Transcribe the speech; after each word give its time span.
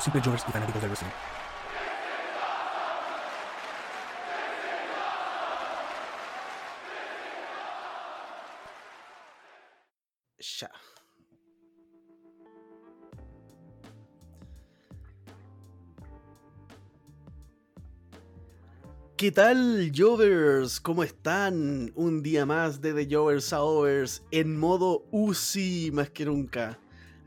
Los 0.00 0.04
simples 0.04 0.24
Jovers 0.24 0.44
y 0.48 0.52
fanáticos 0.52 0.80
del 0.80 0.90
wrestling. 0.90 1.10
Ya. 10.58 10.70
¿Qué 19.18 19.30
tal, 19.32 19.92
Jovers? 19.94 20.80
¿Cómo 20.80 21.02
están? 21.02 21.92
Un 21.94 22.22
día 22.22 22.46
más 22.46 22.80
de 22.80 22.94
The 22.94 23.14
Jovers 23.14 23.52
a 23.52 23.60
Overs 23.60 24.22
en 24.30 24.58
modo 24.58 25.04
UCI 25.10 25.90
más 25.92 26.08
que 26.08 26.24
nunca. 26.24 26.78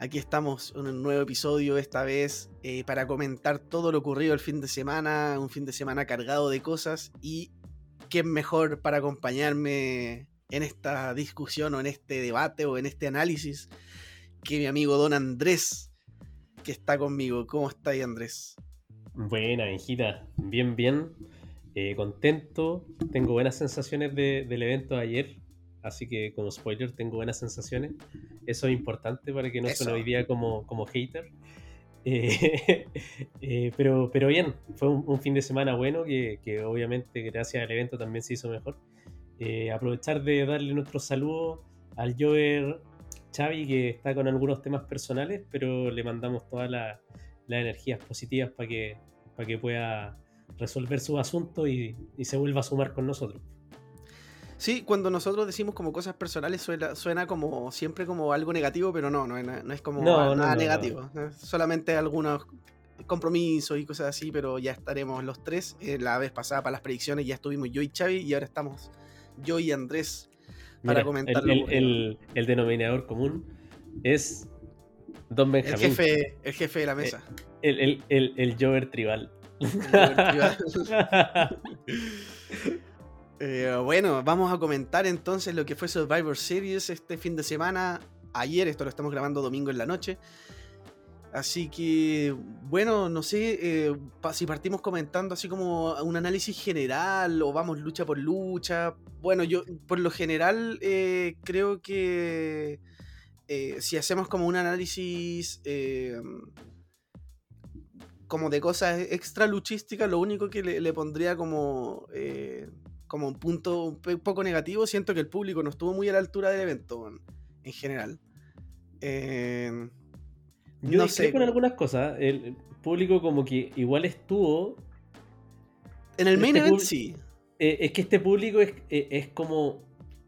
Aquí 0.04 0.18
estamos 0.18 0.74
en 0.76 0.86
un 0.88 1.02
nuevo 1.02 1.22
episodio, 1.22 1.78
esta 1.78 2.04
vez 2.04 2.50
eh, 2.62 2.84
para 2.84 3.08
comentar 3.08 3.60
todo 3.60 3.90
lo 3.94 4.00
ocurrido 4.00 4.34
el 4.34 4.42
fin 4.42 4.60
de 4.60 4.68
semana, 4.68 5.38
un 5.40 5.50
fin 5.50 5.64
de 5.64 5.72
semana 5.72 6.06
cargado 6.06 6.50
de 6.50 6.62
cosas 6.62 7.14
y 7.22 7.52
quién 8.10 8.30
mejor 8.30 8.82
para 8.82 8.98
acompañarme 8.98 10.28
en 10.52 10.62
esta 10.64 11.14
discusión 11.14 11.74
o 11.74 11.80
en 11.80 11.86
este 11.86 12.20
debate 12.20 12.66
o 12.66 12.78
en 12.78 12.86
este 12.86 13.08
análisis 13.08 13.70
que 14.44 14.58
mi 14.60 14.66
amigo 14.66 14.98
Don 14.98 15.14
Andrés, 15.14 15.90
que 16.66 16.74
está 16.74 16.98
conmigo. 16.98 17.48
¿Cómo 17.48 17.70
está 17.70 17.92
Andrés? 17.92 18.58
Buena, 19.14 19.72
hijita. 19.72 20.28
Bien, 20.36 20.76
bien. 20.76 21.14
Eh, 21.76 21.96
contento. 21.96 22.86
Tengo 23.14 23.32
buenas 23.32 23.56
sensaciones 23.56 24.14
de- 24.14 24.46
del 24.50 24.64
evento 24.64 24.96
de 24.96 25.02
ayer. 25.02 25.36
Así 25.84 26.08
que, 26.08 26.34
como 26.34 26.50
spoiler, 26.50 26.92
tengo 26.94 27.18
buenas 27.18 27.38
sensaciones. 27.40 27.92
Eso 28.48 28.68
es 28.68 28.74
importante 28.74 29.34
para 29.34 29.52
que 29.52 29.62
no 29.62 29.68
Eso. 29.68 29.84
suene 29.84 30.00
hoy 30.00 30.04
día 30.04 30.26
como, 30.26 30.66
como 30.66 30.86
hater. 30.86 31.26
Eh, 32.06 32.86
eh, 33.40 33.72
pero, 33.78 34.10
pero 34.12 34.28
bien, 34.28 34.56
fue 34.76 34.90
un, 34.90 35.06
un 35.08 35.22
fin 35.22 35.34
de 35.34 35.42
semana 35.42 35.74
bueno 35.74 36.04
que, 36.04 36.42
que 36.44 36.62
obviamente 36.62 37.22
gracias 37.22 37.64
al 37.64 37.72
evento 37.72 37.98
también 37.98 38.22
se 38.24 38.34
hizo 38.34 38.50
mejor. 38.50 38.78
Eh, 39.40 39.72
aprovechar 39.72 40.22
de 40.22 40.46
darle 40.46 40.74
nuestro 40.74 41.00
saludo 41.00 41.64
al 41.96 42.14
Jover 42.20 42.82
Xavi 43.34 43.66
que 43.66 43.90
está 43.92 44.14
con 44.14 44.28
algunos 44.28 44.62
temas 44.62 44.84
personales, 44.84 45.44
pero 45.50 45.90
le 45.92 46.04
mandamos 46.04 46.46
todas 46.50 46.70
la- 46.70 47.00
las 47.48 47.62
energías 47.62 48.04
positivas 48.04 48.52
para 48.52 48.68
que, 48.68 48.98
para 49.38 49.48
que 49.48 49.58
pueda 49.58 50.18
resolver 50.58 51.00
sus 51.00 51.20
asuntos 51.22 51.70
y, 51.70 51.96
y 52.18 52.26
se 52.26 52.36
vuelva 52.36 52.60
a 52.60 52.64
sumar 52.64 52.92
con 52.94 53.08
nosotros. 53.08 53.42
Sí, 54.64 54.82
cuando 54.84 55.10
nosotros 55.10 55.46
decimos 55.46 55.76
como 55.76 55.92
cosas 55.92 56.14
personales 56.16 56.62
suena, 56.62 56.96
suena 56.96 57.28
como 57.28 57.70
siempre 57.74 58.06
como 58.06 58.32
algo 58.32 58.54
negativo, 58.54 58.94
pero 58.94 59.10
no, 59.10 59.28
no, 59.28 59.38
es 59.38 59.46
na- 59.46 59.62
no 59.62 59.74
es 59.74 59.82
como 59.82 60.02
No, 60.02 60.34
nada 60.34 60.36
no, 60.38 60.46
no, 60.48 60.56
negativo. 60.56 61.10
Solamente 61.38 61.98
algunos 61.98 62.46
compromisos 63.06 63.78
y 63.78 63.86
cosas 63.86 64.08
así, 64.08 64.32
pero 64.32 64.60
ya 64.60 64.72
estaremos 64.72 65.22
los 65.26 65.44
tres. 65.44 65.76
Eh, 65.82 65.98
la 66.00 66.18
vez 66.18 66.32
pasada 66.32 66.64
para 66.64 66.72
las 66.72 66.80
predicciones 66.82 67.26
ya 67.28 67.36
estuvimos 67.36 67.72
yo 67.72 67.82
y 67.82 67.92
Xavi 67.94 68.20
y 68.20 68.34
ahora 68.36 68.46
estamos 68.46 68.90
yo 69.44 69.60
y 69.60 69.74
Andrés 69.74 70.30
para 70.82 71.00
Mira, 71.00 71.04
comentar 71.04 71.44
el, 71.44 71.52
el- 71.52 71.74
el- 71.74 72.18
el 72.34 72.46
denominador 72.46 73.06
común 73.06 73.46
es 74.06 74.48
Don 75.30 75.48
el 75.54 75.62
Benjamín, 75.64 75.80
jefe, 75.94 76.38
el 76.42 76.54
jefe 76.54 76.80
de 76.80 76.86
la 76.86 76.96
mesa. 76.96 77.22
el, 77.64 77.80
el, 77.82 78.04
el, 78.08 78.34
el 78.38 78.56
Jover 78.58 78.90
tribal. 78.90 79.30
El 79.60 79.72
Robert 79.92 80.30
Tribal. 80.30 81.60
Eh, 83.46 83.76
bueno, 83.84 84.24
vamos 84.24 84.54
a 84.54 84.58
comentar 84.58 85.06
entonces 85.06 85.54
lo 85.54 85.66
que 85.66 85.76
fue 85.76 85.90
Survivor 85.90 86.38
Series 86.38 86.90
este 86.90 87.18
fin 87.18 87.36
de 87.36 87.44
semana. 87.44 88.00
Ayer, 88.32 88.70
esto 88.70 88.86
lo 88.86 88.90
estamos 88.90 89.12
grabando 89.12 89.42
domingo 89.42 89.70
en 89.70 89.78
la 89.78 89.86
noche. 89.86 90.18
Así 91.34 91.68
que, 91.68 92.34
bueno, 92.70 93.10
no 93.10 93.22
sé 93.22 93.60
eh, 93.62 93.98
si 94.32 94.46
partimos 94.46 94.80
comentando 94.80 95.34
así 95.34 95.50
como 95.50 95.94
un 96.04 96.16
análisis 96.16 96.58
general 96.58 97.42
o 97.42 97.52
vamos 97.52 97.80
lucha 97.80 98.06
por 98.06 98.18
lucha. 98.18 98.96
Bueno, 99.20 99.44
yo 99.44 99.64
por 99.88 100.00
lo 100.00 100.10
general 100.10 100.80
eh, 100.82 101.36
creo 101.44 101.82
que 101.82 102.80
si 103.80 103.98
hacemos 103.98 104.30
como 104.30 104.48
un 104.48 104.56
análisis 104.56 105.62
como 108.28 108.50
de 108.50 108.62
cosas 108.62 109.02
extra 109.12 109.48
luchísticas, 109.48 110.10
lo 110.10 110.20
único 110.20 110.50
que 110.50 110.64
le, 110.64 110.94
pondría 110.94 111.36
como, 111.36 112.08
como 113.14 113.28
un 113.28 113.36
punto 113.36 114.00
un 114.08 114.20
poco 114.24 114.44
negativo, 114.44 114.88
siento 114.88 115.14
que 115.14 115.20
el 115.20 115.28
público 115.28 115.62
no 115.62 115.70
estuvo 115.70 115.94
muy 115.94 116.10
a 116.10 116.14
la 116.14 116.18
altura 116.18 116.50
del 116.50 116.62
evento 116.62 117.12
en 117.64 117.72
general. 117.72 118.20
Eh, 119.02 119.88
Yo 120.82 120.98
no 120.98 121.08
sé. 121.08 121.28
en 121.30 121.44
algunas 121.44 121.74
cosas. 121.74 122.16
El 122.20 122.56
público 122.82 123.22
como 123.22 123.46
que 123.46 123.72
igual 123.76 124.06
estuvo. 124.06 124.78
en 126.18 126.28
el 126.28 126.40
main 126.40 126.56
este 126.56 126.68
event 126.68 126.82
sí. 126.82 127.16
eh, 127.60 127.78
es 127.82 127.92
que 127.92 128.02
este 128.02 128.20
público 128.20 128.62
es, 128.62 128.74
eh, 128.90 129.08
es 129.12 129.28
como. 129.28 129.84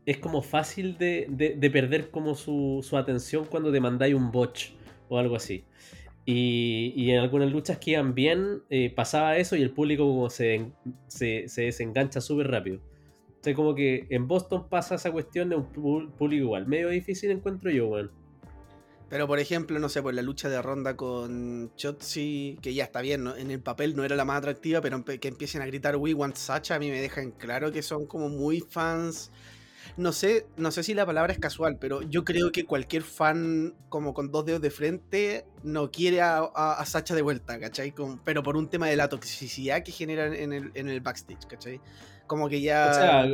Es 0.06 0.19
como 0.19 0.44
fácil 0.44 1.00
de, 1.00 1.25
de- 1.28 1.56
de 1.56 1.69
perder 1.72 2.12
como 2.12 2.35
su, 2.35 2.85
su 2.88 2.95
atención 2.97 3.45
cuando 3.45 3.72
te 3.72 3.79
mandáis 3.79 4.13
un 4.13 4.31
botch 4.31 4.74
o 5.09 5.18
algo 5.18 5.35
así. 5.35 5.63
Y, 6.28 7.12
en 7.12 7.19
algunas 7.19 7.52
luchas 7.52 7.78
que 7.78 7.91
iban 7.91 8.16
bien, 8.16 8.63
eh, 8.69 8.91
pasaba 8.94 9.38
eso 9.38 9.56
y 9.56 9.62
el 9.62 9.72
público 9.72 10.06
como 10.06 10.30
se, 10.30 10.72
se, 11.08 11.47
se 11.47 11.62
desengancha 11.63 12.19
súper 12.19 12.50
rápido. 12.50 12.80
Entonces 13.28 13.56
como 13.56 13.75
que 13.75 14.08
en 14.09 14.28
Boston 14.28 14.68
pasa 14.69 14.96
esa 14.96 15.12
cuestión 15.12 15.50
de 15.50 15.58
un 15.58 15.72
público 15.72 16.34
igual. 16.34 16.66
Medio 16.66 16.90
difícil 16.90 17.30
encuentro 17.30 17.69
yo. 17.69 17.91
Pero 19.08 19.28
por 19.28 19.38
ejemplo, 19.38 19.78
no 19.78 19.88
sé, 19.88 20.02
por 20.02 20.16
la 20.16 20.24
lucha 20.24 20.50
de 20.50 20.59
ronda 20.63 20.97
con 20.97 21.72
Chotzi, 21.75 22.57
que 22.63 22.74
ya 22.74 22.86
está 22.86 23.02
bien, 23.02 23.24
¿no? 23.24 23.36
en 23.36 23.52
el 23.52 23.62
papel 23.62 23.96
no 23.96 24.03
era 24.03 24.16
la 24.16 24.25
más 24.25 24.40
atractiva, 24.40 24.81
pero 24.81 25.06
que 25.06 25.28
empiecen 25.28 25.62
a 25.62 25.68
gritar 25.68 25.96
We 25.96 26.16
want 26.16 26.38
Sacha, 26.38 26.74
a 26.74 26.80
mí 26.80 26.90
me 26.90 27.00
dejan 27.00 27.30
claro 27.31 27.72
que 27.72 27.84
son 27.84 28.07
como 28.07 28.30
muy 28.30 28.62
fans. 28.62 29.31
No 29.97 30.12
sé, 30.12 30.47
no 30.57 30.72
sé 30.72 30.84
si 30.84 30.94
la 30.94 31.06
palabra 31.06 31.31
es 31.34 31.40
casual, 31.40 31.78
pero 31.79 32.01
yo 32.01 32.23
creo 32.23 32.51
que 32.51 32.66
cualquier 32.66 33.03
fan 33.03 33.73
como 33.90 34.13
con 34.13 34.31
dos 34.31 34.46
dedos 34.46 34.62
de 34.62 34.69
frente 34.72 35.46
no 35.63 35.91
quiere 35.91 36.22
a, 36.22 36.38
a- 36.40 36.73
a 36.79 36.85
Sacha 36.85 37.16
de 37.16 37.22
vuelta, 37.22 37.59
¿cachai? 37.59 37.94
Pero 38.24 38.44
por 38.44 38.57
un 38.57 38.68
tema 38.69 38.88
de 38.88 38.95
la 38.95 39.07
toxicidad 39.09 39.84
que 39.84 39.91
generan 39.91 40.34
en 40.34 40.53
el, 40.53 40.72
en 40.75 40.90
el 40.90 41.01
backstage, 41.01 41.45
¿cachai? 41.47 41.79
Como 42.28 42.50
que 42.50 42.62
ya... 42.62 42.88
O 42.90 42.94
sea, 42.94 43.25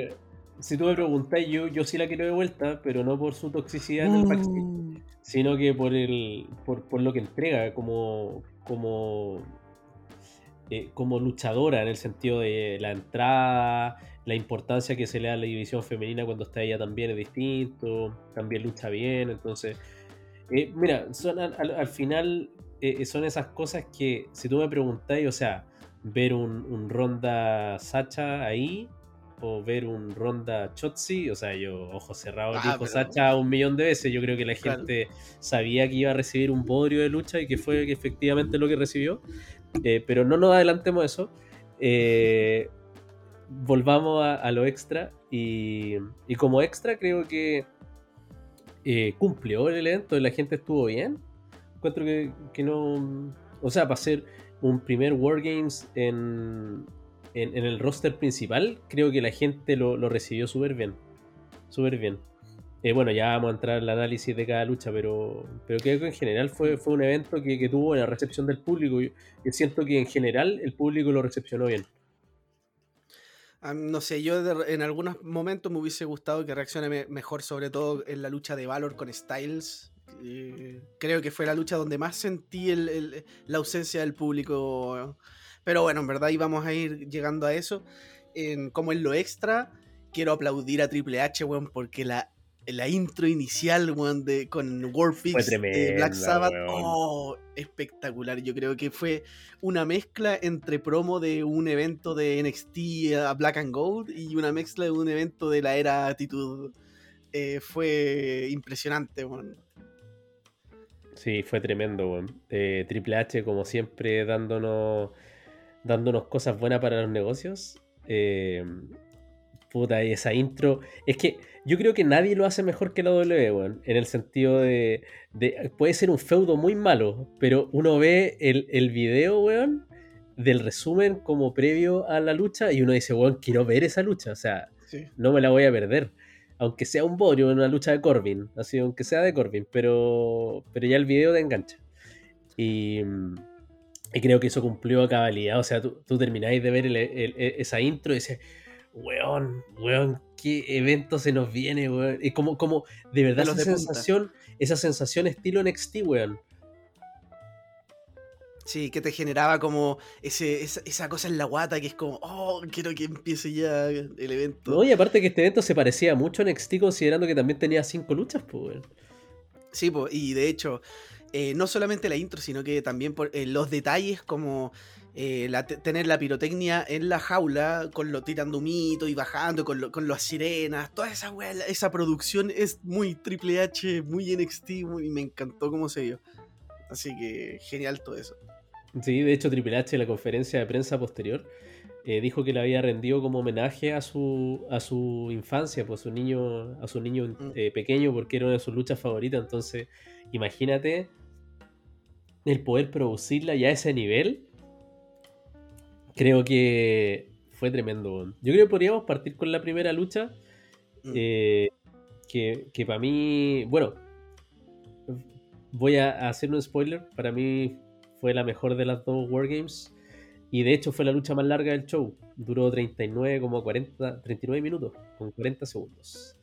si 0.60 0.78
tú 0.78 0.86
me 0.86 0.94
preguntas, 0.96 1.40
yo, 1.48 1.68
yo 1.68 1.84
sí 1.84 1.98
la 1.98 2.08
quiero 2.08 2.26
de 2.26 2.32
vuelta, 2.32 2.82
pero 2.84 3.04
no 3.04 3.18
por 3.18 3.34
su 3.34 3.50
toxicidad 3.50 4.06
en 4.08 4.16
el 4.16 4.26
backstage, 4.26 4.62
Mm. 4.64 4.98
sino 5.24 5.58
que 5.58 5.74
por 5.74 5.94
el 5.96 6.48
por, 6.66 6.84
por 6.84 7.02
lo 7.02 7.14
que 7.14 7.20
entrega 7.20 7.74
como 7.74 8.44
como 8.64 9.42
eh, 10.70 10.90
como 10.94 11.20
luchadora 11.20 11.82
en 11.82 11.88
el 11.88 11.98
sentido 11.98 12.40
de 12.40 12.78
la 12.80 12.92
entrada, 12.92 13.98
la 14.26 14.36
importancia 14.36 14.96
que 14.96 15.08
se 15.08 15.20
le 15.20 15.28
da 15.30 15.34
a 15.34 15.38
la 15.38 15.46
división 15.46 15.82
femenina 15.84 16.26
cuando 16.26 16.44
está 16.44 16.62
ella 16.62 16.78
también 16.78 17.10
es 17.12 17.18
distinto, 17.18 18.16
también 18.36 18.64
lucha 18.64 18.90
bien, 18.90 19.30
entonces 19.32 19.78
eh, 20.52 20.72
mira, 20.76 21.14
son 21.14 21.40
al, 21.40 21.56
al- 21.58 21.72
al 21.76 21.88
final 21.88 22.50
eh, 22.82 23.06
son 23.06 23.24
esas 23.26 23.48
cosas 23.48 23.86
que 23.98 24.28
si 24.32 24.50
tú 24.50 24.58
me 24.58 24.68
preguntáis, 24.70 25.28
o 25.28 25.32
sea, 25.32 25.66
ver 26.04 26.34
un, 26.34 26.66
un 26.66 26.90
Ronda 26.90 27.78
Sacha 27.80 28.44
ahí 28.46 28.90
o 29.40 29.64
ver 29.64 29.86
un 29.88 30.12
Ronda 30.12 30.72
Chotzi, 30.76 31.30
o 31.32 31.36
sea, 31.36 31.56
yo 31.56 31.90
ojos 31.90 32.18
cerrados 32.18 32.58
Ah, 32.60 32.62
dijo 32.64 32.80
pero- 32.80 32.92
Sacha 32.92 33.36
un 33.36 33.50
millón 33.50 33.76
de 33.78 33.86
veces, 33.86 34.12
yo 34.12 34.22
creo 34.22 34.36
que 34.38 34.46
la 34.46 34.54
Claro. 34.56 34.80
gente 34.80 35.08
sabía 35.40 35.88
que 35.90 35.96
iba 35.96 36.12
a 36.12 36.14
recibir 36.14 36.52
un 36.52 36.64
bodrio 36.66 37.02
de 37.02 37.10
lucha 37.10 37.40
y 37.40 37.48
que 37.48 37.58
fue 37.58 37.86
que 37.88 37.92
efectivamente 37.94 38.58
lo 38.60 38.68
que 38.68 38.76
recibió, 38.76 39.22
Eh, 39.84 40.04
pero 40.06 40.26
no 40.26 40.36
nos 40.38 40.54
adelantemos 40.54 41.06
eso. 41.06 41.32
Eh, 41.80 42.70
volvamos 43.66 44.24
a, 44.24 44.52
lo 44.52 44.66
extra 44.66 45.12
y, 45.30 45.96
y 46.28 46.36
como 46.36 46.62
extra 46.62 46.98
creo 46.98 47.28
que 47.28 47.66
eh, 48.84 49.14
cumplió 49.18 49.70
el 49.70 49.86
evento, 49.86 50.20
la 50.20 50.32
gente 50.32 50.56
estuvo 50.56 50.86
bien. 50.86 51.20
Encuentro 51.76 52.06
que, 52.06 52.32
que 52.54 52.64
no. 52.64 53.34
O 53.62 53.70
sea, 53.70 53.84
para 53.84 53.98
ser 53.98 54.24
un 54.62 54.80
primer 54.80 55.14
Wargames 55.14 55.90
en, 55.96 56.86
en, 57.34 57.66
el 57.66 57.80
roster 57.80 58.16
principal, 58.16 58.80
creo 58.88 59.12
que 59.12 59.22
la 59.22 59.32
gente 59.32 59.76
lo, 59.76 59.98
recibió 60.10 60.48
súper 60.48 60.74
bien. 60.74 60.94
Súper 61.70 61.98
bien. 61.98 62.18
Eh, 62.84 62.94
bueno, 62.94 63.12
ya 63.12 63.30
vamos 63.30 63.50
a 63.50 63.54
entrar 63.56 63.78
en 63.78 63.84
el 63.84 63.90
análisis 63.90 64.36
de 64.36 64.46
cada 64.48 64.66
lucha, 64.66 64.92
pero, 64.92 65.46
pero 65.68 65.80
creo 65.80 66.00
que 66.00 66.08
en 66.08 66.14
general 66.14 66.50
fue, 66.50 66.78
fue 66.78 66.94
un 66.94 67.04
evento 67.04 67.42
que, 67.42 67.70
tuvo 67.70 67.96
la 67.96 68.08
recepción 68.08 68.48
del 68.48 68.60
público. 68.60 69.02
y 69.02 69.12
siento 69.52 69.86
que 69.86 70.00
en 70.00 70.08
general 70.08 70.60
el 70.64 70.74
público 70.74 71.12
lo 71.12 71.22
recepcionó 71.22 71.68
bien. 71.68 71.86
No 73.62 74.02
sé, 74.02 74.24
yo 74.24 74.64
en 74.64 74.82
algunos 74.82 75.22
momentos 75.22 75.72
me 75.72 75.78
hubiese 75.78 76.06
gustado 76.06 76.46
que 76.46 76.56
reaccione 76.56 77.06
mejor, 77.08 77.44
sobre 77.44 77.70
todo 77.70 78.04
en 78.08 78.24
la 78.24 78.30
lucha 78.30 78.56
de 78.56 78.66
Valor 78.66 78.96
con 78.96 79.14
Styles. 79.14 79.94
Creo 81.00 81.22
que 81.22 81.30
fue 81.30 81.46
la 81.46 81.54
lucha 81.54 81.78
donde 81.78 82.00
más 82.00 82.16
sentí 82.16 82.74
la 82.76 83.58
ausencia 83.58 84.02
del 84.02 84.16
público. 84.16 85.16
Pero 85.64 85.84
bueno, 85.84 86.02
en 86.02 86.08
verdad 86.08 86.30
íbamos 86.30 86.66
a 86.66 86.74
ir 86.74 87.08
llegando 87.08 87.46
a 87.46 87.54
eso. 87.54 87.84
como 88.74 88.92
en 88.94 89.04
lo 89.04 89.14
extra, 89.14 89.72
quiero 90.12 90.32
aplaudir 90.32 90.82
a 90.82 90.90
Triple 90.90 91.22
H, 91.22 91.44
weón, 91.44 91.70
porque 91.72 92.04
la 92.04 92.32
la 92.68 92.88
intro 92.88 93.28
inicial, 93.28 93.94
de, 94.24 94.48
con 94.50 94.92
Warfix 94.94 95.48
de 95.48 95.94
Black 95.96 96.14
Sabbath, 96.14 96.54
oh, 96.70 97.38
espectacular. 97.56 98.42
Yo 98.42 98.54
creo 98.54 98.76
que 98.78 98.92
fue 98.92 99.24
una 99.62 99.86
mezcla 99.86 100.38
entre 100.42 100.80
promo 100.80 101.20
de 101.20 101.44
un 101.44 101.68
evento 101.68 102.14
de 102.14 102.42
NXT 102.44 103.16
a 103.16 103.34
Black 103.34 103.58
and 103.58 103.74
Gold 103.74 104.10
y 104.10 104.36
una 104.36 104.52
mezcla 104.52 104.86
de 104.86 104.92
un 104.92 105.08
evento 105.10 105.50
de 105.50 105.62
la 105.62 105.76
era 105.76 106.08
Attitude. 106.08 106.72
Eh, 107.34 107.60
fue 107.62 108.48
impresionante, 108.52 109.26
weón. 109.26 109.58
Sí, 111.16 111.44
fue 111.44 111.62
tremendo, 111.62 112.26
eh, 112.50 112.86
Triple 112.88 113.16
H, 113.16 113.44
como 113.44 113.66
siempre, 113.66 114.26
dándonos, 114.26 115.12
dándonos 115.84 116.28
cosas 116.28 116.60
buenas 116.60 116.80
para 116.80 117.02
los 117.02 117.12
negocios. 117.12 117.82
Eh, 118.08 118.64
puta, 119.72 120.02
esa 120.02 120.34
intro. 120.34 120.82
Es 121.08 121.18
que 121.18 121.38
yo 121.66 121.78
creo 121.78 121.94
que 121.94 122.04
nadie 122.04 122.36
lo 122.36 122.46
hace 122.46 122.64
mejor 122.64 122.94
que 122.94 123.04
la 123.04 123.12
W, 123.12 123.52
weón. 123.52 123.82
En 123.86 123.98
el 123.98 124.06
sentido 124.06 124.60
de, 124.60 125.04
Puede 125.78 125.94
ser 125.94 126.10
un 126.10 126.20
feudo 126.20 126.58
muy 126.58 126.76
malo, 126.76 127.30
pero 127.40 127.70
uno 127.72 127.98
ve 127.98 128.38
el, 128.40 128.68
el 128.70 128.90
video, 128.90 129.40
weón, 129.40 129.86
del 130.36 130.60
resumen 130.60 131.16
como 131.16 131.54
previo 131.54 132.08
a 132.10 132.20
la 132.20 132.34
lucha 132.34 132.72
y 132.72 132.82
uno 132.82 132.94
dice, 132.94 133.14
weón, 133.14 133.40
quiero 133.42 133.66
ver 133.66 133.84
esa 133.84 134.02
lucha. 134.02 134.32
O 134.32 134.36
sea, 134.36 134.70
no 135.18 135.32
me 135.32 135.42
la 135.42 135.50
voy 135.50 135.64
a 135.66 135.72
perder. 135.72 136.12
Aunque 136.58 136.86
sea 136.86 137.04
un 137.04 137.18
bodrio 137.18 137.50
en 137.50 137.58
una 137.58 137.68
lucha 137.68 137.92
de 137.92 138.02
Corbin. 138.02 138.50
Así, 138.56 138.78
aunque 138.78 139.04
sea 139.04 139.22
de 139.22 139.34
Corbin. 139.34 139.68
Pero, 139.72 140.64
pero 140.74 140.88
ya 140.88 140.98
el 140.98 141.06
video 141.06 141.34
te 141.34 141.40
engancha. 141.40 141.78
Y, 142.56 143.02
y 144.14 144.22
creo 144.22 144.40
que 144.40 144.48
eso 144.48 144.62
cumplió 144.62 145.02
a 145.02 145.10
cabalidad. 145.10 145.58
O 145.60 145.64
sea, 145.64 145.82
tú, 145.82 146.02
tú 146.06 146.18
termináis 146.18 146.62
de 146.62 146.70
ver 146.70 146.86
esa 147.58 147.80
intro 147.82 148.14
y 148.14 148.16
dices 148.16 148.40
weón, 148.94 149.64
weón, 149.78 150.22
qué 150.42 150.66
evento 150.78 151.20
se 151.20 151.32
nos 151.32 151.52
viene, 151.52 151.90
weón. 151.90 152.20
Y 152.22 152.32
como, 152.32 152.58
como, 152.58 152.84
de 153.14 153.24
verdad, 153.24 153.44
esa 153.44 153.64
sensación, 153.64 154.32
esa 154.60 154.76
sensación 154.76 155.28
estilo 155.28 155.64
NXT, 155.64 155.98
weón. 156.04 156.40
Sí, 158.66 158.90
que 158.90 159.02
te 159.02 159.12
generaba 159.12 159.60
como 159.60 159.98
ese, 160.22 160.64
esa, 160.64 161.10
cosa 161.10 161.28
en 161.28 161.38
la 161.38 161.46
guata 161.46 161.82
que 161.82 161.88
es 161.88 161.94
como, 161.94 162.20
oh, 162.22 162.62
quiero 162.72 162.94
que 162.94 163.06
empiece 163.06 163.52
ya 163.52 163.88
el 163.90 164.32
evento. 164.32 164.72
No, 164.72 164.84
y 164.84 164.92
aparte 164.92 165.20
que 165.20 165.28
este 165.28 165.42
evento 165.42 165.62
se 165.62 165.76
parecía 165.76 166.16
mucho 166.16 166.42
a 166.42 166.46
NXT 166.46 166.80
considerando 166.80 167.28
que 167.28 167.36
también 167.36 167.60
tenía 167.60 167.84
cinco 167.84 168.14
luchas, 168.14 168.44
pues, 168.44 168.64
weón. 168.64 168.82
Sí, 169.72 169.90
pues, 169.90 170.14
y 170.14 170.34
de 170.34 170.48
hecho, 170.48 170.82
eh, 171.34 171.54
no 171.56 171.66
solamente 171.66 172.10
la 172.10 172.16
intro, 172.16 172.42
sino 172.42 172.64
que 172.64 172.82
también 172.82 173.14
por, 173.14 173.32
eh, 173.34 173.46
los 173.46 173.70
detalles 173.70 174.22
como 174.22 174.74
eh, 175.14 175.52
tener 175.84 176.08
la 176.08 176.18
pirotecnia 176.18 176.86
en 176.88 177.10
la 177.10 177.20
jaula, 177.20 177.90
con 177.94 178.12
lo 178.12 178.24
tirando 178.24 178.60
humito 178.60 179.08
y 179.08 179.14
bajando, 179.14 179.66
con, 179.66 180.08
las 180.08 180.24
sirenas, 180.24 180.94
toda 180.94 181.12
esa 181.12 181.34
esa 181.68 181.92
producción 181.92 182.52
es 182.56 182.80
muy 182.84 183.16
Triple 183.16 183.62
H, 183.62 184.02
muy 184.04 184.36
NXT, 184.36 184.70
y 184.70 184.86
me 184.86 185.22
encantó 185.22 185.70
cómo 185.70 185.90
se 185.90 186.02
dio. 186.02 186.20
Así 186.90 187.16
que 187.18 187.60
genial 187.62 188.02
todo 188.04 188.16
eso. 188.16 188.36
Sí, 189.02 189.22
de 189.22 189.34
hecho 189.34 189.50
Triple 189.50 189.78
H 189.78 189.96
en 189.96 190.02
la 190.02 190.08
conferencia 190.08 190.60
de 190.60 190.66
prensa 190.66 191.00
posterior 191.00 191.46
eh, 192.04 192.20
dijo 192.20 192.44
que 192.44 192.52
le 192.52 192.60
había 192.60 192.82
rendido 192.82 193.22
como 193.22 193.40
homenaje 193.40 193.94
a 193.94 194.02
su, 194.02 194.66
a 194.72 194.80
su 194.80 195.30
infancia, 195.32 195.86
pues 195.86 196.02
a 196.02 196.04
su 196.04 196.12
niño, 196.12 196.82
a 196.82 196.88
su 196.88 197.00
niño 197.00 197.28
mm. 197.28 197.52
eh, 197.56 197.72
pequeño, 197.72 198.12
porque 198.12 198.38
era 198.38 198.48
una 198.48 198.54
de 198.54 198.60
sus 198.60 198.74
luchas 198.74 199.00
favoritas. 199.00 199.42
Entonces, 199.42 199.88
imagínate 200.32 201.10
el 202.46 202.64
poder 202.64 202.90
producirla 202.90 203.56
ya 203.56 203.68
a 203.68 203.72
ese 203.72 203.94
nivel 203.94 204.48
creo 206.16 206.44
que 206.44 207.30
fue 207.52 207.72
tremendo. 207.72 208.26
Yo 208.42 208.54
creo 208.54 208.66
que 208.66 208.70
podríamos 208.70 209.04
partir 209.04 209.36
con 209.36 209.52
la 209.52 209.62
primera 209.62 209.94
lucha. 209.94 210.32
Mm. 211.04 211.12
Eh, 211.16 211.70
que, 212.28 212.86
para 212.88 212.98
mí, 212.98 213.66
bueno, 213.66 213.94
voy 215.72 215.98
a 215.98 216.30
hacer 216.30 216.50
un 216.52 216.62
spoiler. 216.62 217.08
Para 217.16 217.32
mí 217.32 217.78
fue 218.20 218.34
la 218.34 218.44
mejor 218.44 218.76
de 218.76 218.86
las 218.86 219.06
dos 219.06 219.30
Wargames. 219.30 219.94
Y 220.50 220.64
de 220.64 220.74
hecho 220.74 220.92
fue 220.92 221.06
la 221.06 221.12
lucha 221.12 221.36
más 221.36 221.46
larga 221.46 221.72
del 221.72 221.86
show. 221.86 222.16
Duró 222.36 222.72
39, 222.72 223.42
como 223.42 223.64
40, 223.64 224.22
39 224.22 224.62
minutos, 224.62 224.94
con 225.18 225.32
40 225.32 225.66
segundos. 225.66 226.38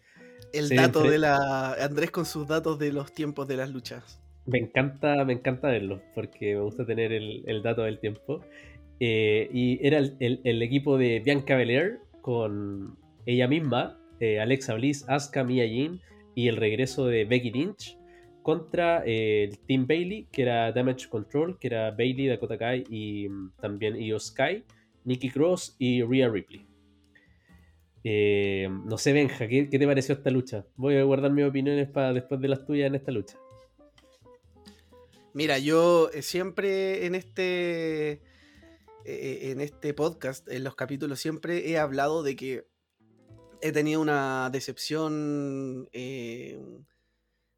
El 0.52 0.68
dato 0.68 1.02
de 1.02 1.18
la. 1.18 1.74
Andrés 1.74 2.10
con 2.10 2.24
sus 2.24 2.46
datos 2.46 2.78
de 2.78 2.92
los 2.92 3.12
tiempos 3.12 3.48
de 3.48 3.56
las 3.56 3.70
luchas. 3.70 4.20
Me 4.46 4.58
encanta, 4.58 5.24
me 5.24 5.34
encanta 5.34 5.68
verlo, 5.68 6.00
porque 6.14 6.54
me 6.54 6.62
gusta 6.62 6.86
tener 6.86 7.12
el, 7.12 7.42
el 7.46 7.62
dato 7.62 7.82
del 7.82 7.98
tiempo. 7.98 8.40
Eh, 9.00 9.48
y 9.52 9.86
era 9.86 9.98
el, 9.98 10.62
equipo 10.62 10.98
de 10.98 11.20
Bianca 11.20 11.56
Belair 11.56 12.00
con 12.20 12.98
ella 13.26 13.46
misma, 13.46 13.98
eh, 14.18 14.40
Alexa 14.40 14.74
Bliss, 14.74 15.08
Asuka, 15.08 15.44
Mia 15.44 15.66
Jin 15.68 16.00
y 16.34 16.48
el 16.48 16.56
regreso 16.56 17.06
de 17.06 17.24
Becky 17.24 17.50
Lynch 17.50 17.96
contra 18.42 19.04
eh, 19.06 19.44
el 19.44 19.58
Team 19.60 19.86
Bailey, 19.86 20.26
que 20.32 20.42
era 20.42 20.72
Damage 20.72 21.08
Control, 21.08 21.58
que 21.58 21.68
era 21.68 21.90
Bailey, 21.92 22.26
Dakota 22.26 22.58
Kai 22.58 22.84
y 22.88 23.28
mm, 23.28 23.52
también 23.60 23.96
Io 23.96 24.18
Sky, 24.18 24.64
Nikki 25.04 25.30
Cross 25.30 25.76
y 25.78 26.02
Rhea 26.02 26.28
Ripley. 26.28 26.66
no 28.68 28.98
sé, 28.98 29.12
Benja, 29.12 29.46
¿qué, 29.46 29.64
te 29.66 29.86
pareció 29.86 30.14
esta 30.14 30.30
lucha? 30.30 30.64
Voy 30.76 30.96
a 30.96 31.04
guardar 31.04 31.30
mis 31.30 31.44
opiniones 31.44 31.88
para 31.88 32.12
después 32.12 32.40
de 32.40 32.48
las 32.48 32.64
tuyas 32.64 32.88
en 32.88 32.96
esta 32.96 33.12
lucha. 33.12 33.38
Mira, 35.34 35.58
yo 35.58 36.08
siempre 36.20 37.06
en 37.06 37.14
este 37.14 38.22
eh, 39.08 39.50
en 39.50 39.60
este 39.60 39.94
podcast, 39.94 40.46
en 40.48 40.64
los 40.64 40.74
capítulos, 40.74 41.18
siempre 41.18 41.70
he 41.70 41.78
hablado 41.78 42.22
de 42.22 42.36
que 42.36 42.66
he 43.62 43.72
tenido 43.72 44.00
una 44.00 44.50
decepción 44.52 45.88
eh, 45.92 46.60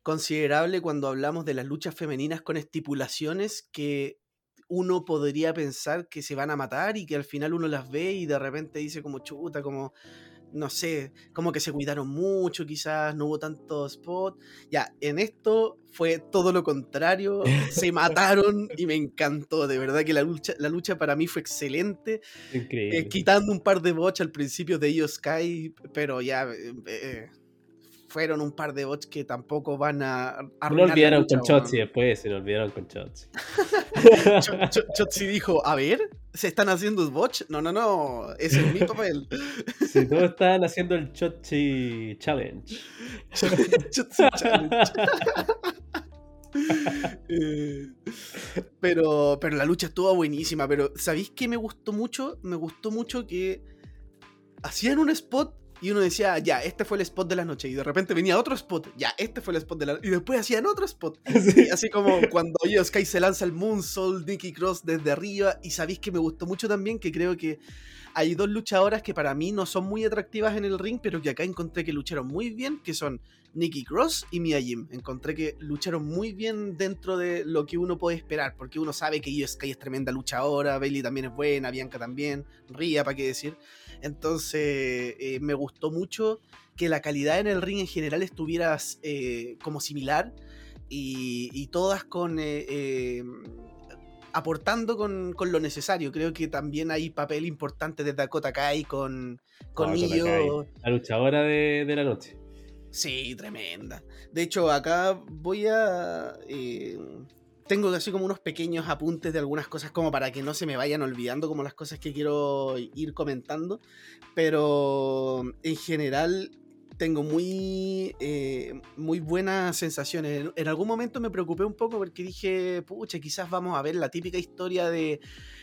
considerable 0.03 0.81
cuando 0.81 1.09
hablamos 1.09 1.45
de 1.45 1.55
las 1.55 1.67
luchas 1.67 1.95
femeninas 1.95 2.41
con 2.41 2.57
estipulaciones 2.57 3.69
que 3.73 4.21
uno 4.69 5.05
podría 5.05 5.53
pensar 5.53 6.09
que 6.09 6.23
se 6.23 6.37
van 6.37 6.51
a 6.51 6.57
matar 6.57 6.97
y 6.97 7.05
que 7.05 7.17
al 7.17 7.25
final 7.25 7.55
uno 7.55 7.67
las 7.67 7.91
ve 7.91 8.13
y 8.13 8.27
de 8.27 8.39
repente 8.39 8.79
dice 8.79 9.03
como 9.03 9.19
chuta, 9.19 9.61
como 9.61 9.93
no 10.53 10.71
sé, 10.71 11.13
como 11.33 11.53
que 11.53 11.61
se 11.61 11.73
cuidaron 11.73 12.09
mucho, 12.09 12.67
quizás 12.67 13.15
no 13.15 13.27
hubo 13.27 13.39
tanto 13.39 13.87
spot. 13.87 14.39
Ya, 14.71 14.93
en 15.01 15.19
esto 15.19 15.79
fue 15.91 16.19
todo 16.19 16.53
lo 16.53 16.63
contrario, 16.63 17.43
se 17.71 17.93
mataron 17.93 18.69
y 18.77 18.87
me 18.87 18.95
encantó, 18.95 19.67
de 19.67 19.79
verdad 19.79 20.05
que 20.05 20.13
la 20.13 20.23
lucha, 20.23 20.55
la 20.59 20.69
lucha 20.69 20.99
para 20.99 21.17
mí 21.17 21.27
fue 21.27 21.41
excelente. 21.41 22.21
Eh, 22.53 23.09
quitando 23.09 23.53
un 23.53 23.61
par 23.61 23.83
de 23.83 23.93
bots 23.93 24.21
al 24.21 24.31
principio 24.31 24.79
de 24.79 24.93
Io 24.93 25.09
Sky, 25.09 25.75
pero 25.93 26.21
ya 26.21 26.45
eh, 26.45 26.75
eh, 26.87 27.31
fueron 28.09 28.41
un 28.41 28.53
par 28.53 28.75
de 28.75 28.85
bots 28.85 29.07
que 29.07 29.25
tampoco 29.25 29.79
van 29.79 30.03
a. 30.03 30.39
no 30.71 30.83
olvidaron 30.83 31.25
con 31.25 31.41
Chotzi 31.43 31.79
después, 31.79 32.19
se 32.19 32.29
lo 32.29 32.37
olvidaron 32.39 32.71
con 32.71 32.87
Chotzi. 32.87 33.27
Chotzi 34.97 35.27
dijo: 35.27 35.65
A 35.67 35.77
ver, 35.77 36.01
¿se 36.33 36.49
están 36.49 36.69
haciendo 36.69 37.09
bots? 37.11 37.47
No, 37.49 37.61
no, 37.61 37.73
no, 37.73 38.33
ese 38.39 38.67
es 38.67 38.75
mi 38.75 38.81
papel. 38.81 39.29
Sí, 39.91 40.07
todos 40.07 40.31
están 40.31 40.65
haciendo 40.65 40.95
el 40.95 41.13
Chotzi 41.13 42.17
Challenge. 42.19 42.77
Chotzi 43.91 44.23
Challenge. 44.37 44.77
Eh, 47.33 47.87
pero, 48.81 49.39
pero 49.41 49.57
la 49.57 49.65
lucha 49.65 49.87
estuvo 49.87 50.13
buenísima. 50.17 50.67
Pero, 50.67 50.93
¿sabéis 50.97 51.31
qué 51.31 51.47
me 51.47 51.57
gustó 51.57 51.93
mucho? 51.93 52.41
Me 52.43 52.57
gustó 52.57 52.91
mucho 52.91 53.25
que 53.25 53.65
hacían 54.65 54.99
un 54.99 55.11
spot 55.11 55.55
y 55.81 55.91
uno 55.91 56.01
decía, 56.01 56.39
ya, 56.39 56.63
este 56.63 56.85
fue 56.85 56.99
el 56.99 57.03
spot 57.03 57.29
de 57.29 57.37
la 57.37 57.45
noche. 57.45 57.69
Y 57.69 57.75
de 57.75 57.83
repente 57.83 58.13
venía 58.13 58.39
otro 58.39 58.55
spot, 58.55 58.93
ya, 58.97 59.15
este 59.17 59.41
fue 59.41 59.53
el 59.53 59.59
spot 59.59 59.79
de 59.79 59.87
la 59.87 59.93
noche. 59.95 60.09
Y 60.09 60.11
después 60.11 60.41
hacían 60.41 60.67
otro 60.67 60.85
spot. 60.85 61.19
así 61.73 61.89
como 61.89 62.21
cuando 62.31 62.59
Io 62.65 62.85
Sky 62.85 63.05
se 63.05 63.21
lanza 63.21 63.45
el 63.45 63.53
Moonsault, 63.53 64.27
Nicky 64.27 64.53
Cross 64.53 64.85
desde 64.85 65.11
arriba. 65.11 65.59
Y 65.63 65.71
sabéis 65.71 65.99
que 65.99 66.13
me 66.13 66.19
gustó 66.19 66.47
mucho 66.47 66.69
también, 66.69 66.99
que 66.99 67.11
creo 67.11 67.37
que 67.37 67.59
hay 68.15 68.35
dos 68.35 68.49
luchadoras 68.49 69.03
que 69.03 69.15
para 69.15 69.35
mí 69.35 69.53
no 69.53 69.67
son 69.67 69.85
muy 69.85 70.05
atractivas 70.05 70.57
en 70.57 70.65
el 70.65 70.79
ring, 70.79 70.99
pero 71.03 71.23
que 71.23 71.31
acá 71.31 71.45
encontré 71.45 71.85
que 71.85 71.93
lucharon 71.93 72.27
muy 72.27 72.51
bien, 72.51 72.81
que 72.83 72.93
son 72.93 73.21
Nikki 73.55 73.85
Cross 73.85 74.27
y 74.31 74.41
Mia 74.41 74.61
Jim. 74.61 74.87
Encontré 74.91 75.35
que 75.35 75.57
lucharon 75.59 76.05
muy 76.07 76.33
bien 76.33 76.77
dentro 76.77 77.17
de 77.17 77.45
lo 77.45 77.67
que 77.67 77.79
uno 77.79 77.99
puede 77.99 78.17
esperar, 78.17 78.55
porque 78.57 78.79
uno 78.79 78.93
sabe 78.93 79.21
que 79.21 79.31
Io 79.31 79.47
Sky 79.47 79.71
es 79.71 79.79
tremenda 79.79 80.13
luchadora, 80.13 80.79
Bailey 80.79 81.03
también 81.03 81.27
es 81.27 81.33
buena, 81.35 81.71
Bianca 81.71 81.99
también, 81.99 82.45
Ria, 82.69 83.05
para 83.05 83.17
qué 83.17 83.27
decir. 83.27 83.57
Entonces, 84.03 85.17
eh, 85.19 85.39
me 85.41 85.55
gustó 85.55 85.91
mucho 85.91 86.41
que 86.77 86.89
la 86.89 87.01
calidad 87.01 87.39
en 87.39 87.47
el 87.47 87.61
ring 87.61 87.81
en 87.81 87.87
general 87.87 88.23
estuviera 88.23 88.77
eh, 89.03 89.57
como 89.63 89.81
similar 89.81 90.33
y, 90.89 91.67
todas 91.69 92.05
con... 92.05 92.39
Eh, 92.41 93.23
aportando 94.33 94.97
con, 94.97 95.35
lo 95.39 95.61
necesario. 95.61 96.13
Creo 96.13 96.33
que 96.33 96.49
también 96.49 96.91
hay 96.91 97.11
papel 97.11 97.47
importante 97.47 98.05
de 98.05 98.13
Dakota 98.13 98.53
Kai 98.53 98.85
con, 98.85 99.41
con 99.75 99.91
La 99.91 100.91
luchadora 100.91 101.43
de, 101.43 101.85
de 101.85 101.97
la 101.97 102.05
noche. 102.05 102.40
Sí, 102.91 103.35
tremenda. 103.37 104.03
De 104.33 104.43
hecho, 104.43 104.71
acá 104.71 105.21
voy 105.31 105.67
a... 105.67 106.35
Eh, 106.49 106.99
tengo 107.67 107.89
así 107.91 108.11
como 108.11 108.25
unos 108.25 108.41
pequeños 108.41 108.89
apuntes 108.89 109.33
de 109.33 109.39
algunas 109.39 109.69
cosas 109.69 109.93
como 109.93 110.11
para 110.11 110.33
que 110.33 110.43
no 110.43 110.55
se 110.55 110.67
me 110.67 110.77
vayan 110.77 111.03
olvidando 111.03 111.47
como 111.47 111.63
las 111.63 111.75
cosas 111.75 112.01
que 112.01 112.13
quiero 112.13 112.77
ir 112.79 113.15
comentando. 113.15 113.81
Pero 114.35 115.45
en 115.63 115.77
general 115.77 116.51
tengo 117.01 117.23
muy, 117.23 118.15
eh, 118.21 118.79
muy 118.99 119.21
buenas 119.21 119.75
sensaciones. 119.79 120.51
En, 120.55 120.69
algún 120.69 120.87
momento 120.87 121.19
me 121.19 121.31
preocupé 121.31 121.65
un 121.65 121.73
poco 121.73 121.97
porque 121.97 122.23
dije, 122.23 122.83
pucha, 122.83 123.19
quizás 123.19 123.49
vamos 123.49 123.79
a 123.79 123.81
ver 123.81 123.95
la 123.95 124.11
típica 124.11 124.37
historia 124.37 124.91
de, 124.91 125.19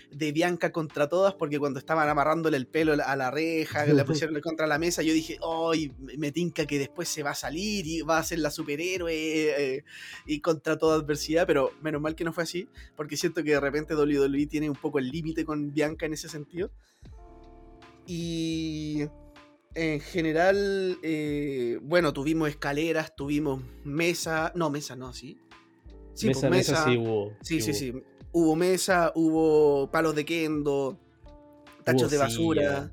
de 0.09 0.31
Bianca 0.31 0.71
contra 0.71 1.07
todas, 1.07 1.35
porque 1.35 1.59
cuando 1.59 1.77
estaban 1.77 2.09
amarrándole 2.09 2.57
el 2.57 2.65
pelo 2.65 2.93
a 2.93 3.15
la 3.15 3.29
reja, 3.29 3.85
la 3.85 4.03
pusieron 4.05 4.41
contra 4.41 4.65
la 4.65 4.79
mesa, 4.79 5.03
yo 5.03 5.13
dije, 5.13 5.37
¡ay! 5.71 5.93
me 6.17 6.31
tinca 6.31 6.65
que 6.65 6.79
después 6.79 7.07
se 7.07 7.21
va 7.21 7.29
a 7.29 7.35
salir 7.35 7.85
y 7.85 8.01
va 8.01 8.17
a 8.17 8.23
ser 8.23 8.39
la 8.39 8.49
superhéroe 8.49 9.13
eh, 9.13 9.83
y 10.25 10.39
contra 10.39 10.75
toda 10.79 10.95
adversidad, 10.95 11.45
pero 11.45 11.71
menos 11.83 12.01
mal 12.01 12.15
que 12.15 12.23
no 12.23 12.33
fue 12.33 12.45
así, 12.45 12.67
porque 12.95 13.15
siento 13.15 13.43
que 13.43 13.51
de 13.51 13.59
repente 13.59 13.93
WWE 13.93 14.47
tiene 14.47 14.71
un 14.71 14.75
poco 14.75 14.97
el 14.97 15.11
límite 15.11 15.45
con 15.45 15.71
Bianca 15.71 16.07
en 16.07 16.13
ese 16.13 16.29
sentido. 16.29 16.71
Y 18.07 19.03
en 19.77 19.99
general, 19.99 20.97
eh, 21.03 21.77
bueno, 21.83 22.11
tuvimos 22.11 22.49
escaleras, 22.49 23.15
tuvimos 23.15 23.61
mesa, 23.83 24.51
no, 24.55 24.71
mesa 24.71 24.95
no, 24.95 25.13
sí. 25.13 25.39
Sí, 26.13 26.27
mesa, 26.27 26.47
pues, 26.47 26.67
mesa, 26.67 26.85
sí 26.85 26.97
hubo. 26.97 27.33
Sí, 27.41 27.61
sí, 27.61 27.73
sí, 27.73 27.93
Hubo 28.31 28.55
mesa, 28.55 29.11
hubo 29.13 29.89
palos 29.91 30.15
de 30.15 30.25
kendo, 30.25 30.99
tachos 31.83 32.09
de 32.09 32.17
basura. 32.17 32.91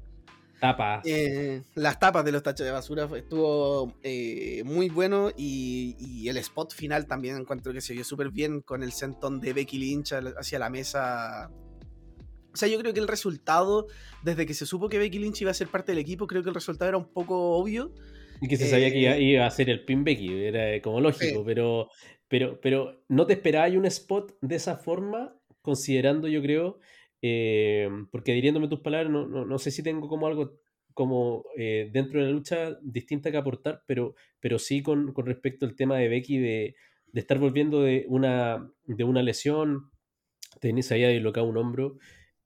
tapas. 0.60 1.02
Eh, 1.06 1.62
las 1.74 1.98
tapas 1.98 2.22
de 2.24 2.32
los 2.32 2.42
tachos 2.42 2.66
de 2.66 2.70
basura 2.70 3.08
estuvo 3.16 3.94
eh, 4.02 4.62
muy 4.66 4.90
bueno 4.90 5.30
y, 5.34 6.28
el 6.28 6.36
spot 6.36 6.74
final 6.74 7.06
también 7.06 7.36
encuentro 7.36 7.72
que 7.72 7.80
se 7.80 7.94
vio 7.94 8.04
súper 8.04 8.30
bien 8.30 8.60
con 8.60 8.82
el 8.82 8.92
sentón 8.92 9.40
de 9.40 9.54
Becky 9.54 9.78
Lynch 9.78 10.12
hacia 10.12 10.58
la 10.58 10.68
mesa 10.68 11.50
o 12.54 12.56
sea, 12.56 12.68
yo 12.68 12.78
creo 12.78 12.94
que 12.94 13.00
el 13.00 13.08
resultado, 13.08 13.88
desde 14.22 14.46
que 14.46 14.54
se 14.54 14.64
supo 14.64 14.88
que 14.88 14.98
Becky 14.98 15.18
Lynch 15.18 15.42
iba 15.42 15.50
a 15.50 15.54
ser 15.54 15.66
parte 15.66 15.90
del 15.90 15.98
equipo, 15.98 16.28
creo 16.28 16.44
que 16.44 16.50
el 16.50 16.54
resultado 16.54 16.88
era 16.88 16.98
un 16.98 17.12
poco 17.12 17.58
obvio. 17.58 17.92
Y 18.40 18.46
que 18.46 18.56
se 18.56 18.70
sabía 18.70 18.92
que 18.92 19.00
iba, 19.00 19.16
eh, 19.16 19.40
a 19.40 19.50
ser 19.50 19.70
el 19.70 19.84
pin 19.84 20.04
Becky, 20.04 20.32
era 20.32 20.80
como 20.80 21.00
lógico, 21.00 21.44
pero, 21.44 21.88
pero, 22.28 22.60
pero 22.60 23.02
no 23.08 23.26
te 23.26 23.32
esperabas 23.32 23.72
un 23.72 23.86
spot 23.86 24.36
de 24.40 24.54
esa 24.54 24.76
forma, 24.76 25.36
considerando, 25.62 26.28
yo 26.28 26.40
creo, 26.42 26.78
eh, 27.22 27.88
porque 28.12 28.32
diriéndome 28.32 28.68
tus 28.68 28.80
palabras, 28.80 29.10
no, 29.10 29.26
no, 29.26 29.58
sé 29.58 29.72
si 29.72 29.82
tengo 29.82 30.08
como 30.08 30.28
algo 30.28 30.60
como 30.92 31.44
eh, 31.58 31.90
dentro 31.92 32.20
de 32.20 32.26
la 32.26 32.32
lucha 32.32 32.78
distinta 32.82 33.32
que 33.32 33.36
aportar, 33.36 33.82
pero, 33.88 34.14
pero 34.38 34.60
sí 34.60 34.80
con, 34.80 35.12
con 35.12 35.26
respecto 35.26 35.66
al 35.66 35.74
tema 35.74 35.98
de 35.98 36.08
Becky 36.08 36.38
de, 36.38 36.76
de 37.08 37.20
estar 37.20 37.40
volviendo 37.40 37.82
de 37.82 38.04
una, 38.08 38.70
de 38.84 39.02
una 39.02 39.24
lesión, 39.24 39.90
se 40.60 40.94
había 40.94 41.08
dislocado 41.08 41.46
un 41.46 41.56
hombro 41.56 41.96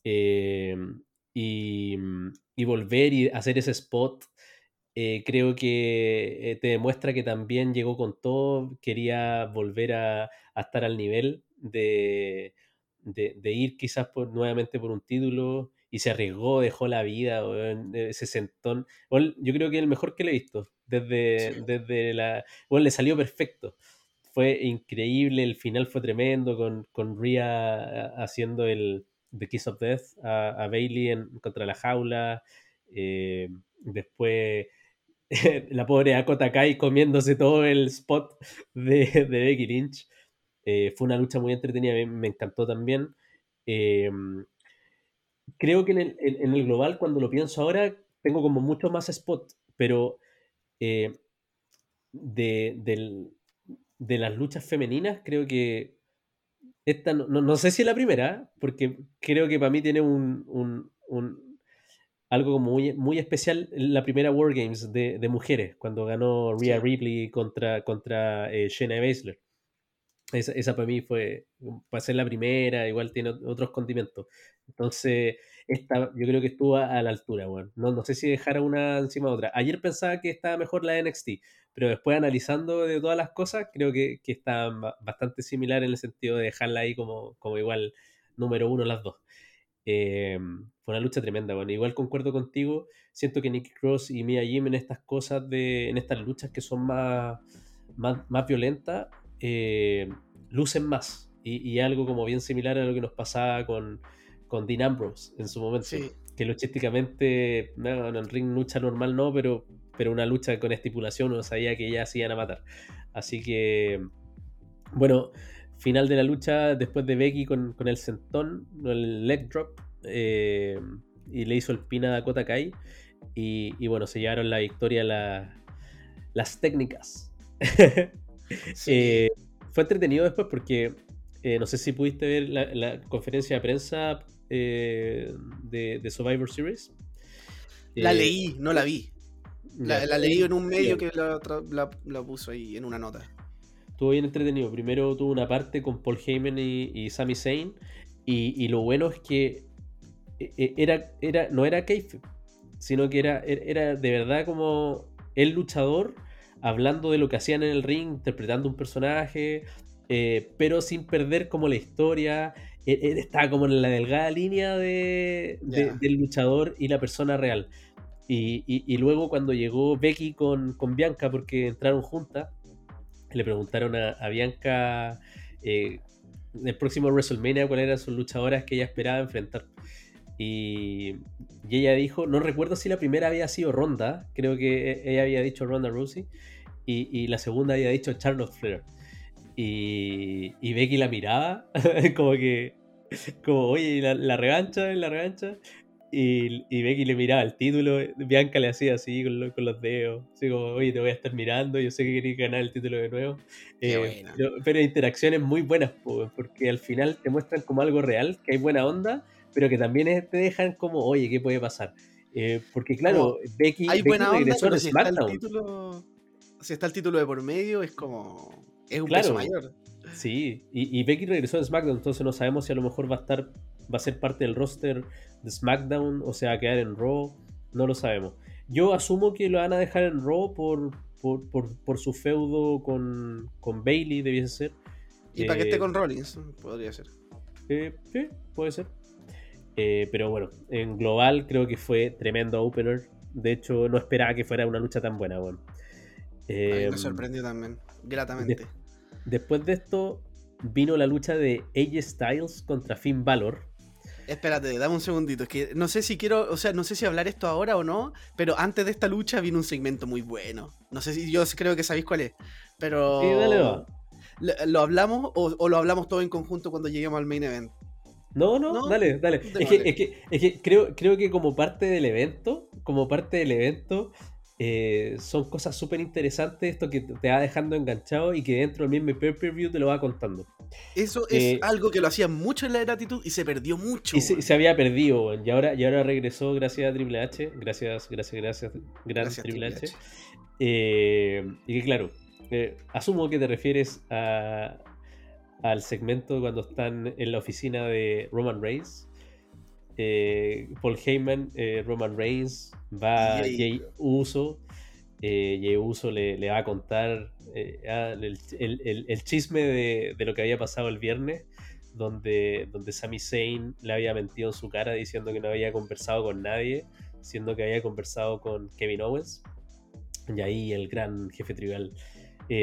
Em, 0.04 1.02
mm, 1.34 2.32
y, 2.56 2.64
volver 2.64 3.12
y 3.12 3.28
hacer 3.28 3.58
ese 3.58 3.70
spot, 3.72 4.24
eh, 4.94 5.22
creo 5.26 5.54
que 5.54 6.50
eh, 6.52 6.56
te 6.56 6.68
demuestra 6.68 7.14
que 7.14 7.22
también 7.22 7.74
llegó 7.74 7.96
con 7.96 8.20
todo, 8.20 8.78
quería 8.82 9.46
volver 9.46 9.92
a, 9.94 10.30
estar 10.56 10.84
al 10.84 10.96
nivel 10.96 11.44
de, 11.56 12.54
de, 13.04 13.52
ir 13.52 13.76
quizás 13.76 14.08
por, 14.08 14.32
nuevamente 14.32 14.80
por 14.80 14.90
un 14.90 15.00
título 15.00 15.72
y 15.90 16.00
se 16.00 16.10
arriesgó, 16.10 16.60
dejó 16.60 16.88
la 16.88 17.02
vida, 17.02 17.42
ese 17.94 18.26
sentón. 18.26 18.86
yo 19.10 19.52
creo 19.54 19.70
que 19.70 19.76
es 19.78 19.82
el 19.82 19.88
mejor 19.88 20.14
que 20.16 20.24
le 20.24 20.30
he 20.30 20.34
visto 20.34 20.70
desde, 20.86 21.62
desde 21.66 22.14
la... 22.14 22.44
Bueno, 22.68 22.84
le 22.84 22.90
salió 22.90 23.16
perfecto. 23.16 23.76
Fue 24.32 24.58
increíble, 24.62 25.42
el 25.44 25.56
final 25.56 25.86
fue 25.86 26.00
tremendo 26.00 26.56
con, 26.56 26.86
con 26.92 27.20
Ria 27.20 28.06
haciendo 28.22 28.66
el, 28.66 29.06
The 29.36 29.48
Kiss 29.48 29.66
of 29.66 29.78
Death 29.78 30.18
a, 30.22 30.68
Bailey 30.70 31.08
en, 31.08 31.38
contra 31.40 31.66
la 31.66 31.74
jaula. 31.74 32.42
Eh, 32.94 33.48
después 33.80 34.66
la 35.70 35.86
pobre 35.86 36.14
Akota 36.14 36.50
Kai 36.52 36.78
comiéndose 36.78 37.36
todo 37.36 37.64
el 37.64 37.86
spot 37.88 38.36
de, 38.74 39.26
Becky 39.28 39.66
Lynch. 39.66 40.08
Eh, 40.64 40.94
fue 40.96 41.06
una 41.06 41.16
lucha 41.16 41.40
muy 41.40 41.52
entretenida, 41.52 41.94
me, 42.06 42.28
encantó 42.28 42.66
también. 42.66 43.14
Eh, 43.66 44.10
creo 45.58 45.84
que 45.84 45.92
en 45.92 45.98
el, 45.98 46.16
en 46.20 46.54
el, 46.54 46.64
global, 46.64 46.98
cuando 46.98 47.20
lo 47.20 47.30
pienso 47.30 47.62
ahora, 47.62 47.94
tengo 48.22 48.42
como 48.42 48.60
mucho 48.60 48.90
más 48.90 49.08
spot, 49.08 49.52
pero 49.76 50.18
de, 50.80 51.14
de 53.98 54.18
las 54.18 54.36
luchas 54.36 54.64
femeninas, 54.64 55.20
creo 55.24 55.46
que 55.46 55.97
esta 56.90 57.12
no, 57.12 57.56
sé 57.56 57.70
si 57.70 57.82
es 57.82 57.86
la 57.86 57.94
primera, 57.94 58.50
porque 58.60 58.98
creo 59.20 59.46
que 59.46 59.58
para 59.58 59.70
mí 59.70 59.82
tiene 59.82 60.00
un, 60.00 60.90
algo 62.30 62.52
como 62.52 62.70
muy, 62.72 62.94
muy 62.94 63.18
especial 63.18 63.68
la 63.72 64.02
primera 64.02 64.30
Wargames 64.30 64.92
de, 64.92 65.18
de 65.18 65.28
mujeres, 65.28 65.76
cuando 65.76 66.06
ganó 66.06 66.54
Rhea 66.58 66.80
Ripley 66.80 67.30
contra, 67.30 67.82
contra 67.82 68.52
eh, 68.52 68.68
Shayna 68.68 69.00
Baszler. 69.00 69.38
Esa, 70.32 70.52
esa, 70.52 70.76
para 70.76 70.86
mí 70.86 71.00
fue, 71.00 71.46
para 71.90 72.00
ser 72.00 72.16
la 72.16 72.24
primera, 72.24 72.86
igual 72.86 73.12
tiene 73.12 73.30
otros 73.30 73.70
condimentos. 73.70 74.26
Entonces, 74.66 75.36
esta 75.66 76.10
yo 76.14 76.26
creo 76.26 76.40
que 76.40 76.48
estuvo 76.48 76.76
a, 76.76 77.02
la 77.02 77.10
altura, 77.10 77.46
bueno. 77.46 77.70
No, 77.76 77.92
no 77.92 78.04
sé 78.04 78.14
si 78.14 78.30
dejar 78.30 78.60
una 78.60 78.98
encima 78.98 79.28
de 79.28 79.34
otra. 79.34 79.52
Ayer 79.54 79.80
pensaba 79.80 80.20
que 80.20 80.30
estaba 80.30 80.56
mejor 80.56 80.84
la 80.84 81.02
NXT, 81.02 81.28
pero 81.78 81.90
después 81.90 82.16
analizando 82.16 82.86
de 82.86 83.00
todas 83.00 83.16
las 83.16 83.30
cosas, 83.30 83.68
creo 83.72 83.92
que, 83.92 84.20
que 84.24 84.32
está 84.32 84.68
bastante 85.00 85.42
similar 85.42 85.84
en 85.84 85.90
el 85.90 85.96
sentido 85.96 86.36
de 86.36 86.46
dejarla 86.46 86.80
ahí 86.80 86.96
como, 86.96 87.36
como 87.38 87.56
igual 87.56 87.94
número 88.36 88.68
uno 88.68 88.84
las 88.84 89.00
dos. 89.04 89.14
Eh, 89.86 90.40
fue 90.82 90.94
una 90.94 91.00
lucha 91.00 91.20
tremenda, 91.20 91.54
bueno. 91.54 91.70
Igual 91.70 91.94
concuerdo 91.94 92.32
contigo, 92.32 92.88
siento 93.12 93.40
que 93.40 93.50
Nicky 93.50 93.70
Cross 93.70 94.10
y 94.10 94.24
Mia 94.24 94.42
Jim 94.42 94.66
en 94.66 94.74
estas 94.74 94.98
cosas, 94.98 95.48
de, 95.48 95.88
en 95.88 95.98
estas 95.98 96.18
luchas 96.18 96.50
que 96.50 96.60
son 96.60 96.84
más, 96.84 97.38
más, 97.96 98.46
violentas, 98.48 99.06
eh, 99.38 100.08
lucen 100.50 100.84
más. 100.84 101.30
Y, 101.44 101.68
y 101.70 101.78
algo 101.78 102.06
como 102.06 102.24
bien 102.24 102.40
similar 102.40 102.76
a 102.76 102.84
lo 102.84 102.92
que 102.92 103.00
nos 103.00 103.12
pasaba 103.12 103.64
con 103.64 104.00
con 104.48 104.66
Dean 104.66 104.82
Ambrose 104.82 105.32
en 105.38 105.46
su 105.46 105.60
momento. 105.60 105.96
Que 106.36 106.44
luchísticamente, 106.44 107.72
no, 107.76 108.08
en 108.08 108.16
el 108.16 108.28
ring 108.28 108.54
lucha 108.54 108.80
normal 108.80 109.14
no, 109.14 109.32
pero, 109.32 109.64
pero 109.98 110.12
una 110.12 110.24
lucha 110.24 110.58
con 110.58 110.72
estipulación 110.72 111.32
uno 111.32 111.42
sabía 111.42 111.76
que 111.76 111.90
ya 111.90 112.06
se 112.06 112.20
iban 112.20 112.32
a 112.32 112.36
matar. 112.36 112.62
Así 113.12 113.42
que, 113.42 114.00
bueno, 114.92 115.32
final 115.76 116.08
de 116.08 116.16
la 116.16 116.22
lucha 116.22 116.74
después 116.74 117.04
de 117.04 117.16
Becky 117.16 117.44
con, 117.44 117.74
el 117.84 117.96
sentón, 117.98 118.66
el 118.84 119.26
leg 119.26 119.48
drop, 119.50 119.78
eh, 120.04 120.80
y 121.30 121.44
le 121.44 121.56
hizo 121.56 121.72
el 121.72 121.80
pin 121.80 122.06
a 122.06 122.12
Dakota 122.12 122.46
Kai. 122.46 122.72
Y, 123.34 123.86
bueno, 123.86 124.06
se 124.06 124.18
llevaron 124.18 124.50
la 124.50 124.58
victoria 124.58 125.04
las 126.32 126.60
técnicas. 126.60 127.32
Eh, 128.86 129.28
fue 129.72 129.82
entretenido 129.82 130.24
después 130.24 130.46
porque 130.48 130.94
eh, 131.42 131.58
no 131.58 131.66
sé 131.66 131.76
si 131.76 131.92
pudiste 131.92 132.26
ver 132.26 132.48
la 132.48 132.98
conferencia 133.02 133.56
de 133.56 133.60
prensa 133.60 134.24
eh, 134.50 135.34
de, 135.62 136.10
Survivor 136.10 136.50
Series. 136.50 136.92
La 137.94 138.12
leí, 138.12 138.56
no 138.58 138.72
la 138.72 138.84
vi. 138.84 139.10
La, 139.78 140.18
leí 140.18 140.42
en 140.42 140.52
un 140.52 140.66
medio 140.66 140.98
que 140.98 141.10
la, 141.14 142.24
puso 142.24 142.50
ahí 142.50 142.76
en 142.76 142.84
una 142.84 142.98
nota. 142.98 143.22
Estuvo 143.88 144.10
bien 144.10 144.24
entretenido. 144.24 144.70
Primero 144.70 145.16
tuvo 145.16 145.30
una 145.30 145.46
parte 145.46 145.82
con 145.82 146.02
Paul 146.02 146.18
Heyman 146.24 146.58
y, 146.58 146.90
y 146.94 147.10
Sami 147.10 147.34
Zayn. 147.34 147.74
Y, 148.24 148.68
lo 148.68 148.82
bueno 148.82 149.08
es 149.08 149.20
que 149.20 149.64
e, 150.38 150.52
e, 150.56 150.74
era, 150.76 151.12
era, 151.22 151.48
no 151.50 151.64
era 151.64 151.86
Keith, 151.86 152.16
sino 152.78 153.08
que 153.08 153.20
era, 153.20 153.38
era 153.40 153.96
de 153.96 154.10
verdad 154.10 154.44
como 154.44 155.06
el 155.34 155.50
luchador 155.50 156.14
hablando 156.60 157.10
de 157.10 157.18
lo 157.18 157.28
que 157.28 157.36
hacían 157.36 157.62
en 157.62 157.70
el 157.70 157.82
ring, 157.82 158.08
interpretando 158.14 158.68
un 158.68 158.74
personaje, 158.74 159.64
eh, 160.10 160.52
pero 160.58 160.82
sin 160.82 161.06
perder 161.06 161.48
como 161.48 161.68
la 161.68 161.76
historia 161.76 162.54
estaba 162.86 163.50
como 163.50 163.66
en 163.66 163.82
la 163.82 163.88
delgada 163.88 164.30
línea 164.30 164.76
de, 164.76 165.58
del 165.62 166.14
luchador 166.14 166.74
y 166.78 166.88
la 166.88 166.98
persona 166.98 167.36
real. 167.36 167.68
Y, 168.30 168.96
luego 168.98 169.30
cuando 169.30 169.54
llegó 169.54 169.96
Becky 169.96 170.34
con, 170.34 170.74
con 170.74 170.96
Bianca, 170.96 171.30
porque 171.30 171.68
entraron 171.68 172.02
juntas, 172.02 172.50
le 173.32 173.42
preguntaron 173.42 173.96
a, 173.96 174.28
Bianca 174.28 175.18
eh, 175.62 176.00
el 176.64 176.76
próximo 176.76 177.08
WrestleMania 177.08 177.66
cuáles 177.66 177.86
eran 177.86 177.98
sus 177.98 178.14
luchadoras 178.14 178.64
que 178.64 178.74
ella 178.74 178.84
esperaba 178.84 179.18
enfrentar. 179.20 179.64
Y, 180.38 181.16
ella 181.70 181.94
dijo, 181.94 182.26
no 182.26 182.40
recuerdo 182.40 182.76
si 182.76 182.88
la 182.88 182.98
primera 182.98 183.28
había 183.28 183.48
sido 183.48 183.72
Ronda, 183.72 184.26
creo 184.34 184.56
que 184.56 185.02
ella 185.04 185.22
había 185.22 185.42
dicho 185.42 185.66
Ronda 185.66 185.88
Rousey, 185.88 186.26
y, 186.86 187.26
la 187.26 187.36
segunda 187.36 187.74
había 187.74 187.90
dicho 187.90 188.14
Charlotte 188.14 188.52
Flair. 188.52 188.82
Y, 189.56 190.54
y 190.60 190.72
Becky 190.72 190.96
la 190.96 191.08
miraba, 191.08 191.66
como 192.16 192.32
que, 192.32 192.74
como, 193.44 193.68
oye, 193.68 194.00
la, 194.00 194.14
la 194.14 194.36
revancha, 194.36 194.86
la 194.94 195.10
revancha. 195.10 195.58
Y, 196.10 196.64
y, 196.70 196.82
Becky 196.82 197.04
le 197.04 197.14
miraba 197.14 197.42
el 197.42 197.54
título, 197.54 197.98
Bianca 198.16 198.58
le 198.58 198.68
hacía 198.68 198.94
así 198.94 199.24
con, 199.24 199.50
con, 199.50 199.64
los 199.66 199.80
dedos, 199.82 200.24
así 200.32 200.48
como, 200.48 200.64
oye, 200.64 200.90
te 200.90 201.00
voy 201.00 201.10
a 201.10 201.12
estar 201.12 201.34
mirando, 201.34 201.78
yo 201.78 201.90
sé 201.90 202.02
que 202.02 202.14
querías 202.14 202.38
ganar 202.38 202.60
el 202.60 202.72
título 202.72 202.96
de 202.96 203.10
nuevo. 203.10 203.36
Eh, 203.82 204.24
pero, 204.34 204.52
pero, 204.64 204.80
interacciones 204.80 205.40
muy 205.40 205.60
buenas, 205.60 205.92
porque 206.34 206.70
al 206.70 206.78
final 206.78 207.18
te 207.22 207.28
muestran 207.28 207.60
como 207.60 207.82
algo 207.82 208.00
real, 208.00 208.40
que 208.42 208.52
hay 208.52 208.58
buena 208.58 208.86
onda, 208.86 209.26
pero 209.52 209.68
que 209.68 209.76
también 209.76 210.26
te 210.30 210.36
dejan 210.38 210.72
como, 210.72 211.04
oye, 211.04 211.28
¿qué 211.28 211.40
puede 211.40 211.60
pasar? 211.60 211.94
Eh, 212.34 212.62
porque 212.72 212.96
claro, 212.96 213.38
Becky, 213.58 213.86
hay 213.88 214.00
buena 214.00 214.30
onda, 214.30 214.56
pero 214.58 214.78
si 214.78 214.88
está, 214.88 215.08
el 215.08 215.16
título, 215.30 216.04
si 216.60 216.72
está 216.72 216.86
el 216.86 216.92
título 216.94 217.18
de 217.18 217.26
por 217.26 217.42
medio, 217.42 217.82
es 217.82 217.92
como, 217.92 218.64
es 218.88 219.00
un 219.00 219.08
peso 219.10 219.34
mayor. 219.34 219.74
Sí, 220.14 220.64
y, 220.72 220.98
y 220.98 221.04
Becky 221.04 221.26
regresó 221.26 221.58
a 221.58 221.64
SmackDown, 221.64 221.98
entonces 221.98 222.24
no 222.24 222.32
sabemos 222.32 222.64
si 222.64 222.72
a 222.72 222.74
lo 222.74 222.82
mejor 222.82 223.10
va 223.10 223.16
a 223.16 223.20
estar 223.20 223.52
va 223.92 223.96
a 223.96 224.00
ser 224.00 224.20
parte 224.20 224.44
del 224.44 224.54
roster 224.54 225.04
de 225.42 225.50
SmackDown 225.50 226.22
o 226.24 226.32
sea, 226.32 226.50
va 226.50 226.56
a 226.56 226.60
quedar 226.60 226.78
en 226.78 226.96
Raw, 226.96 227.34
no 227.72 227.86
lo 227.86 227.94
sabemos. 227.94 228.34
Yo 228.68 228.92
asumo 228.92 229.32
que 229.32 229.48
lo 229.48 229.58
van 229.58 229.72
a 229.72 229.78
dejar 229.78 230.04
en 230.04 230.20
Raw 230.20 230.52
por, 230.54 230.92
por, 231.20 231.98
su 231.98 232.12
feudo 232.12 232.82
con, 232.82 233.50
con 233.60 233.82
Bailey, 233.84 234.22
debiese 234.22 234.48
ser. 234.48 234.72
Y 235.34 235.44
para 235.44 235.58
que 235.58 235.64
esté 235.64 235.76
eh, 235.76 235.78
con 235.78 235.94
Rollins, 235.94 236.38
podría 236.60 236.92
ser. 236.92 237.06
Eh, 237.68 237.94
sí, 238.12 238.28
puede 238.54 238.72
ser. 238.72 238.86
Eh, 239.76 240.08
pero 240.10 240.30
bueno, 240.30 240.50
en 240.68 240.98
global 240.98 241.46
creo 241.46 241.66
que 241.66 241.76
fue 241.76 242.10
tremendo 242.10 242.62
opener. 242.62 243.08
De 243.32 243.52
hecho, 243.52 243.88
no 243.88 243.98
esperaba 243.98 244.34
que 244.34 244.44
fuera 244.44 244.66
una 244.66 244.78
lucha 244.78 245.00
tan 245.00 245.18
buena. 245.18 245.38
Bueno. 245.38 245.60
me 246.48 246.96
sorprendió 246.96 247.42
también, 247.42 247.78
gratamente. 248.02 248.66
después 249.24 249.64
de 249.64 249.74
esto, 249.74 250.20
vino 250.62 250.96
la 250.96 251.06
lucha 251.06 251.36
de 251.36 251.64
AJ 251.76 252.02
Styles 252.02 252.62
contra 252.62 252.96
Finn 252.96 253.24
Balor. 253.24 253.67
Espérate, 254.28 254.78
dame 254.78 254.94
un 254.94 255.00
segundito. 255.00 255.44
Es 255.44 255.48
que 255.48 255.70
no 255.74 255.88
sé 255.88 256.02
si 256.02 256.18
quiero, 256.18 256.50
o 256.50 256.56
sea, 256.56 256.74
no 256.74 256.84
sé 256.84 256.94
si 256.94 257.06
hablar 257.06 257.28
esto 257.28 257.46
ahora 257.46 257.76
o 257.76 257.82
no, 257.82 258.12
pero 258.36 258.58
antes 258.58 258.84
de 258.84 258.90
esta 258.90 259.08
lucha 259.08 259.40
vino 259.40 259.56
un 259.56 259.64
segmento 259.64 260.06
muy 260.06 260.20
bueno. 260.20 260.70
No 260.90 261.00
sé 261.00 261.14
si 261.14 261.32
yo 261.32 261.42
creo 261.56 261.74
que 261.74 261.82
sabéis 261.82 262.04
cuál 262.04 262.20
es. 262.20 262.32
Pero. 262.78 263.22
Sí, 263.22 263.28
dale, 263.30 263.58
va. 263.58 263.86
¿Lo, 264.66 264.80
hablamos 264.80 265.32
o, 265.34 265.68
lo 265.68 265.76
hablamos 265.76 266.08
todo 266.08 266.20
en 266.20 266.28
conjunto 266.28 266.70
cuando 266.70 266.88
lleguemos 266.88 267.18
al 267.18 267.26
main 267.26 267.42
event? 267.42 267.72
No, 268.34 268.58
no, 268.58 268.86
dale, 268.86 269.18
dale. 269.18 269.40
Es 269.58 269.68
que, 269.68 269.82
es 269.84 269.94
que, 269.96 270.22
es 270.30 270.40
que, 270.40 270.60
creo, 270.62 270.94
creo 270.94 271.16
que 271.16 271.30
como 271.30 271.56
parte 271.56 271.86
del 271.86 272.04
evento, 272.04 272.68
como 272.84 273.08
parte 273.08 273.38
del 273.38 273.52
evento, 273.52 274.12
eh, 274.60 275.16
son 275.20 275.48
cosas 275.48 275.76
súper 275.76 276.00
interesantes 276.00 276.70
esto 276.72 276.90
que 276.90 277.00
te 277.00 277.30
va 277.30 277.38
dejando 277.38 277.76
enganchado 277.76 278.34
y 278.34 278.42
que 278.42 278.56
dentro 278.56 278.88
del 278.88 279.00
mismo 279.00 279.18
pay-per-view 279.18 279.70
te 279.70 279.78
lo 279.78 279.86
va 279.86 280.00
contando. 280.00 280.46
Eso 280.96 281.28
es 281.28 281.42
eh, 281.42 281.58
algo 281.62 281.92
que 281.92 282.00
lo 282.00 282.08
hacía 282.08 282.26
mucho 282.26 282.66
en 282.66 282.72
la 282.72 282.80
gratitud 282.80 283.22
y 283.24 283.30
se 283.30 283.44
perdió 283.44 283.78
mucho. 283.78 284.16
Y 284.16 284.20
se, 284.20 284.54
había 284.54 284.74
perdido, 284.74 285.34
y 285.34 285.50
ahora, 285.50 285.74
y 285.74 285.84
ahora 285.84 286.02
regresó 286.02 286.54
gracias 286.54 286.90
a 286.90 286.94
Triple 286.94 287.20
H. 287.20 287.52
Gracias, 287.54 288.08
gracias, 288.10 288.42
gracias, 288.42 288.72
gran 289.04 289.32
Triple 289.32 289.66
H. 289.66 289.86
Eh, 290.58 291.48
y 291.68 291.78
que 291.78 291.84
claro, 291.84 292.10
asumo 292.92 293.30
que 293.30 293.38
te 293.38 293.46
refieres 293.46 294.02
a, 294.10 294.76
al 295.62 295.82
segmento 295.82 296.40
cuando 296.40 296.62
están 296.62 297.14
en 297.16 297.32
la 297.32 297.38
oficina 297.38 297.86
de 297.86 298.28
Roman 298.32 298.60
Reigns 298.60 299.07
eh, 300.00 300.68
Paul 300.80 300.96
Heyman, 301.04 301.50
eh, 301.56 301.82
Roman 301.84 302.16
Reigns, 302.16 302.72
va 302.90 303.38
Jay 303.38 303.82
Uso. 303.98 304.60
Eh, 305.20 305.58
Jay 305.60 305.76
Uso 305.76 306.12
le, 306.12 306.48
va 306.48 306.58
a 306.58 306.64
contar 306.64 307.32
ah, 307.88 308.14
el, 308.20 308.38
chisme 309.24 309.60
de, 309.60 310.14
lo 310.18 310.34
que 310.34 310.42
había 310.42 310.56
pasado 310.56 310.88
el 310.88 310.98
viernes, 310.98 311.44
donde, 311.94 312.68
donde 312.70 312.92
Sami 312.92 313.18
Zayn 313.18 313.74
le 313.82 313.92
había 313.92 314.14
mentido 314.14 314.50
en 314.50 314.52
su 314.52 314.68
cara 314.68 314.92
diciendo 314.92 315.32
que 315.32 315.40
no 315.40 315.48
había 315.48 315.72
conversado 315.72 316.22
con 316.22 316.42
nadie, 316.42 316.84
siendo 317.20 317.56
que 317.56 317.64
había 317.64 317.82
conversado 317.82 318.40
con 318.40 318.70
Kevin 318.76 319.02
Owens. 319.02 319.42
Y 320.32 320.40
ahí 320.42 320.72
el 320.72 320.86
gran 320.86 321.28
jefe 321.30 321.54
tribal 321.54 321.92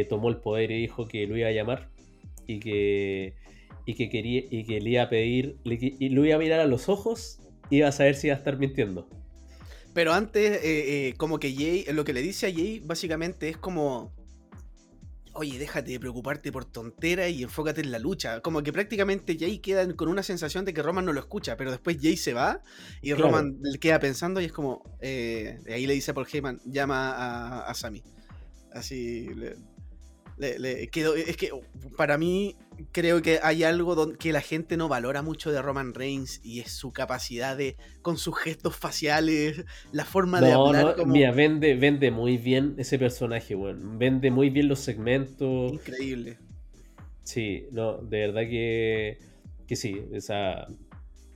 tomó 0.07 0.29
el 0.29 0.37
poder 0.37 0.71
y 0.71 0.79
dijo 0.79 1.07
que 1.07 1.27
lo 1.27 1.37
iba 1.37 1.49
a 1.49 1.51
llamar 1.51 1.89
y 2.47 2.59
que 2.59 3.33
y 3.85 3.93
que 3.95 4.09
quería 4.09 4.43
y 4.49 4.65
que 4.65 4.79
le 4.81 4.89
iba 4.91 5.03
a 5.03 5.09
pedir 5.09 5.57
y 5.63 6.09
lo 6.09 6.25
iba 6.25 6.35
a 6.35 6.39
mirar 6.39 6.59
a 6.59 6.65
los 6.65 6.89
ojos 6.89 7.39
y 7.69 7.77
iba 7.77 7.87
a 7.87 7.91
saber 7.91 8.15
si 8.15 8.27
iba 8.27 8.35
a 8.35 8.39
estar 8.39 8.57
mintiendo. 8.57 9.07
Pero 9.93 10.13
antes, 10.13 10.63
eh, 10.63 11.07
eh, 11.07 11.13
como 11.15 11.39
que 11.39 11.53
Jay, 11.53 11.85
lo 11.93 12.03
que 12.03 12.13
le 12.13 12.21
dice 12.21 12.47
a 12.47 12.51
Jay 12.51 12.81
básicamente 12.83 13.47
es 13.47 13.57
como, 13.57 14.13
oye, 15.33 15.57
déjate 15.57 15.91
de 15.91 15.99
preocuparte 15.99 16.51
por 16.51 16.65
tonteras 16.65 17.29
y 17.29 17.43
enfócate 17.43 17.79
en 17.79 17.91
la 17.91 17.99
lucha. 17.99 18.41
Como 18.41 18.61
que 18.61 18.73
prácticamente 18.73 19.37
Jay 19.39 19.59
queda 19.59 19.87
con 19.95 20.09
una 20.09 20.21
sensación 20.21 20.65
de 20.65 20.73
que 20.73 20.81
Roman 20.81 21.05
no 21.05 21.13
lo 21.13 21.21
escucha, 21.21 21.55
pero 21.55 21.71
después 21.71 21.97
Jay 22.01 22.17
se 22.17 22.33
va 22.33 22.61
y 23.01 23.13
Roman 23.13 23.57
queda 23.79 23.99
pensando 23.99 24.41
y 24.41 24.45
es 24.45 24.51
como, 24.51 24.83
eh, 24.99 25.59
ahí 25.67 25.87
le 25.87 25.93
dice 25.93 26.11
a 26.11 26.13
Paul 26.13 26.27
Heyman, 26.29 26.59
llama 26.65 27.11
a, 27.11 27.69
a 27.69 27.73
Sammy. 27.73 28.03
Así, 28.73 29.29
le, 29.33 29.55
quedó, 30.91 31.15
es 31.15 31.37
que 31.37 31.51
para 31.97 32.17
mí 32.17 32.55
creo 32.91 33.21
que 33.21 33.39
hay 33.41 33.63
algo 33.63 34.13
que 34.13 34.33
la 34.33 34.41
gente 34.41 34.77
no 34.77 34.87
valora 34.87 35.21
mucho 35.21 35.51
de 35.51 35.61
Roman 35.61 35.93
Reigns 35.93 36.41
y 36.43 36.59
es 36.59 36.71
su 36.71 36.91
capacidad 36.91 37.55
de, 37.55 37.77
con 38.01 38.17
sus 38.17 38.37
gestos 38.37 38.75
faciales, 38.75 39.65
la 39.91 40.05
forma 40.05 40.41
de 40.41 40.51
hablar. 40.51 40.97
No, 40.97 41.05
Mira, 41.05 41.31
vende, 41.31 41.75
vende 41.75 42.11
muy 42.11 42.37
bien 42.37 42.75
ese 42.77 42.99
personaje, 42.99 43.55
bueno. 43.55 43.97
Vende 43.97 44.31
muy 44.31 44.49
bien 44.49 44.67
los 44.67 44.79
segmentos. 44.79 45.71
Increíble. 45.71 46.37
Sí, 47.23 47.67
no, 47.71 47.97
de 47.97 48.19
verdad 48.19 48.41
que, 48.41 49.19
que 49.67 49.75
sí. 49.75 49.99
O 50.15 50.21
sea, 50.21 50.67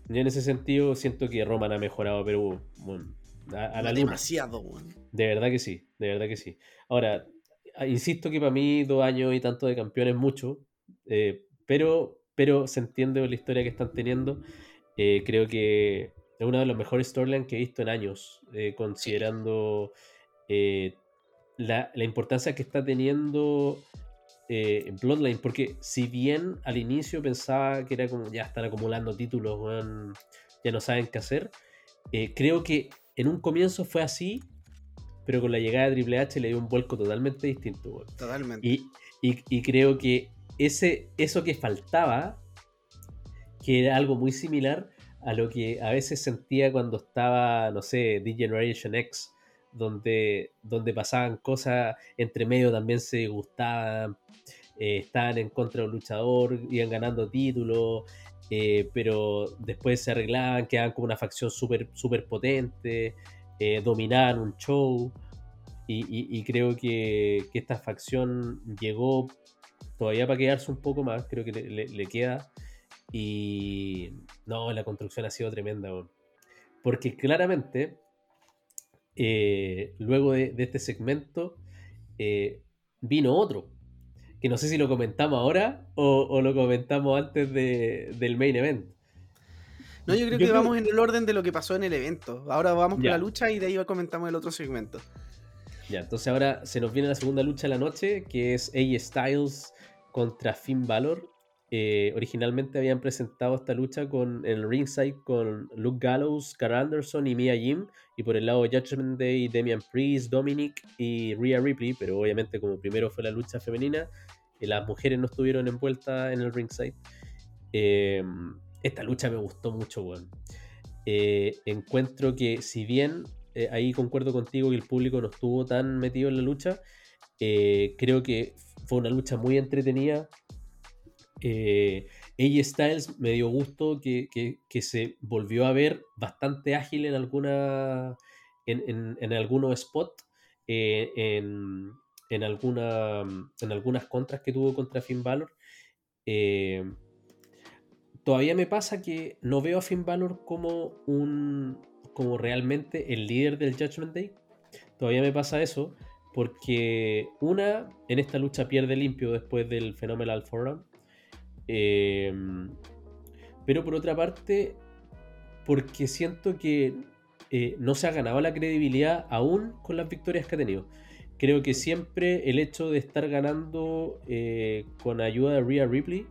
yo 0.08 0.16
en 0.16 0.28
ese 0.28 0.42
sentido 0.42 0.96
siento 0.96 1.30
que 1.30 1.46
Roman 1.46 1.72
ha 1.72 1.80
mejorado, 1.80 2.24
pero 2.26 2.62
bueno, 2.78 3.16
a, 3.56 3.82
la 3.82 3.94
Demasiado, 3.94 4.64
De 5.12 5.28
verdad 5.28 5.50
que 5.50 5.60
sí, 5.60 5.88
de 5.98 6.08
verdad 6.10 6.28
que 6.28 6.38
sí. 6.38 6.58
Ahora, 6.90 7.26
Ah, 7.26 7.39
insisto 7.88 8.30
que 8.30 8.40
para 8.40 8.52
mí 8.52 8.84
dos 8.84 9.04
años 9.04 9.34
y 9.34 9.40
tanto 9.40 9.68
de 9.68 9.76
campeón 9.76 10.10
es 10.10 10.16
mucho, 10.16 10.60
eh, 11.06 11.46
pero, 11.66 12.22
pero 12.36 12.68
se 12.68 12.80
entiende 12.80 13.28
la 13.28 13.36
historia 13.36 13.64
que 13.64 13.70
están 13.70 13.94
teniendo. 13.94 14.42
Eh, 14.98 15.24
creo 15.26 15.48
que 15.48 16.14
es 16.40 16.48
uno 16.48 16.60
de 16.60 16.66
los 16.66 16.78
mejores 16.78 17.08
storylines 17.08 17.48
que 17.48 17.56
he 17.56 17.60
visto 17.60 17.82
en 17.82 17.90
años, 17.90 18.42
eh, 18.54 18.74
considerando 18.76 19.94
la, 21.58 21.92
importancia 21.96 22.56
que 22.56 22.64
está 22.64 22.84
teniendo 22.84 23.78
en 24.48 24.96
Bloodline, 24.96 25.38
porque 25.38 25.76
si 25.80 26.08
bien 26.08 26.56
al 26.64 26.78
inicio 26.78 27.22
pensaba 27.22 27.86
que 27.86 27.94
era 27.94 28.08
como 28.08 28.32
ya 28.32 28.44
están 28.44 28.66
acumulando 28.66 29.16
títulos, 29.16 29.86
ya 30.64 30.72
no 30.72 30.82
saben 30.82 31.06
qué 31.06 31.20
hacer, 31.20 31.52
creo 32.36 32.64
que 32.64 32.90
en 33.16 33.28
un 33.28 33.40
comienzo 33.40 33.86
fue 33.86 34.02
así 34.02 34.42
pero 35.30 35.42
con 35.42 35.52
la 35.52 35.60
llegada 35.60 35.90
de 35.90 35.92
Triple 35.92 36.18
H 36.18 36.40
le 36.40 36.48
dio 36.48 36.58
un 36.58 36.68
vuelco 36.68 36.98
totalmente 36.98 37.46
distinto. 37.46 38.04
Totalmente. 38.18 38.68
Y, 39.22 39.62
creo 39.62 40.00
que 40.00 40.32
ese, 40.58 41.12
eso 41.20 41.44
que 41.44 41.54
faltaba, 41.54 42.42
que 43.64 43.86
era 43.86 43.96
algo 43.96 44.16
muy 44.16 44.32
similar 44.32 44.90
a 45.22 45.34
lo 45.34 45.48
que 45.48 45.80
a 45.84 45.92
veces 45.92 46.24
sentía 46.24 46.72
cuando 46.72 46.98
estaba, 46.98 47.70
no 47.70 47.84
sé, 47.84 48.24
The 48.24 48.34
Generation 48.34 48.96
X, 48.96 49.30
donde, 49.72 50.54
donde 50.64 50.96
pasaban 50.96 51.38
cosas, 51.38 51.96
entre 52.18 52.48
medio 52.48 52.72
también 52.72 53.00
se 53.00 53.28
gustaban, 53.28 54.18
eh, 54.80 54.98
estaban 54.98 55.38
en 55.38 55.50
contra 55.50 55.84
del 55.84 55.92
luchador, 55.92 56.60
iban 56.72 56.90
ganando 56.90 57.30
títulos, 57.30 58.06
eh, 58.50 58.90
pero 58.96 59.46
después 59.60 60.02
se 60.02 60.10
arreglaban, 60.10 60.66
quedaban 60.66 60.94
como 60.94 61.06
una 61.06 61.18
facción 61.18 61.52
súper 61.52 61.88
super 61.94 62.26
potente. 62.26 63.14
Eh, 63.60 63.82
dominar 63.84 64.40
un 64.40 64.56
show. 64.58 65.12
Y, 65.92 66.44
creo 66.44 66.76
que, 66.76 67.46
esta 67.52 67.76
facción 67.78 68.62
llegó 68.80 69.28
todavía 69.98 70.28
para 70.28 70.38
quedarse 70.38 70.72
un 70.72 70.80
poco 70.82 71.04
más, 71.04 71.26
creo 71.26 71.44
que 71.44 71.52
le, 71.52 72.06
queda. 72.06 72.52
Y 73.12 74.12
no, 74.46 74.72
la 74.72 74.84
construcción 74.84 75.26
ha 75.26 75.32
sido 75.32 75.50
tremenda. 75.50 75.90
Porque 76.84 77.16
claramente, 77.16 77.98
eh, 79.16 79.96
luego 79.98 80.34
de, 80.34 80.54
este 80.60 80.78
segmento, 80.78 81.58
eh, 82.20 82.62
vino 83.02 83.36
otro. 83.36 83.68
Que 84.40 84.48
no 84.48 84.58
sé 84.58 84.70
si 84.70 84.78
lo 84.78 84.88
comentamos 84.88 85.40
ahora 85.40 85.88
o, 85.96 86.40
lo 86.42 86.54
comentamos 86.54 87.20
antes 87.20 87.52
del 87.52 88.38
main 88.38 88.56
event. 88.56 88.86
No, 90.06 90.16
yo 90.16 90.26
creo 90.28 90.40
que 90.40 90.52
vamos 90.52 90.78
en 90.78 90.88
el 90.88 90.98
orden 90.98 91.26
de 91.26 91.34
lo 91.34 91.44
que 91.44 91.52
pasó 91.52 91.76
en 91.76 91.84
el 91.84 91.94
evento. 91.94 92.46
Ahora 92.50 92.74
vamos 92.74 92.98
con 92.98 93.06
la 93.06 93.18
lucha 93.18 93.52
y 93.52 93.60
de 93.60 93.68
ahí 93.68 93.86
comentamos 93.86 94.30
el 94.30 94.36
otro 94.36 94.52
segmento. 94.52 95.00
Ya, 95.90 96.02
entonces 96.02 96.28
ahora 96.28 96.66
se 96.66 96.80
nos 96.80 96.94
viene 96.94 97.08
la 97.08 97.16
segunda 97.16 97.42
lucha 97.42 97.64
de 97.64 97.70
la 97.70 97.78
noche, 97.80 98.24
que 98.24 98.54
es 98.54 98.70
AJ 98.76 99.00
Styles 99.00 99.74
contra 100.12 100.54
Finn 100.54 100.86
Balor. 100.86 101.28
Eh, 101.72 102.14
originalmente 102.16 102.80
habían 102.80 103.00
presentado 103.00 103.56
esta 103.56 103.76
lucha 103.76 104.10
con 104.10 104.44
en 104.46 104.60
el 104.60 104.70
ringside 104.70 105.16
con 105.24 105.70
Luke 105.76 106.00
Gallows, 106.02 106.56
Carl 106.58 106.74
Anderson 106.74 107.28
y 107.28 107.36
Mia 107.36 107.56
Jim, 107.56 107.86
y 108.18 108.24
por 108.24 108.36
el 108.36 108.48
lado 108.48 108.62
Judgment 108.62 109.20
Day, 109.20 109.48
Damian 109.48 109.82
Priest, 109.92 110.32
Dominic 110.32 110.82
y 110.98 111.36
Rhea 111.36 111.60
Ripley, 111.60 111.94
pero 111.94 112.20
obviamente 112.20 112.60
como 112.60 112.80
primero 112.80 113.10
fue 113.12 113.24
la 113.24 113.32
lucha 113.32 113.60
femenina, 113.60 114.10
eh, 114.60 114.68
las 114.68 114.88
mujeres 114.88 115.20
no 115.20 115.26
estuvieron 115.26 115.68
envueltas 115.68 116.34
en 116.34 116.42
el 116.42 116.54
ringside. 116.54 116.96
Eh, 117.72 118.24
esta 118.84 119.04
lucha 119.04 119.30
me 119.30 119.38
gustó 119.38 119.72
mucho, 119.72 120.04
bueno. 120.04 120.28
encuentro 121.06 122.36
que 122.36 122.62
si 122.62 122.86
bien 122.86 123.24
ahí 123.72 123.92
concuerdo 123.94 124.32
contigo 124.32 124.70
que 124.70 124.76
el 124.76 124.84
público 124.84 125.22
no 125.22 125.30
estuvo 125.30 125.66
tan 125.66 125.98
metido 125.98 126.30
en 126.30 126.38
la 126.38 126.42
lucha, 126.42 126.82
creo 127.38 128.24
que 128.24 128.56
fue 128.86 129.00
una 129.00 129.10
lucha 129.10 129.38
muy 129.38 129.58
entretenida, 129.58 130.30
eh, 131.42 132.08
AJ 132.38 132.66
Styles 132.66 133.20
me 133.20 133.32
dio 133.32 133.48
gusto 133.50 134.00
que, 134.02 134.60
se 134.82 135.18
volvió 135.22 135.66
a 135.66 135.74
ver 135.74 136.04
bastante 136.18 136.76
ágil 136.76 137.06
en 137.06 137.16
alguna 137.16 138.18
en, 138.66 139.18
en, 139.20 139.34
algunos 139.34 139.80
spots, 139.80 140.26
eh, 140.68 141.12
en, 141.16 141.92
en, 142.30 142.44
en 142.44 143.72
algunas 143.72 144.06
contras 144.08 144.42
que 144.42 144.54
tuvo 144.54 144.76
contra 144.76 145.02
Finn 145.02 145.24
Balor. 145.24 145.52
Eh, 148.30 148.32
todavía 148.32 148.56
me 148.56 148.68
pasa 148.68 149.02
que 149.02 149.38
no 149.42 149.62
veo 149.62 149.80
a 149.80 149.82
Finn 149.82 150.06
Balor 150.06 150.44
como 150.46 150.94
un 151.08 151.78
como 152.14 152.38
realmente 152.38 153.14
el 153.14 153.28
líder 153.28 153.58
del 153.58 153.74
Judgment 153.74 154.14
Day. 154.14 154.32
Todavía 154.98 155.22
me 155.22 155.32
pasa 155.32 155.62
eso 155.62 155.96
porque 156.34 157.28
una 157.40 157.90
en 158.08 158.20
esta 158.20 158.38
lucha 158.38 158.68
pierde 158.68 158.96
limpio 158.96 159.32
después 159.32 159.68
del 159.70 159.96
Phenomenal 159.96 160.44
Forum 160.44 160.84
Em, 161.72 162.72
pero 163.68 163.84
por 163.84 163.94
otra 163.94 164.16
parte, 164.16 164.76
porque 165.68 166.08
siento 166.08 166.58
que 166.58 166.94
eh, 167.52 167.76
no 167.78 167.94
se 167.94 168.08
ha 168.08 168.12
ganado 168.12 168.42
la 168.42 168.56
credibilidad 168.56 169.28
aún 169.30 169.74
con 169.84 169.96
las 169.96 170.10
victorias 170.10 170.48
que 170.48 170.56
ha 170.56 170.58
tenido. 170.58 170.88
Creo 171.38 171.62
que 171.62 171.76
siempre 171.76 172.50
el 172.50 172.58
hecho 172.58 172.90
de 172.90 172.98
estar 172.98 173.30
ganando 173.30 174.20
eh, 174.28 174.86
con 175.04 175.22
ayuda 175.22 175.54
de 175.54 175.62
Rhea 175.62 175.86
Ripley 175.86 176.26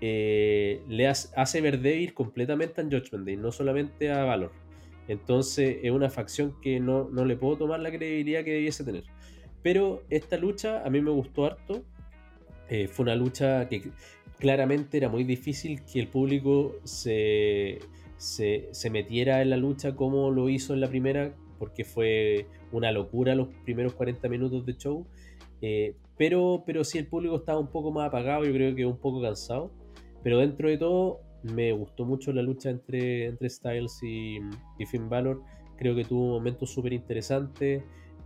eh, 0.00 0.82
le 0.88 1.06
hace, 1.06 1.60
ver 1.60 1.80
débil 1.80 2.14
completamente 2.14 2.80
a 2.80 2.84
Judgment 2.84 3.24
Day, 3.24 3.36
no 3.36 3.52
solamente 3.52 4.10
a 4.10 4.24
Valor. 4.24 4.52
Entonces 5.08 5.78
es 5.82 5.90
una 5.90 6.10
facción 6.10 6.54
que 6.60 6.80
no, 6.80 7.08
no 7.10 7.24
le 7.24 7.36
puedo 7.36 7.56
tomar 7.56 7.80
la 7.80 7.90
credibilidad 7.90 8.44
que 8.44 8.52
debiese 8.52 8.84
tener. 8.84 9.04
Pero 9.62 10.02
esta 10.10 10.36
lucha 10.36 10.84
a 10.84 10.90
mí 10.90 11.00
me 11.00 11.10
gustó 11.10 11.46
harto. 11.46 11.84
fue 12.68 13.02
una 13.04 13.14
lucha 13.14 13.68
que 13.68 13.90
claramente 14.38 14.96
era 14.96 15.08
muy 15.08 15.24
difícil 15.24 15.82
que 15.84 16.00
el 16.00 16.08
público 16.08 16.76
se, 16.84 17.78
se, 18.16 18.90
metiera 18.90 19.42
en 19.42 19.50
la 19.50 19.56
lucha 19.56 19.94
como 19.94 20.30
lo 20.30 20.48
hizo 20.48 20.74
en 20.74 20.80
la 20.80 20.88
primera, 20.88 21.34
porque 21.58 21.84
fue 21.84 22.46
una 22.72 22.92
locura 22.92 23.34
los 23.34 23.48
primeros 23.64 23.94
40 23.94 24.28
minutos 24.28 24.66
de 24.66 24.76
show. 24.76 25.06
Eh, 25.62 25.94
pero, 26.16 26.62
pero 26.66 26.84
sí, 26.84 26.98
el 26.98 27.06
público 27.06 27.36
estaba 27.36 27.58
un 27.58 27.68
poco 27.68 27.90
más 27.90 28.08
apagado, 28.08 28.44
yo 28.44 28.52
creo 28.52 28.74
que 28.74 28.86
un 28.86 28.98
poco 28.98 29.22
cansado. 29.22 29.70
Pero 30.26 30.38
dentro 30.38 30.68
de 30.68 30.76
todo, 30.76 31.20
me 31.44 31.70
gustó 31.70 32.04
mucho 32.04 32.32
la 32.32 32.42
lucha 32.42 32.68
entre, 32.68 33.32
Styles 33.48 34.02
y, 34.02 34.40
Finn 34.84 35.08
Balor. 35.08 35.40
Creo 35.76 35.94
que 35.94 36.02
tuvo 36.02 36.30
momentos 36.30 36.68
súper 36.68 36.92
interesantes. 36.94 37.84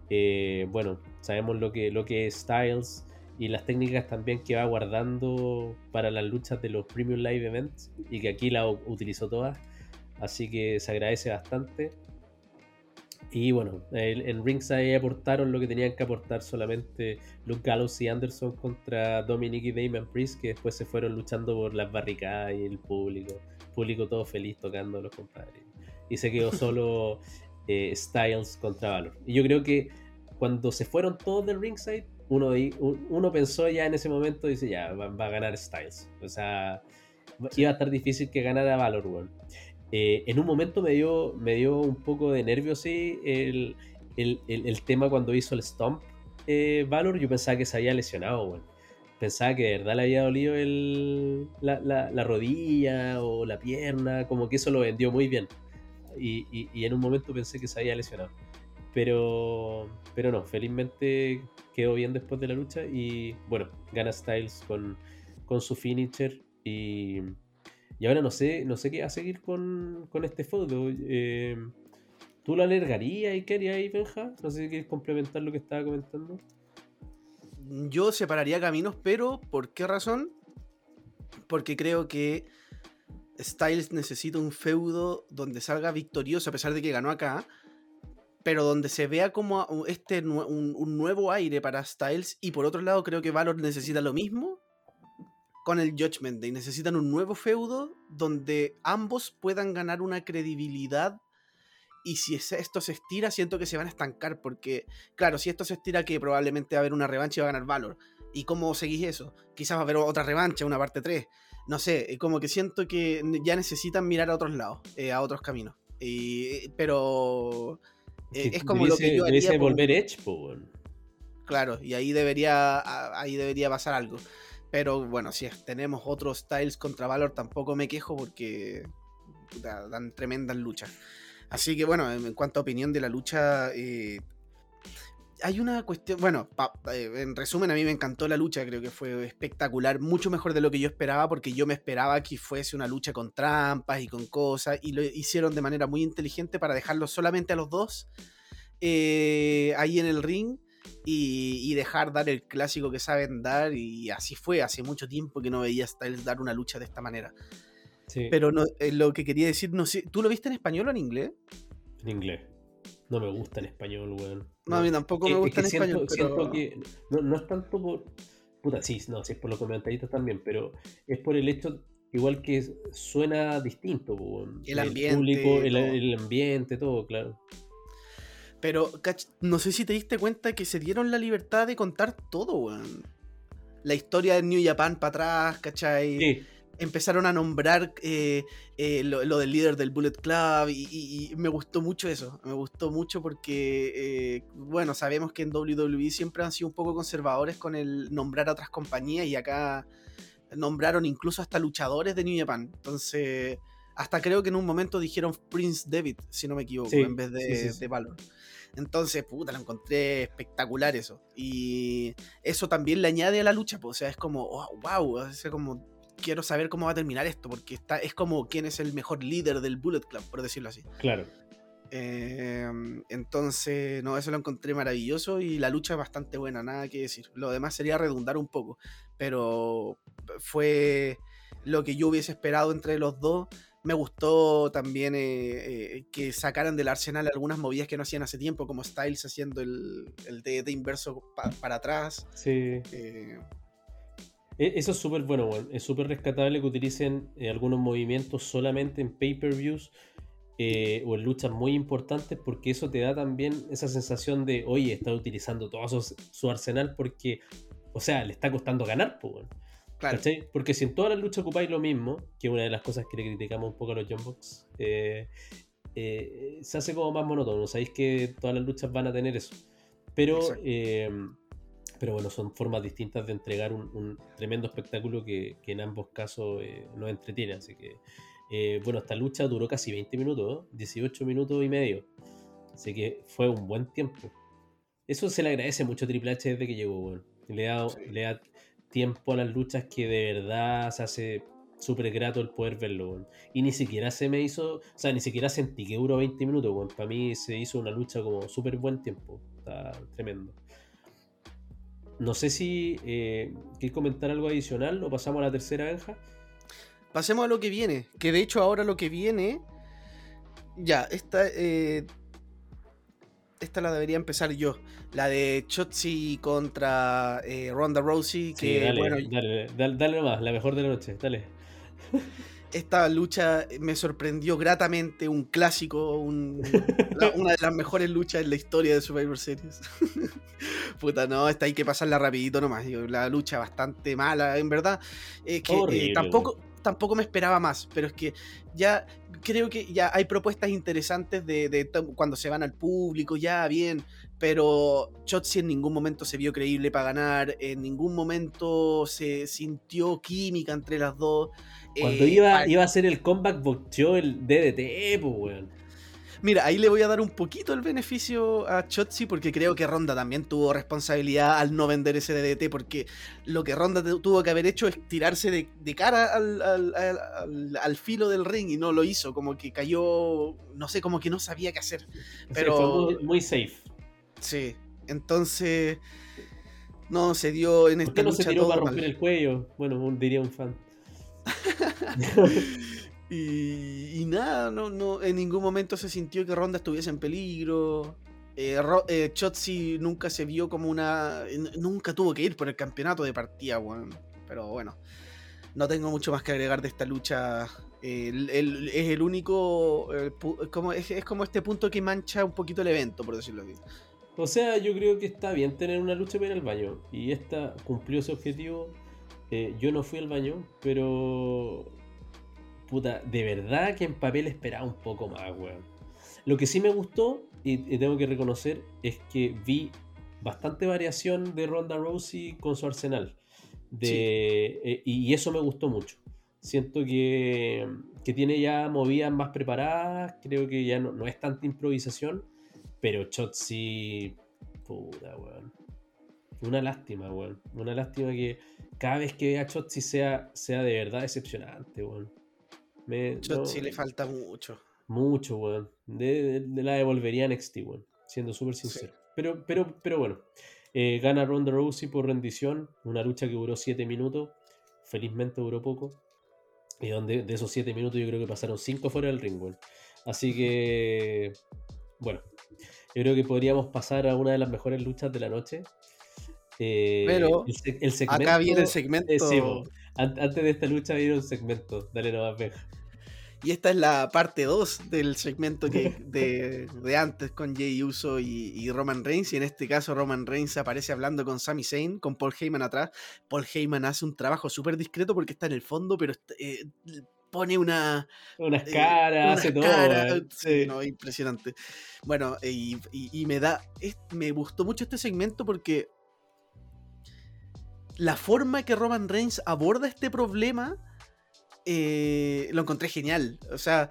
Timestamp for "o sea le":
257.95-258.35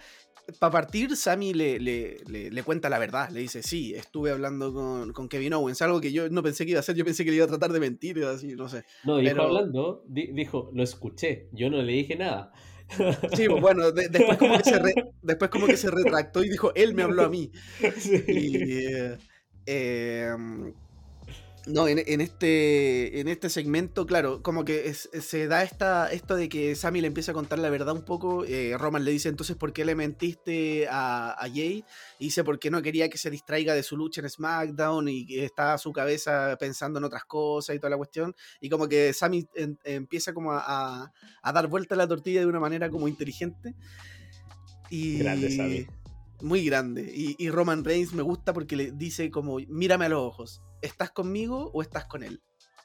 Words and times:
para 0.59 0.71
partir, 0.71 1.15
Sammy 1.15 1.53
le, 1.53 1.79
le, 1.79 2.63
cuenta 2.63 2.89
la 2.89 2.99
verdad. 2.99 3.29
Le 3.29 3.39
dice, 3.39 3.63
sí, 3.63 3.93
estuve 3.93 4.31
hablando 4.31 4.73
con, 5.13 5.29
Kevin 5.29 5.53
Owens. 5.53 5.81
Algo 5.81 6.01
que 6.01 6.11
yo 6.11 6.29
no 6.29 6.43
pensé 6.43 6.65
que 6.65 6.71
iba 6.71 6.79
a 6.79 6.81
hacer. 6.81 6.97
Yo 6.97 7.05
pensé 7.05 7.23
que 7.23 7.31
le 7.31 7.37
iba 7.37 7.45
a 7.45 7.49
tratar 7.49 7.71
de 7.71 7.79
mentir. 7.79 8.21
Así, 8.25 8.55
no 8.55 8.67
sé. 8.67 8.83
No, 9.05 9.17
dijo 9.17 9.41
hablando, 9.41 10.03
dijo, 10.07 10.71
lo 10.73 10.83
escuché. 10.83 11.47
Yo 11.53 11.69
no 11.69 11.81
le 11.81 11.93
dije 11.93 12.15
nada. 12.17 12.51
Sí, 13.35 13.47
bueno, 13.47 13.91
después, 13.91 14.37
como 14.37 14.57
que 14.57 14.63
se 14.63 14.79
después 15.21 15.51
como 15.51 15.67
que 15.67 15.77
se 15.77 15.91
retractó 15.91 16.43
y 16.43 16.49
dijo, 16.49 16.73
él 16.75 16.95
me 16.95 17.03
habló 17.03 17.23
a 17.23 17.29
mí. 17.29 17.51
Y, 18.27 18.87
eh, 18.87 19.17
em, 19.67 20.73
no, 21.69 21.87
en, 21.87 21.99
este, 22.21 23.19
en 23.19 23.27
este 23.27 23.49
segmento, 23.49 24.07
claro, 24.07 24.41
como 24.41 24.65
que 24.65 24.91
se 24.93 25.47
da 25.47 25.61
esta, 25.61 26.11
esto 26.11 26.35
de 26.35 26.49
que 26.49 26.75
Sammy 26.75 26.99
le 26.99 27.07
empieza 27.07 27.31
a 27.31 27.35
contar 27.35 27.59
la 27.59 27.69
verdad 27.69 27.93
un 27.93 28.03
poco. 28.03 28.43
Eh, 28.43 28.75
Roman 28.75 29.05
le 29.05 29.11
dice 29.11 29.29
entonces 29.29 29.55
por 29.55 29.71
qué 29.71 29.85
le 29.85 29.93
mentiste 29.93 30.87
a, 30.89 31.37
Jay. 31.53 31.83
Y 32.17 32.25
dice 32.25 32.43
por 32.43 32.57
qué 32.57 32.71
no 32.71 32.81
quería 32.81 33.09
que 33.09 33.19
se 33.19 33.29
distraiga 33.29 33.75
de 33.75 33.83
su 33.83 33.97
lucha 33.97 34.21
en 34.21 34.29
SmackDown 34.29 35.09
y 35.09 35.27
que 35.27 35.45
está 35.45 35.77
su 35.77 35.91
cabeza 35.91 36.57
pensando 36.59 36.97
en 36.97 37.05
otras 37.05 37.25
cosas 37.25 37.75
y 37.75 37.79
toda 37.79 37.91
la 37.91 37.97
cuestión. 37.97 38.35
Y 38.59 38.69
como 38.69 38.87
que 38.87 39.13
Sammy 39.13 39.47
empieza 39.83 40.33
como 40.33 40.53
a, 40.53 41.11
dar 41.53 41.67
vuelta 41.67 41.93
a 41.93 41.99
la 41.99 42.07
tortilla 42.07 42.39
de 42.39 42.47
una 42.47 42.59
manera 42.59 42.89
como 42.89 43.07
inteligente. 43.07 43.75
Y, 44.89 45.19
Grande 45.19 45.55
Sammy. 45.55 45.85
Muy 46.41 46.65
grande. 46.65 47.11
Y, 47.13 47.35
y 47.37 47.51
Roman 47.51 47.83
Reigns 47.83 48.13
me 48.13 48.23
gusta 48.23 48.53
porque 48.53 48.75
le 48.75 48.91
dice 48.91 49.29
como, 49.29 49.57
mírame 49.67 50.05
a 50.05 50.09
los 50.09 50.21
ojos 50.21 50.63
¿estás 50.81 51.11
conmigo 51.11 51.71
o 51.73 51.81
estás 51.81 52.05
con 52.05 52.23
él? 52.23 52.41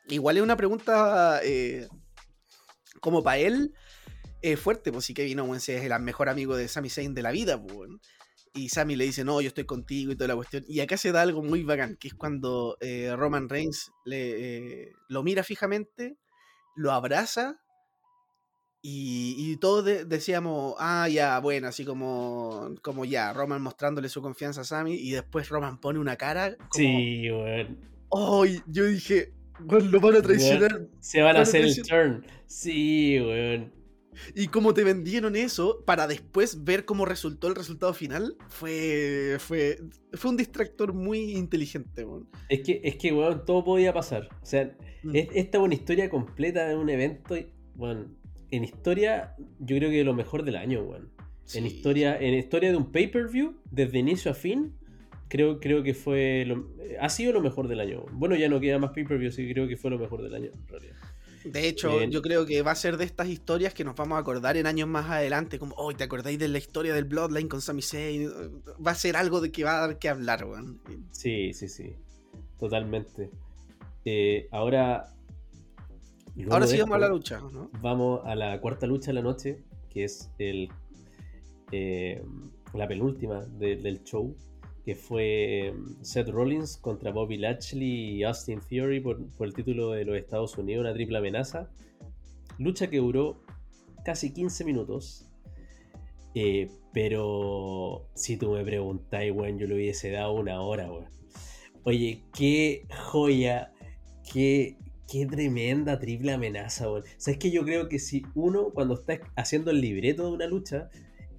Igual 0.08 0.36
es 0.36 0.42
una 0.42 0.56
pregunta 0.56 1.40
eh, 1.42 1.88
como 3.00 3.22
para 3.22 3.38
él 3.38 3.74
es 4.52 4.60
fuerte, 4.60 4.92
pues 4.92 5.06
si 5.06 5.14
Kevin 5.14 5.40
Owens 5.40 5.68
es 5.70 5.82
el 5.82 6.00
mejor 6.00 6.28
amigo 6.28 6.54
de 6.54 6.68
Sami 6.68 6.90
Zayn 6.90 7.14
de 7.14 7.22
la 7.22 7.30
vida, 7.30 7.60
pues. 7.60 7.90
Y 8.52 8.68
Sami 8.68 8.94
le 8.94 9.06
dice, 9.06 9.24
no, 9.24 9.40
yo 9.40 9.48
estoy 9.48 9.64
contigo 9.64 10.12
y 10.12 10.16
toda 10.16 10.28
la 10.28 10.36
cuestión. 10.36 10.64
Y 10.68 10.80
acá 10.80 10.98
se 10.98 11.12
da 11.12 11.22
algo 11.22 11.42
muy 11.42 11.62
bacán, 11.62 11.96
que 11.96 12.08
es 12.08 12.14
cuando 12.14 12.76
eh, 12.80 13.14
Roman 13.16 13.48
Reigns 13.48 13.90
le, 14.04 14.86
eh, 14.86 14.92
lo 15.08 15.22
mira 15.22 15.42
fijamente, 15.42 16.18
lo 16.76 16.92
abraza 16.92 17.63
y, 18.86 19.56
todos 19.56 19.86
decíamos, 20.06 20.74
ah, 20.78 21.08
ya, 21.08 21.38
bueno, 21.40 21.68
así 21.68 21.86
como, 21.86 22.74
como 22.82 23.06
ya, 23.06 23.32
Roman 23.32 23.62
mostrándole 23.62 24.10
su 24.10 24.20
confianza 24.20 24.60
a 24.60 24.64
Sammy 24.64 24.92
y 24.92 25.12
después 25.12 25.48
Roman 25.48 25.80
pone 25.80 25.98
una 25.98 26.16
cara. 26.16 26.54
Como, 26.58 26.68
sí, 26.74 27.30
weón. 27.30 27.78
Oh, 28.10 28.44
yo 28.44 28.84
dije, 28.84 29.32
weón, 29.64 29.90
lo 29.90 30.00
van 30.00 30.16
a 30.16 30.20
traicionar. 30.20 30.86
se 31.00 31.22
van, 31.22 31.38
a 31.38 31.40
hacer 31.40 31.64
el 31.64 31.82
turn. 31.82 32.26
Sí, 32.46 33.18
weón. 33.20 33.72
Y 34.34 34.48
como 34.48 34.74
te 34.74 34.84
vendieron 34.84 35.34
eso, 35.34 35.82
para 35.86 36.06
después 36.06 36.62
ver 36.62 36.84
cómo 36.84 37.06
resultó 37.06 37.48
el 37.48 37.54
resultado 37.54 37.94
final, 37.94 38.36
fue, 38.50 39.38
fue, 39.38 39.78
fue 40.12 40.30
un 40.30 40.36
distractor 40.36 40.92
muy 40.92 41.32
inteligente, 41.32 42.04
weón. 42.04 42.28
Es 42.50 42.60
que, 42.60 42.82
es 42.84 42.96
que, 42.96 43.14
weón, 43.14 43.46
todo 43.46 43.64
podía 43.64 43.94
pasar. 43.94 44.28
O 44.42 44.46
sea, 44.46 44.76
mm. 45.04 45.10
esta 45.14 45.56
es 45.56 45.64
una 45.64 45.72
historia 45.72 46.10
completa 46.10 46.68
de 46.68 46.76
un 46.76 46.90
evento, 46.90 47.34
y, 47.34 47.46
bueno, 47.76 48.10
en 48.56 48.64
historia, 48.64 49.34
yo 49.58 49.76
creo 49.76 49.90
que 49.90 50.04
lo 50.04 50.14
mejor 50.14 50.44
del 50.44 50.56
año, 50.56 50.82
weón. 50.82 51.10
En 51.54 51.66
historia, 51.66 52.18
en 52.18 52.34
historia 52.34 52.70
de 52.70 52.76
un 52.76 52.90
pay-per-view, 52.90 53.54
desde 53.70 53.98
inicio 53.98 54.30
a 54.30 54.34
fin, 54.34 54.74
creo, 55.28 55.60
creo 55.60 55.82
que 55.82 55.92
fue 55.92 56.44
lo, 56.46 56.70
ha 57.00 57.08
sido 57.08 57.32
lo 57.32 57.40
mejor 57.40 57.68
del 57.68 57.80
año. 57.80 58.06
Bueno, 58.12 58.34
ya 58.34 58.48
no 58.48 58.60
queda 58.60 58.78
más 58.78 58.92
pay-per-view, 58.92 59.28
así 59.28 59.46
que 59.46 59.52
creo 59.52 59.68
que 59.68 59.76
fue 59.76 59.90
lo 59.90 59.98
mejor 59.98 60.22
del 60.22 60.34
año, 60.34 60.50
en 60.54 60.68
realidad. 60.68 60.96
De 61.44 61.68
hecho, 61.68 62.02
yo 62.04 62.22
creo 62.22 62.46
que 62.46 62.62
va 62.62 62.70
a 62.70 62.74
ser 62.74 62.96
de 62.96 63.04
estas 63.04 63.28
historias 63.28 63.74
que 63.74 63.84
nos 63.84 63.94
vamos 63.94 64.16
a 64.16 64.20
acordar 64.20 64.56
en 64.56 64.66
años 64.66 64.88
más 64.88 65.10
adelante, 65.10 65.58
como, 65.58 65.74
hoy 65.76 65.94
¿te 65.94 66.04
acordáis 66.04 66.38
de 66.38 66.48
la 66.48 66.56
historia 66.56 66.94
del 66.94 67.04
Bloodline 67.04 67.48
con 67.48 67.60
Sami 67.60 67.82
Zayn? 67.82 68.30
Va 68.84 68.92
a 68.92 68.94
ser 68.94 69.16
algo 69.16 69.42
de 69.42 69.52
que 69.52 69.62
va 69.62 69.76
a 69.76 69.86
dar 69.88 69.98
que 69.98 70.08
hablar, 70.08 70.46
weón. 70.46 70.80
Sí, 71.10 71.52
sí, 71.52 71.68
sí. 71.68 71.96
Totalmente. 72.58 73.30
Eh, 74.06 74.48
ahora, 74.52 75.14
Ahora 76.50 76.66
sí 76.66 76.78
vamos 76.78 76.96
a 76.96 76.98
la 76.98 77.08
lucha, 77.08 77.40
¿no? 77.52 77.70
Vamos 77.80 78.20
a 78.24 78.34
la 78.34 78.60
cuarta 78.60 78.86
lucha 78.86 79.06
de 79.08 79.14
la 79.14 79.22
noche, 79.22 79.62
que 79.88 80.04
es 80.04 80.32
el, 80.38 80.68
eh, 81.70 82.22
la 82.72 82.88
penúltima 82.88 83.44
del 83.44 84.02
show, 84.02 84.36
que 84.84 84.94
fue 84.94 85.68
em, 85.68 86.02
Seth 86.02 86.28
Rollins 86.28 86.76
contra 86.76 87.12
Bobby 87.12 87.36
Lashley 87.36 88.16
y 88.16 88.24
Austin 88.24 88.60
Theory 88.60 89.00
por, 89.00 89.20
el 89.40 89.54
título 89.54 89.92
de 89.92 90.04
los 90.04 90.16
Estados 90.16 90.58
Unidos, 90.58 90.82
una 90.82 90.92
triple 90.92 91.18
amenaza. 91.18 91.70
Lucha 92.58 92.88
que 92.88 92.98
duró 92.98 93.40
casi 94.04 94.32
15 94.32 94.64
minutos. 94.64 95.30
Eh, 96.34 96.68
pero 96.92 98.08
si 98.14 98.36
tú 98.36 98.50
me 98.52 98.64
preguntáis, 98.64 99.32
weón, 99.32 99.58
yo 99.58 99.68
le 99.68 99.76
hubiese 99.76 100.10
dado 100.10 100.32
una 100.32 100.60
hora, 100.60 100.90
weón. 100.90 101.06
Oye, 101.84 102.24
qué 102.32 102.86
joya, 102.90 103.72
qué 104.32 104.76
Qué 105.10 105.26
tremenda 105.26 105.98
triple 105.98 106.32
amenaza, 106.32 106.90
weón. 106.90 107.04
Sabes 107.18 107.38
que 107.38 107.50
yo 107.50 107.64
creo 107.64 107.88
que 107.88 107.98
si 107.98 108.22
uno, 108.34 108.70
cuando 108.72 108.94
está 108.94 109.20
haciendo 109.36 109.70
el 109.70 109.80
libreto 109.80 110.26
de 110.26 110.32
una 110.32 110.46
lucha 110.46 110.88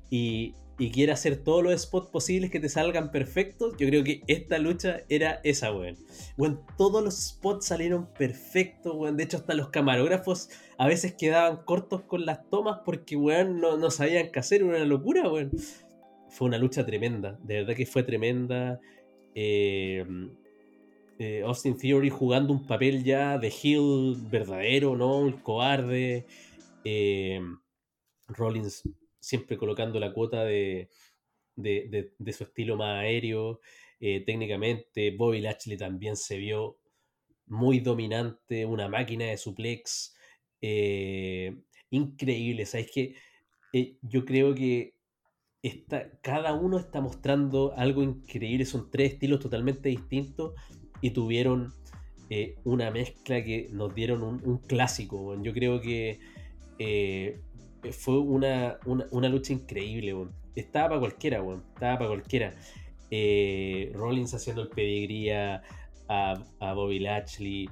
y, 0.09 0.53
quiere 0.91 1.13
hacer 1.13 1.37
todos 1.37 1.63
los 1.63 1.81
spots 1.81 2.09
posibles 2.09 2.51
que 2.51 2.59
te 2.59 2.67
salgan 2.67 3.09
perfectos, 3.09 3.75
yo 3.77 3.87
creo 3.87 4.03
que 4.03 4.21
esta 4.27 4.59
lucha 4.59 4.97
era 5.09 5.39
esa, 5.43 5.73
weón. 5.73 5.97
Weón, 6.37 6.61
todos 6.77 7.03
los 7.03 7.15
spots 7.15 7.65
salieron 7.65 8.13
perfectos, 8.13 8.93
weón. 8.95 9.17
De 9.17 9.23
hecho, 9.23 9.37
hasta 9.37 9.55
los 9.55 9.69
camarógrafos 9.69 10.49
a 10.77 10.87
veces 10.87 11.13
quedaban 11.13 11.63
cortos 11.63 12.01
con 12.01 12.25
las 12.25 12.47
tomas 12.49 12.81
porque, 12.85 13.15
weón, 13.15 13.61
no, 13.61 13.77
no 13.77 13.89
sabían 13.89 14.31
qué 14.31 14.39
hacer, 14.39 14.63
una 14.63 14.83
locura, 14.85 15.31
weón. 15.31 15.51
Fue 16.29 16.47
una 16.47 16.57
lucha 16.57 16.85
tremenda, 16.85 17.39
de 17.41 17.55
verdad 17.55 17.73
que 17.73 17.85
fue 17.85 18.03
tremenda. 18.03 18.79
Eh 19.33 20.05
eh, 21.17 21.43
Austin 21.45 21.77
Theory 21.77 22.09
jugando 22.09 22.51
un 22.51 22.67
papel 22.67 23.03
ya 23.03 23.37
de 23.37 23.47
heel 23.47 24.15
verdadero, 24.29 24.95
¿no? 24.97 25.27
El 25.27 25.41
cobarde. 25.41 26.25
Eh, 26.83 27.41
Rollins 28.27 28.83
siempre 29.19 29.57
colocando 29.57 29.99
la 29.99 30.13
cuota 30.13 30.43
de, 30.43 30.89
de, 31.55 32.33
su 32.33 32.43
estilo 32.43 32.75
más 32.75 32.99
aéreo. 32.99 33.61
Eh, 33.99 34.23
técnicamente, 34.25 35.11
Bobby 35.11 35.41
Lashley 35.41 35.77
también 35.77 36.17
se 36.17 36.37
vio 36.37 36.77
muy 37.47 37.79
dominante, 37.79 38.65
una 38.65 38.89
máquina 38.89 39.25
de 39.25 39.37
suplex. 39.37 40.15
increíble, 41.91 42.65
¿sabes 42.65 42.91
que 42.91 43.15
Yo 44.01 44.25
creo 44.25 44.53
que 44.53 44.95
cada 46.21 46.53
uno 46.53 46.77
está 46.77 47.01
mostrando 47.01 47.73
algo 47.77 48.03
increíble, 48.03 48.65
son 48.65 48.91
tres 48.91 49.13
estilos 49.13 49.39
totalmente 49.39 49.89
distintos 49.89 50.53
y 51.05 51.11
tuvieron 51.11 51.71
eh, 52.31 52.55
una 52.63 52.89
mezcla 52.89 53.43
que 53.43 53.69
nos 53.71 53.93
dieron 53.93 54.23
un, 54.23 54.57
clásico. 54.57 55.39
Yo 55.39 55.53
creo 55.53 55.79
que 55.79 56.19
eh, 56.79 57.39
fue 57.91 58.17
una, 58.17 58.79
lucha 59.29 59.53
increíble. 59.53 60.15
Estaba 60.55 60.89
para 60.89 60.99
cualquiera, 61.01 61.43
estaba 61.75 61.99
para 61.99 62.07
cualquiera. 62.07 62.53
Eh, 63.11 63.91
Rollins 63.93 64.33
haciendo 64.33 64.63
el 64.63 64.69
pedigría 64.69 65.61
a, 66.09 66.73
Bobby 66.73 66.97
Lashley. 66.97 67.69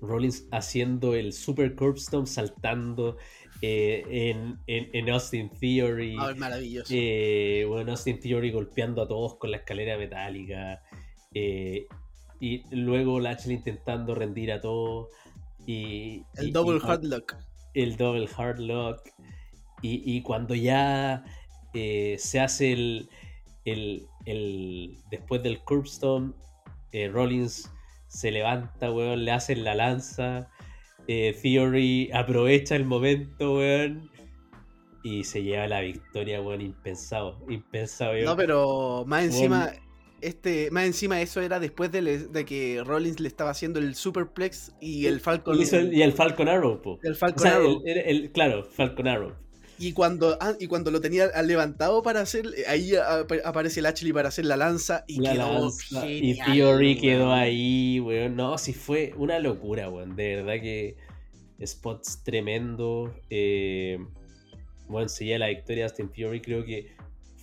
Rollins 0.00 0.48
haciendo 0.52 1.14
el 1.14 1.34
Super 1.34 1.74
Curb 1.74 1.98
saltando 1.98 3.18
en, 3.60 5.10
Austin 5.10 5.50
Theory. 5.50 6.16
Ah, 6.18 6.32
maravilloso. 6.34 6.94
bueno, 7.68 7.90
Austin 7.90 8.18
Theory 8.20 8.50
golpeando 8.52 9.02
a 9.02 9.06
todos 9.06 9.36
con 9.36 9.50
la 9.50 9.58
escalera 9.58 9.98
metálica. 9.98 10.80
Eh, 11.34 11.86
y 12.40 12.64
luego 12.74 13.20
Lashley 13.20 13.56
intentando 13.56 14.14
rendir 14.16 14.50
a 14.50 14.60
todo. 14.60 15.08
Y, 15.64 16.24
el 16.36 16.52
double 16.52 16.80
hard 16.82 17.04
lock. 17.04 17.36
El 17.72 17.96
double 17.96 18.28
hard 18.36 18.58
lock. 18.58 19.00
Y, 19.84 20.22
cuando 20.22 20.54
ya 20.54 21.24
eh, 21.74 22.16
se 22.18 22.38
hace 22.38 22.72
el, 22.72 23.08
el, 23.64 24.98
Después 25.10 25.42
del 25.42 25.58
curbstone, 25.60 26.34
eh, 26.92 27.08
Rollins 27.08 27.68
se 28.06 28.30
levanta, 28.30 28.92
weón, 28.92 29.24
le 29.24 29.32
hacen 29.32 29.64
la 29.64 29.74
lanza. 29.74 30.48
eh, 31.08 31.36
Theory 31.40 32.10
aprovecha 32.12 32.76
el 32.76 32.84
momento, 32.84 33.54
weón. 33.54 34.10
Y 35.02 35.24
se 35.24 35.42
lleva 35.42 35.66
la 35.66 35.80
victoria, 35.80 36.40
weón, 36.40 36.60
impensado. 36.60 37.44
Impensado, 37.48 38.14
No, 38.24 38.36
pero 38.36 39.04
más 39.06 39.24
encima, 39.24 39.72
este, 40.22 40.70
más 40.70 40.86
encima 40.86 41.20
eso 41.20 41.40
era 41.40 41.60
después 41.60 41.90
de, 41.92 42.44
que 42.46 42.82
Rollins 42.84 43.20
le 43.20 43.28
estaba 43.28 43.50
haciendo 43.50 43.78
el 43.78 43.94
Superplex 43.94 44.72
y 44.80 45.06
el 45.06 45.20
Falcon. 45.20 45.58
Y, 45.58 46.02
el 46.02 46.12
Falcon 46.12 46.48
Arrow, 46.48 46.80
po. 46.80 46.98
El 47.02 47.14
Falcon 47.14 47.46
Arrow. 47.46 47.82
El, 47.84 48.30
claro, 48.30 48.64
Falcon 48.64 49.08
Arrow. 49.08 49.32
Y 49.78 49.94
cuando, 49.94 50.38
ah, 50.40 50.54
y 50.60 50.68
cuando 50.68 50.92
lo 50.92 51.00
tenía 51.00 51.28
levantado 51.42 52.02
para 52.02 52.20
hacer, 52.20 52.46
ahí 52.68 52.92
aparece 53.44 53.80
el 53.80 53.86
Ashley 53.86 54.12
para 54.12 54.28
hacer 54.28 54.44
la 54.44 54.56
lanza 54.56 55.04
y 55.08 55.20
quedó 55.20 55.70
Y 56.06 56.38
Theory 56.38 57.00
quedó 57.00 57.32
ahí, 57.32 57.98
weón. 57.98 58.36
No, 58.36 58.56
sí 58.58 58.72
fue 58.74 59.12
una 59.16 59.40
locura, 59.40 59.88
weón. 59.88 60.14
De 60.14 60.36
verdad 60.36 60.62
que 60.62 60.96
spots 61.66 62.22
tremendo. 62.22 63.12
Eh, 63.28 63.98
bueno, 64.86 65.08
seguía 65.08 65.38
la 65.38 65.48
victoria 65.48 65.84
de 65.84 65.90
Austin 65.90 66.08
Theory. 66.10 66.40
Creo 66.40 66.64
que 66.64 66.92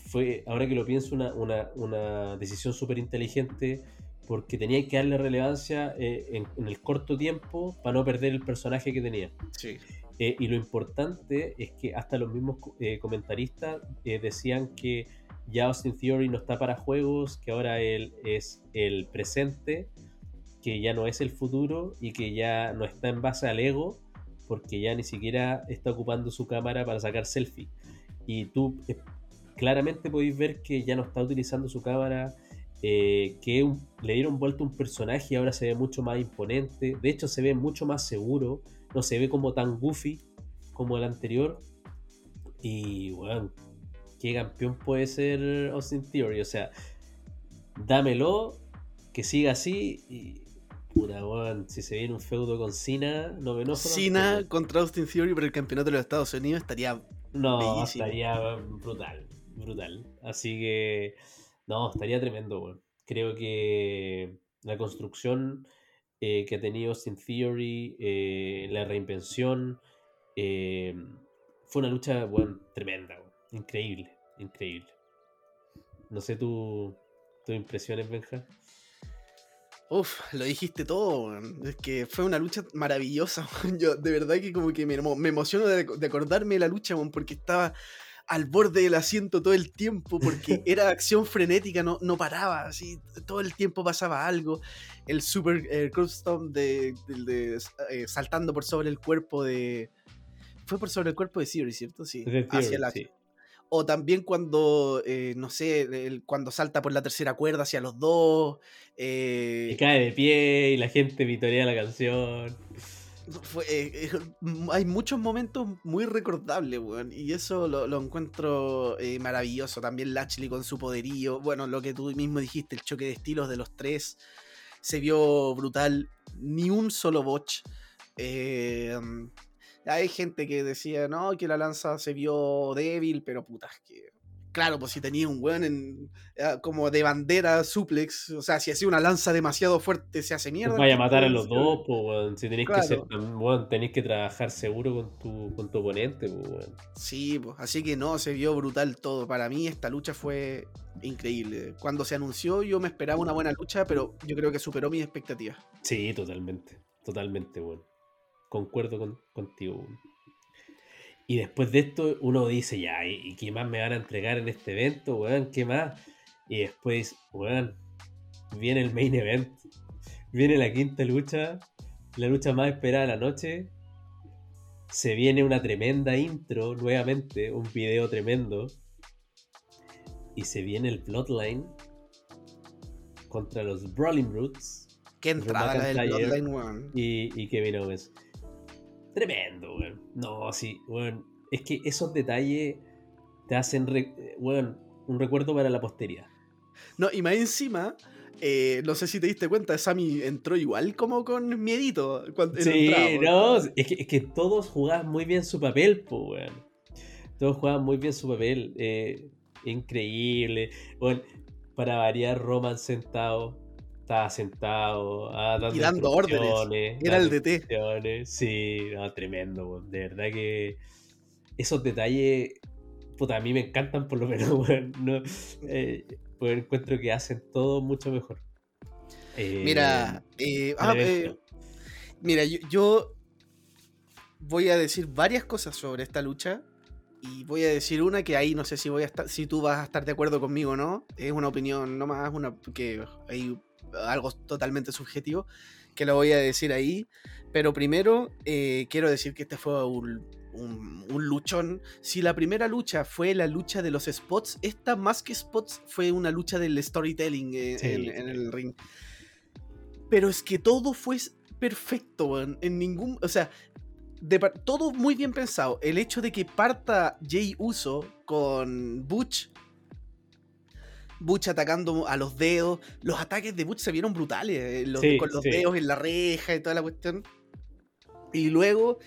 fue, 0.10 0.44
ahora 0.48 0.68
que 0.68 0.74
lo 0.74 0.86
pienso, 0.86 1.16
una, 1.16 1.70
una, 1.76 2.38
decisión 2.38 2.74
súper 2.74 2.98
inteligente 2.98 3.84
porque 4.28 4.58
tenía 4.58 4.88
que 4.88 4.98
darle 4.98 5.18
relevancia 5.18 5.96
eh, 6.00 6.44
en, 6.58 6.68
el 6.68 6.82
corto 6.82 7.18
tiempo 7.18 7.76
para 7.84 7.94
no 7.94 8.06
perder 8.06 8.34
el 8.34 8.42
personaje 8.42 8.92
que 8.92 9.02
tenía. 9.02 9.32
Sí. 9.52 9.78
Eh, 10.18 10.36
y 10.40 10.48
lo 10.48 10.56
importante 10.56 11.56
es 11.58 11.72
que 11.72 11.96
hasta 11.96 12.18
los 12.18 12.34
mismos 12.34 12.58
eh, 12.80 13.00
comentaristas 13.00 13.82
decían 14.04 14.76
que 14.76 15.08
ya 15.48 15.66
Austin 15.66 15.96
Theory 15.96 16.28
no 16.28 16.40
está 16.40 16.60
para 16.60 16.76
juegos, 16.76 17.38
que 17.38 17.52
ahora 17.52 17.80
él 17.80 18.14
es 18.26 18.62
el 18.74 19.08
presente, 19.08 19.88
que 20.62 20.82
ya 20.82 20.94
no 20.94 21.08
es 21.08 21.22
el 21.22 21.30
futuro 21.30 21.94
y 22.02 22.14
que 22.14 22.34
ya 22.34 22.74
no 22.74 22.84
está 22.84 23.10
en 23.10 23.22
base 23.22 23.48
al 23.48 23.60
ego, 23.60 23.98
porque 24.48 24.82
ya 24.82 24.94
ni 24.96 25.04
siquiera 25.04 25.64
está 25.70 25.92
ocupando 25.92 26.32
su 26.32 26.48
cámara 26.48 26.84
para 26.86 27.00
sacar 27.00 27.26
selfie. 27.26 27.70
Y 28.28 28.46
tú 28.46 28.76
claramente 29.60 30.10
podéis 30.10 30.38
ver 30.38 30.62
que 30.64 30.84
ya 30.86 30.96
no 30.96 31.04
está 31.04 31.22
utilizando 31.22 31.68
su 31.68 31.82
cámara, 31.82 32.34
eh, 32.82 33.36
que 33.42 33.70
le 34.02 34.14
dieron 34.14 34.40
vuelta 34.40 34.64
un 34.64 34.74
personaje 34.74 35.28
y 35.32 35.36
ahora 35.36 35.52
se 35.52 35.68
ve 35.68 35.76
mucho 35.76 36.02
más 36.02 36.18
imponente. 36.18 36.98
De 37.02 37.10
hecho, 37.10 37.28
se 37.28 37.42
ve 37.42 37.54
mucho 37.54 37.86
más 37.86 38.08
seguro, 38.08 38.62
no 38.96 39.04
se 39.04 39.20
ve 39.20 39.28
como 39.28 39.54
tan 39.54 39.78
goofy 39.78 40.22
como 40.72 40.98
el 40.98 41.04
anterior. 41.04 41.62
Y 42.62 43.12
bueno, 43.12 43.52
¿qué 44.22 44.34
campeón 44.34 44.78
puede 44.78 45.08
ser 45.08 45.72
Austin 45.72 46.10
Theory? 46.10 46.40
O 46.40 46.46
sea, 46.46 46.72
dámelo, 47.86 48.58
que 49.14 49.24
siga 49.24 49.52
así 49.52 50.06
y. 50.10 50.42
Puta, 50.94 51.22
si 51.68 51.84
se 51.84 51.98
viene 51.98 52.16
un 52.16 52.20
feudo 52.20 52.58
con 52.58 52.74
Cena, 52.74 53.38
no 53.40 53.54
me 53.54 53.62
enojo. 53.62 53.78
Cena 53.78 54.44
contra 54.48 54.82
Austin 54.82 55.06
Theory 55.06 55.36
por 55.36 55.44
el 55.44 55.52
campeonato 55.52 55.86
de 55.86 55.92
los 55.92 56.02
Estados 56.02 56.34
Unidos 56.34 56.62
estaría. 56.62 57.00
No, 57.32 57.84
estaría 57.84 58.56
brutal 58.56 59.28
brutal. 59.60 60.06
Así 60.24 60.60
que, 60.60 61.16
no, 61.68 61.92
estaría 61.92 62.20
tremendo, 62.20 62.82
Creo 63.06 63.36
que 63.36 64.38
la 64.64 64.78
construcción 64.78 65.68
eh, 66.22 66.46
que 66.48 66.56
ha 66.56 66.62
tenido 66.62 66.94
Sin 66.94 67.16
Theory, 67.16 67.96
eh, 68.00 68.68
la 68.72 68.86
reinvención, 68.86 69.80
eh, 70.36 70.96
fue 71.68 71.82
una 71.82 71.90
lucha, 71.90 72.26
bueno, 72.26 72.60
tremenda, 72.76 73.18
increíble, 73.52 74.12
increíble. 74.38 74.90
No 76.10 76.22
sé 76.22 76.36
tu, 76.36 76.96
tus 77.46 77.56
impresiones, 77.56 78.10
Benja. 78.10 78.46
Uf, 79.90 80.34
lo 80.34 80.46
dijiste 80.46 80.86
todo, 80.86 81.36
es 81.64 81.76
que 81.78 82.06
fue 82.06 82.26
una 82.26 82.38
lucha 82.38 82.64
maravillosa. 82.74 83.48
Yo 83.80 83.96
de 83.96 84.12
verdad 84.12 84.36
que 84.36 84.54
como 84.54 84.72
que 84.72 84.86
me, 84.86 84.96
emociono 84.96 85.66
de, 85.66 85.84
de, 85.84 86.08
acordarme 86.08 86.56
de 86.56 86.60
la 86.60 86.68
lucha, 86.68 86.96
porque 87.12 87.34
estaba 87.34 87.74
al 88.30 88.46
borde 88.46 88.84
del 88.84 88.94
asiento 88.94 89.42
todo 89.42 89.56
el 89.56 89.72
tiempo 89.72 90.20
porque 90.20 90.62
era 90.66 90.90
acción 90.90 91.26
frenética, 91.26 91.82
no, 91.82 91.98
no 92.02 92.16
paraba, 92.16 92.68
así, 92.68 93.00
todo 93.26 93.42
el 93.42 93.56
tiempo 93.56 93.84
pasaba 93.84 94.26
algo. 94.28 94.62
El 95.08 95.24
super 95.24 95.64
eh, 95.72 95.90
de, 96.52 96.94
eh, 97.90 98.08
saltando 98.08 98.54
por 98.54 98.64
sobre 98.64 98.90
el 98.90 99.00
cuerpo 99.00 99.44
de... 99.44 99.90
Fue 100.68 100.78
por 100.78 100.92
sobre 100.92 101.10
el 101.10 101.16
cuerpo 101.16 101.40
de 101.40 101.48
Siri, 101.48 101.74
¿cierto? 101.74 102.06
Sí, 102.06 102.24
hacia 102.52 102.78
la... 102.78 102.94
O 103.72 103.86
también 103.86 104.22
cuando, 104.22 105.02
eh, 105.06 105.34
no 105.36 105.50
sé, 105.50 106.22
cuando 106.26 106.52
salta 106.52 106.82
por 106.82 106.92
la 106.92 107.04
tercera 107.04 107.36
cuerda 107.36 107.64
hacia 107.64 107.82
los 107.82 107.98
dos. 108.00 108.58
Eh... 108.98 109.70
Y 109.72 109.76
cae 109.76 110.00
de 110.00 110.12
pie 110.12 110.72
y 110.72 110.78
la 110.78 110.90
gente 110.90 111.26
vitorea 111.26 111.66
la 111.66 111.76
canción. 111.76 112.56
Eh, 113.68 114.10
hay 114.72 114.86
muchos 114.86 115.20
momentos 115.20 115.68
muy 115.84 116.06
recordables, 116.06 116.80
weón. 116.80 117.12
Y 117.12 117.34
eso 117.34 117.68
lo, 117.68 118.02
encuentro 118.02 119.00
eh, 119.00 119.20
maravilloso. 119.20 119.82
También 119.82 120.14
Lashley 120.14 120.50
con 120.50 120.64
su 120.64 120.78
poderío. 120.78 121.40
Bueno, 121.40 121.68
lo 121.68 121.82
que 121.82 121.94
tú 121.94 122.12
mismo 122.16 122.40
dijiste, 122.40 122.76
el 122.76 122.82
choque 122.82 123.06
de 123.06 123.12
estilos 123.12 123.50
de 123.50 123.58
los 123.58 123.76
tres. 123.76 124.18
Se 124.82 125.00
vio 125.00 125.54
brutal. 125.56 126.10
Ni 126.36 126.70
un 126.70 126.92
solo 126.92 127.24
botch. 127.24 127.62
Eh, 128.18 128.98
hay 129.86 130.08
gente 130.08 130.48
que 130.48 130.64
decía, 130.64 131.08
no, 131.08 131.36
que 131.38 131.48
la 131.48 131.58
lanza 131.58 131.98
se 131.98 132.14
vio 132.14 132.74
débil, 132.76 133.24
pero 133.24 133.46
putas, 133.46 133.72
que 133.86 134.09
Claro, 134.52 134.80
pues 134.80 134.92
si 134.92 135.02
tenía 135.02 135.28
un 135.28 135.38
weón 135.42 135.64
en, 135.64 136.10
eh, 136.36 136.58
como 136.62 136.90
de 136.90 137.04
bandera 137.04 137.64
suplex, 137.64 138.32
o 138.32 138.42
sea, 138.42 138.60
si 138.60 138.72
hacía 138.72 138.88
una 138.88 139.00
lanza 139.00 139.32
demasiado 139.32 139.80
fuerte 139.80 140.24
se 140.24 140.34
hace 140.34 140.52
mierda. 140.52 140.76
Vaya 140.76 140.96
a 140.96 140.98
matar 140.98 141.24
a 141.24 141.30
los 141.30 141.48
dos, 141.48 141.82
pues, 141.86 142.40
Si 142.40 142.50
tenéis 142.50 142.68
que 142.68 142.82
ser, 142.82 143.02
tenéis 143.70 143.92
que 143.92 144.02
trabajar 144.02 144.50
seguro 144.50 144.96
con 144.96 145.20
tu, 145.20 145.56
con 145.56 145.72
tu 145.72 145.80
oponente, 145.80 146.28
pues, 146.30 146.68
Sí, 146.96 147.40
pues, 147.40 147.56
así 147.60 147.84
que 147.84 147.96
no, 147.96 148.18
se 148.18 148.34
vio 148.34 148.56
brutal 148.56 148.98
todo. 148.98 149.28
Para 149.28 149.50
mí 149.50 149.68
esta 149.68 149.90
lucha 149.90 150.14
fue 150.14 150.68
increíble. 151.04 151.76
Cuando 151.80 152.04
se 152.04 152.16
anunció 152.16 152.64
yo 152.64 152.80
me 152.80 152.88
esperaba 152.88 153.22
una 153.22 153.34
buena 153.34 153.52
lucha, 153.52 153.86
pero 153.86 154.16
yo 154.26 154.36
creo 154.36 154.52
que 154.52 154.60
superó 154.60 154.90
mis 154.90 155.04
expectativas. 155.04 155.58
Sí, 155.84 156.12
totalmente, 156.14 156.82
totalmente, 157.06 157.60
bueno. 157.60 157.84
Concuerdo 158.50 158.98
con, 158.98 159.20
contigo. 159.32 159.86
Y 161.30 161.38
después 161.38 161.72
de 161.72 161.78
esto 161.78 162.18
uno 162.22 162.48
dice, 162.48 162.82
ya, 162.82 163.06
¿y 163.06 163.36
qué 163.36 163.52
más 163.52 163.70
me 163.70 163.80
van 163.80 163.92
a 163.92 163.98
entregar 163.98 164.40
en 164.40 164.50
este 164.50 164.72
evento, 164.72 165.16
weón? 165.16 165.52
¿Qué 165.52 165.64
más? 165.64 166.02
Y 166.48 166.62
después, 166.62 167.16
weón, 167.32 167.78
viene 168.58 168.82
el 168.82 168.92
main 168.92 169.14
event. 169.14 169.48
Viene 170.32 170.58
la 170.58 170.74
quinta 170.74 171.06
lucha, 171.06 171.60
la 172.18 172.30
lucha 172.30 172.52
más 172.54 172.70
esperada 172.70 173.06
de 173.06 173.08
la 173.10 173.18
noche. 173.18 173.70
Se 174.90 175.14
viene 175.14 175.44
una 175.44 175.62
tremenda 175.62 176.18
intro 176.18 176.74
nuevamente, 176.74 177.52
un 177.52 177.72
video 177.74 178.10
tremendo. 178.10 178.66
Y 180.36 180.46
se 180.46 180.64
viene 180.64 180.90
el 180.90 180.98
Bloodline 180.98 181.64
contra 183.28 183.62
los 183.62 183.94
Brawling 183.94 184.34
Roots. 184.34 185.00
Qué 185.20 185.30
entrada 185.30 185.76
la 185.76 186.02
del 186.02 186.08
Bloodline, 186.08 186.48
weón. 186.48 186.92
Y, 186.96 187.40
y 187.40 187.48
Kevin 187.50 187.76
Owens. 187.76 188.12
Tremendo, 189.20 189.76
weón. 189.76 190.02
No, 190.16 190.54
sí, 190.54 190.80
weón. 190.88 191.26
Es 191.52 191.62
que 191.64 191.82
esos 191.84 192.14
detalles 192.14 192.78
te 193.50 193.56
hacen, 193.56 193.86
un 194.38 195.20
recuerdo 195.20 195.54
para 195.54 195.70
la 195.70 195.82
posteridad. 195.82 196.28
No, 196.98 197.10
y 197.12 197.22
más 197.22 197.34
encima, 197.34 197.98
eh, 198.40 198.82
no 198.86 198.96
sé 198.96 199.08
si 199.08 199.20
te 199.20 199.28
diste 199.28 199.50
cuenta, 199.50 199.78
Sammy 199.78 200.22
entró 200.22 200.56
igual 200.56 200.96
como 200.96 201.26
con 201.26 201.62
miedito. 201.62 202.24
Cuando 202.34 202.62
sí, 202.62 202.92
no, 203.22 203.58
es 203.58 204.08
que, 204.08 204.22
todos 204.34 204.70
jugaban 204.70 205.10
muy 205.10 205.26
bien 205.26 205.44
su 205.44 205.60
papel, 205.60 206.02
pues, 206.02 206.22
weón. 206.22 206.70
Todos 207.38 207.58
jugaban 207.58 207.84
muy 207.84 207.98
bien 207.98 208.14
su 208.14 208.30
papel. 208.30 208.74
Eh, 208.78 209.30
increíble. 209.66 210.70
Bueno, 210.98 211.22
para 211.76 211.98
variar, 211.98 212.40
Roman 212.40 212.78
sentado 212.78 213.58
estaba 214.10 214.30
sentado 214.32 215.30
ah, 215.36 215.60
dando, 215.62 215.76
y 215.76 215.80
dando 215.80 216.12
órdenes. 216.12 216.98
Era 217.00 217.18
el 217.18 217.30
DT. 217.30 218.26
Sí, 218.26 218.90
tremendo, 219.14 219.84
de 219.88 220.00
verdad 220.00 220.32
que 220.34 220.78
esos 221.60 221.84
detalles, 221.84 222.54
puta, 223.20 223.36
a 223.36 223.40
mí 223.40 223.54
me 223.54 223.68
encantan 223.68 224.08
por 224.08 224.20
lo 224.20 224.28
menos, 224.28 224.50
bueno, 224.68 225.22
eh, 225.62 226.08
pues 226.40 226.58
encuentro 226.58 227.00
que 227.00 227.12
hacen 227.12 227.44
todo 227.54 227.82
mucho 227.82 228.12
mejor. 228.12 228.40
mira, 229.38 230.24
eh, 230.40 230.76
ah, 230.80 230.96
eh, 230.98 231.36
mira, 232.22 232.44
yo, 232.46 233.14
voy 234.40 234.70
a 234.70 234.78
decir 234.78 235.06
varias 235.06 235.44
cosas 235.44 235.76
sobre 235.76 236.02
esta 236.02 236.24
lucha. 236.24 236.64
Y 237.22 237.44
voy 237.44 237.66
a 237.66 237.68
decir 237.68 238.02
una 238.02 238.24
que 238.24 238.38
ahí 238.38 238.56
no 238.56 238.64
sé 238.64 238.78
si 238.78 238.88
voy 238.88 239.04
a 239.04 239.08
estar, 239.08 239.28
si 239.28 239.46
tú 239.46 239.62
vas 239.62 239.80
a 239.80 239.84
estar 239.84 240.06
de 240.06 240.14
acuerdo 240.14 240.40
conmigo 240.40 240.72
o 240.72 240.78
no. 240.78 241.06
Es 241.18 241.34
una 241.34 241.50
opinión 241.50 242.00
nomás, 242.00 242.34
una 242.34 242.56
que 242.74 243.04
hay 243.28 243.60
algo 244.06 244.32
totalmente 244.32 244.92
subjetivo, 244.92 245.46
que 245.96 246.06
lo 246.06 246.16
voy 246.16 246.32
a 246.32 246.38
decir 246.38 246.74
ahí. 246.74 247.08
Pero 247.52 247.74
primero 247.74 248.32
eh, 248.46 248.88
quiero 248.90 249.10
decir 249.10 249.34
que 249.34 249.44
este 249.44 249.58
fue 249.58 249.86
un, 249.86 250.26
luchón. 251.10 251.82
Si 252.02 252.22
la 252.22 252.36
primera 252.36 252.68
lucha 252.68 253.06
fue 253.06 253.34
la 253.34 253.48
lucha 253.48 253.82
de 253.82 253.92
los 253.92 254.06
spots, 254.06 254.60
esta 254.62 254.96
más 254.96 255.24
que 255.24 255.34
spots 255.34 255.82
fue 255.88 256.12
una 256.12 256.32
lucha 256.32 256.60
del 256.60 256.82
storytelling 256.82 257.54
eh, 257.54 257.78
en, 257.82 258.30
el 258.30 258.52
ring. 258.52 258.74
Pero 260.10 260.30
es 260.30 260.44
que 260.44 260.60
todo 260.60 260.94
fue 260.94 261.18
perfecto. 261.60 262.42
En 262.42 262.80
ningún. 262.80 263.18
O 263.22 263.28
sea, 263.28 263.50
de 264.22 264.40
todo 264.64 264.92
muy 264.92 265.16
bien 265.16 265.34
pensado. 265.34 265.80
El 265.82 265.98
hecho 265.98 266.22
de 266.22 266.32
que 266.32 266.46
parta 266.46 267.18
Jay 267.28 267.56
Uso 267.58 268.06
con 268.26 269.08
Butch. 269.08 269.50
Butch 271.20 271.48
atacando 271.50 272.08
a 272.08 272.18
los 272.18 272.38
dedos. 272.38 272.80
Los 273.02 273.20
ataques 273.20 273.56
de 273.56 273.64
Butch 273.64 273.80
se 273.80 273.92
vieron 273.92 274.14
brutales. 274.14 274.58
eh, 274.60 274.86
los- 274.88 275.02
Sí, 275.02 275.18
con 275.18 275.30
los 275.32 275.44
sí. 275.44 275.50
dedos 275.52 275.76
en 275.76 275.88
la 275.88 275.96
reja 275.96 276.56
y 276.56 276.60
toda 276.62 276.74
la 276.76 276.82
cuestión. 276.82 277.24
Y 278.34 278.50
luego, 278.50 279.00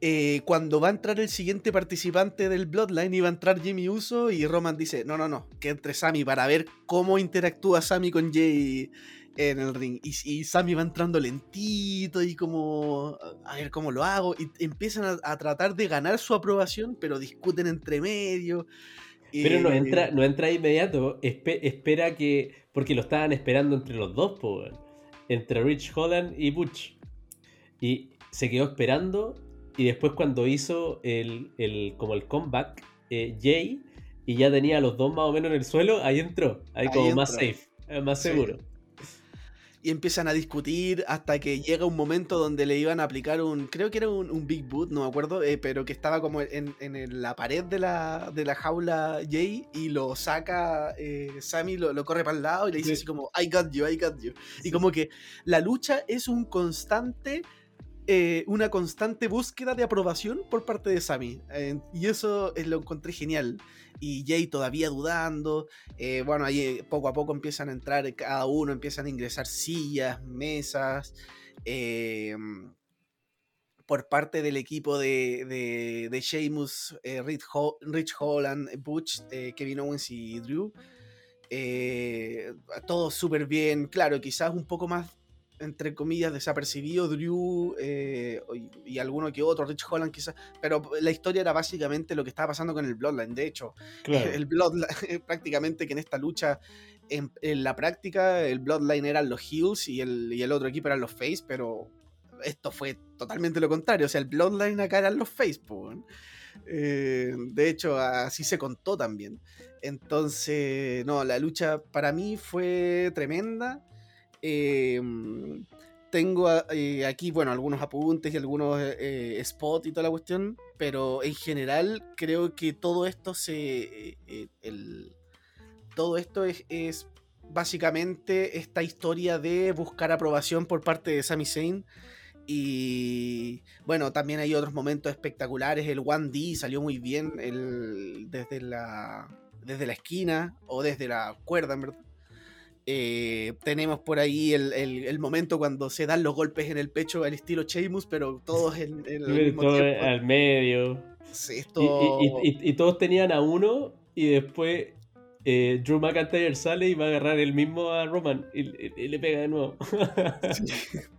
eh, 0.00 0.42
cuando 0.44 0.80
va 0.80 0.88
a 0.88 0.90
entrar 0.90 1.18
el 1.20 1.28
siguiente 1.28 1.72
participante 1.72 2.48
del 2.48 2.66
Bloodline, 2.66 3.12
iba 3.14 3.26
a 3.28 3.30
entrar 3.30 3.60
Jimmy 3.60 3.88
Uso 3.88 4.30
y 4.30 4.46
Roman 4.46 4.76
dice, 4.76 5.04
no, 5.04 5.18
no, 5.18 5.28
no, 5.28 5.48
que 5.60 5.70
entre 5.70 5.92
Sammy 5.94 6.24
para 6.24 6.46
ver 6.46 6.66
cómo 6.86 7.18
interactúa 7.18 7.82
Sammy 7.82 8.10
con 8.10 8.32
Jay 8.32 8.90
en 9.36 9.58
el 9.60 9.74
ring. 9.74 10.00
Y, 10.02 10.12
y 10.24 10.44
Sammy 10.44 10.74
va 10.74 10.82
entrando 10.82 11.20
lentito 11.20 12.22
y 12.22 12.34
como, 12.34 13.18
a 13.44 13.54
ver 13.56 13.70
cómo 13.70 13.90
lo 13.92 14.02
hago. 14.02 14.34
Y 14.38 14.48
empiezan 14.64 15.04
a, 15.04 15.18
a 15.22 15.36
tratar 15.36 15.74
de 15.76 15.86
ganar 15.88 16.18
su 16.18 16.34
aprobación, 16.34 16.96
pero 17.00 17.18
discuten 17.18 17.66
entre 17.66 18.00
medio. 18.00 18.66
Pero 19.32 19.60
no 19.60 19.70
entra, 19.72 20.10
no 20.10 20.22
entra 20.24 20.48
de 20.48 20.54
inmediato. 20.54 21.20
espe- 21.22 21.60
espera 21.62 22.14
que. 22.16 22.52
Porque 22.72 22.94
lo 22.94 23.00
estaban 23.02 23.32
esperando 23.32 23.76
entre 23.76 23.94
los 23.96 24.14
dos, 24.14 24.38
po. 24.38 24.62
Entre 25.28 25.62
Rich 25.62 25.92
Holland 25.94 26.34
y 26.38 26.50
Butch. 26.50 26.94
Y 27.80 28.10
se 28.30 28.48
quedó 28.50 28.64
esperando. 28.64 29.34
Y 29.76 29.84
después 29.84 30.12
cuando 30.14 30.46
hizo 30.46 31.00
el, 31.04 31.50
el- 31.58 31.94
como 31.96 32.14
el 32.14 32.24
comeback, 32.24 32.82
eh, 33.10 33.36
Jay, 33.40 33.80
y 34.26 34.34
ya 34.36 34.50
tenía 34.50 34.78
a 34.78 34.80
los 34.80 34.96
dos 34.96 35.14
más 35.14 35.26
o 35.26 35.32
menos 35.32 35.50
en 35.50 35.56
el 35.56 35.64
suelo, 35.64 36.02
ahí 36.02 36.18
entró. 36.20 36.62
Ahí, 36.74 36.86
Ahí 36.88 36.92
como 36.92 37.14
más 37.14 37.32
safe, 37.34 37.56
eh, 37.88 38.00
más 38.00 38.22
Sí. 38.22 38.30
Y 39.88 39.90
empiezan 39.90 40.28
a 40.28 40.34
discutir 40.34 41.02
hasta 41.08 41.38
que 41.38 41.60
llega 41.62 41.86
un 41.86 41.96
momento 41.96 42.38
donde 42.38 42.66
le 42.66 42.76
iban 42.76 43.00
a 43.00 43.04
aplicar 43.04 43.40
un, 43.40 43.66
creo 43.68 43.90
que 43.90 43.96
era 43.98 44.08
un, 44.10 44.30
un 44.30 44.46
Big 44.46 44.64
Boot, 44.64 44.90
no 44.90 45.00
me 45.02 45.08
acuerdo, 45.08 45.42
eh, 45.42 45.56
pero 45.56 45.84
que 45.86 45.94
estaba 45.94 46.20
como 46.20 46.42
en, 46.42 46.74
en 46.80 47.22
la 47.22 47.34
pared 47.34 47.64
de 47.64 47.78
la, 47.78 48.30
de 48.34 48.44
la 48.44 48.54
jaula 48.54 49.20
Jay 49.30 49.66
y 49.72 49.88
lo 49.88 50.14
saca 50.14 50.94
eh, 50.98 51.30
Sammy, 51.40 51.78
lo, 51.78 51.94
lo 51.94 52.04
corre 52.04 52.22
para 52.22 52.36
el 52.36 52.42
lado 52.42 52.68
y 52.68 52.72
le 52.72 52.78
dice 52.78 52.88
Sí. 52.90 52.92
así 52.96 53.04
como, 53.06 53.30
I 53.40 53.48
got 53.48 53.70
you, 53.72 53.86
I 53.86 53.96
got 53.96 54.20
you. 54.20 54.32
Y 54.62 54.70
como 54.70 54.90
que 54.92 55.08
la 55.44 55.60
lucha 55.60 56.04
es 56.06 56.28
un 56.28 56.44
constante... 56.44 57.42
eh, 58.06 58.44
una 58.46 58.70
constante 58.70 59.28
búsqueda 59.28 59.74
de 59.74 59.82
aprobación 59.82 60.40
por 60.50 60.64
parte 60.64 60.90
de 60.90 61.00
Sammy. 61.00 61.40
eh, 61.50 61.78
y 61.92 62.06
eso 62.06 62.54
eh, 62.56 62.64
lo 62.64 62.78
encontré 62.78 63.12
genial. 63.12 63.58
Y 64.00 64.24
Jay 64.26 64.46
todavía 64.46 64.88
dudando. 64.88 65.66
eh, 65.96 66.22
bueno, 66.24 66.44
ahí 66.44 66.60
eh, 66.60 66.84
poco 66.88 67.08
a 67.08 67.12
poco 67.12 67.32
empiezan 67.32 67.68
a 67.68 67.72
entrar 67.72 68.06
eh, 68.06 68.14
cada 68.14 68.46
uno, 68.46 68.72
empiezan 68.72 69.06
a 69.06 69.08
ingresar 69.10 69.46
sillas, 69.46 70.22
mesas. 70.24 71.14
por 73.86 74.08
parte 74.08 74.42
del 74.42 74.56
equipo 74.56 74.98
de, 74.98 75.44
de, 75.46 76.08
de 76.10 77.22
Rich, 77.22 77.44
Rich 77.80 78.14
Holland, 78.18 78.68
Butch, 78.82 79.20
Kevin 79.56 79.80
Owens 79.80 80.10
y 80.10 80.40
Drew. 80.40 80.72
Todo 82.86 83.10
súper 83.10 83.46
bien. 83.46 83.86
Claro, 83.86 84.20
quizás 84.20 84.52
un 84.52 84.66
poco 84.66 84.86
más, 84.86 85.17
entre 85.60 85.94
comillas, 85.94 86.32
desapercibido 86.32 87.08
Drew 87.08 87.74
eh, 87.80 88.40
y, 88.84 88.92
y 88.94 88.98
alguno 88.98 89.32
que 89.32 89.42
otro, 89.42 89.64
Rich 89.64 89.84
Holland 89.90 90.12
quizás. 90.12 90.34
Pero 90.60 90.82
la 91.00 91.10
historia 91.10 91.40
era 91.40 91.52
básicamente 91.52 92.14
lo 92.14 92.24
que 92.24 92.30
estaba 92.30 92.48
pasando 92.48 92.74
con 92.74 92.84
el 92.84 92.94
Bloodline. 92.94 93.34
De 93.34 93.46
hecho, 93.46 93.74
Claro. 94.04 94.30
el 94.30 94.46
Bloodline, 94.46 94.86
prácticamente 95.26 95.86
que 95.86 95.92
en 95.92 95.98
esta 95.98 96.18
lucha, 96.18 96.60
en, 97.08 97.32
en 97.42 97.64
la 97.64 97.74
práctica, 97.74 98.42
el 98.46 98.58
Bloodline 98.58 99.06
eran 99.06 99.28
los 99.28 99.40
Heels 99.52 99.88
y 99.88 100.00
el, 100.00 100.32
y 100.32 100.42
el 100.42 100.52
otro 100.52 100.68
equipo 100.68 100.88
eran 100.88 101.00
los 101.00 101.12
Face, 101.12 101.42
pero 101.46 101.90
esto 102.44 102.70
fue 102.70 102.96
totalmente 103.16 103.58
lo 103.60 103.68
contrario. 103.68 104.06
O 104.06 104.08
sea, 104.08 104.20
el 104.20 104.26
Bloodline 104.28 104.80
acá 104.80 104.98
eran 104.98 105.18
los 105.18 105.28
Face. 105.28 105.60
Eh, 106.66 107.34
de 107.36 107.68
hecho, 107.68 107.98
así 107.98 108.44
se 108.44 108.58
contó 108.58 108.96
también. 108.96 109.40
Entonces, 109.82 111.04
no, 111.06 111.24
la 111.24 111.38
lucha 111.38 111.82
para 111.82 112.12
mí 112.12 112.36
fue 112.36 113.10
tremenda. 113.14 113.84
Eh, 114.42 115.00
tengo 116.10 116.48
a- 116.48 116.64
eh, 116.70 117.04
aquí, 117.06 117.30
bueno, 117.30 117.52
algunos 117.52 117.82
apuntes 117.82 118.32
y 118.32 118.36
algunos 118.36 118.80
eh, 118.80 119.40
spots 119.44 119.86
y 119.88 119.92
toda 119.92 120.04
la 120.04 120.10
cuestión, 120.10 120.56
pero 120.78 121.22
en 121.22 121.34
general 121.34 122.02
creo 122.16 122.54
que 122.54 122.72
todo 122.72 123.06
esto 123.06 123.34
se. 123.34 123.54
eh, 124.10 124.18
eh, 124.26 124.48
el- 124.62 125.14
todo 125.94 126.16
esto 126.16 126.44
es, 126.44 126.64
es 126.68 127.08
básicamente 127.50 128.58
esta 128.58 128.82
historia 128.82 129.38
de 129.38 129.72
buscar 129.72 130.12
aprobación 130.12 130.64
por 130.66 130.80
parte 130.82 131.10
de 131.10 131.22
Sami 131.22 131.44
Zayn. 131.44 131.84
Y 132.46 133.62
bueno, 133.84 134.12
también 134.12 134.40
hay 134.40 134.54
otros 134.54 134.72
momentos 134.72 135.10
espectaculares. 135.12 135.86
El 135.86 135.98
1D 136.00 136.54
salió 136.56 136.80
muy 136.80 136.98
bien 136.98 137.32
el, 137.38 138.26
desde, 138.30 138.60
la, 138.60 139.28
desde 139.64 139.86
la 139.86 139.92
esquina 139.92 140.56
o 140.66 140.82
desde 140.82 141.08
la 141.08 141.36
cuerda, 141.44 141.74
en 141.74 141.80
verdad. 141.82 141.98
Eh, 142.90 143.52
tenemos 143.64 143.98
por 143.98 144.18
ahí 144.18 144.54
el, 144.54 144.72
el- 144.72 145.04
el 145.04 145.18
momento 145.18 145.58
cuando 145.58 145.90
se 145.90 146.06
dan 146.06 146.22
los 146.22 146.34
golpes 146.34 146.70
en 146.70 146.78
el 146.78 146.88
pecho 146.88 147.22
al 147.24 147.34
estilo 147.34 147.64
Sheamus, 147.64 148.06
pero 148.06 148.40
todos 148.46 148.78
en, 148.78 149.02
en 149.06 149.24
el 149.24 149.28
mismo 149.44 149.60
Todo 149.62 149.76
tiempo. 149.78 150.04
al 150.06 150.24
medio. 150.24 151.02
Sí, 151.30 151.56
Y, 151.56 151.58
esto... 151.58 151.82
y- 151.82 152.48
y- 152.48 152.48
y- 152.48 152.70
y 152.70 152.72
todos 152.72 152.96
tenían 152.96 153.30
a 153.30 153.42
uno 153.42 153.92
y 154.14 154.28
después 154.30 154.86
eh, 155.44 155.82
Drew 155.84 156.00
McIntyre 156.00 156.54
sale 156.54 156.88
y 156.88 156.94
va 156.94 157.04
a 157.04 157.08
agarrar 157.08 157.38
el 157.38 157.52
mismo 157.52 157.90
a 157.90 158.06
Roman 158.06 158.46
y, 158.54 158.62
le 159.08 159.18
pega 159.18 159.40
de 159.40 159.48
nuevo. 159.48 159.76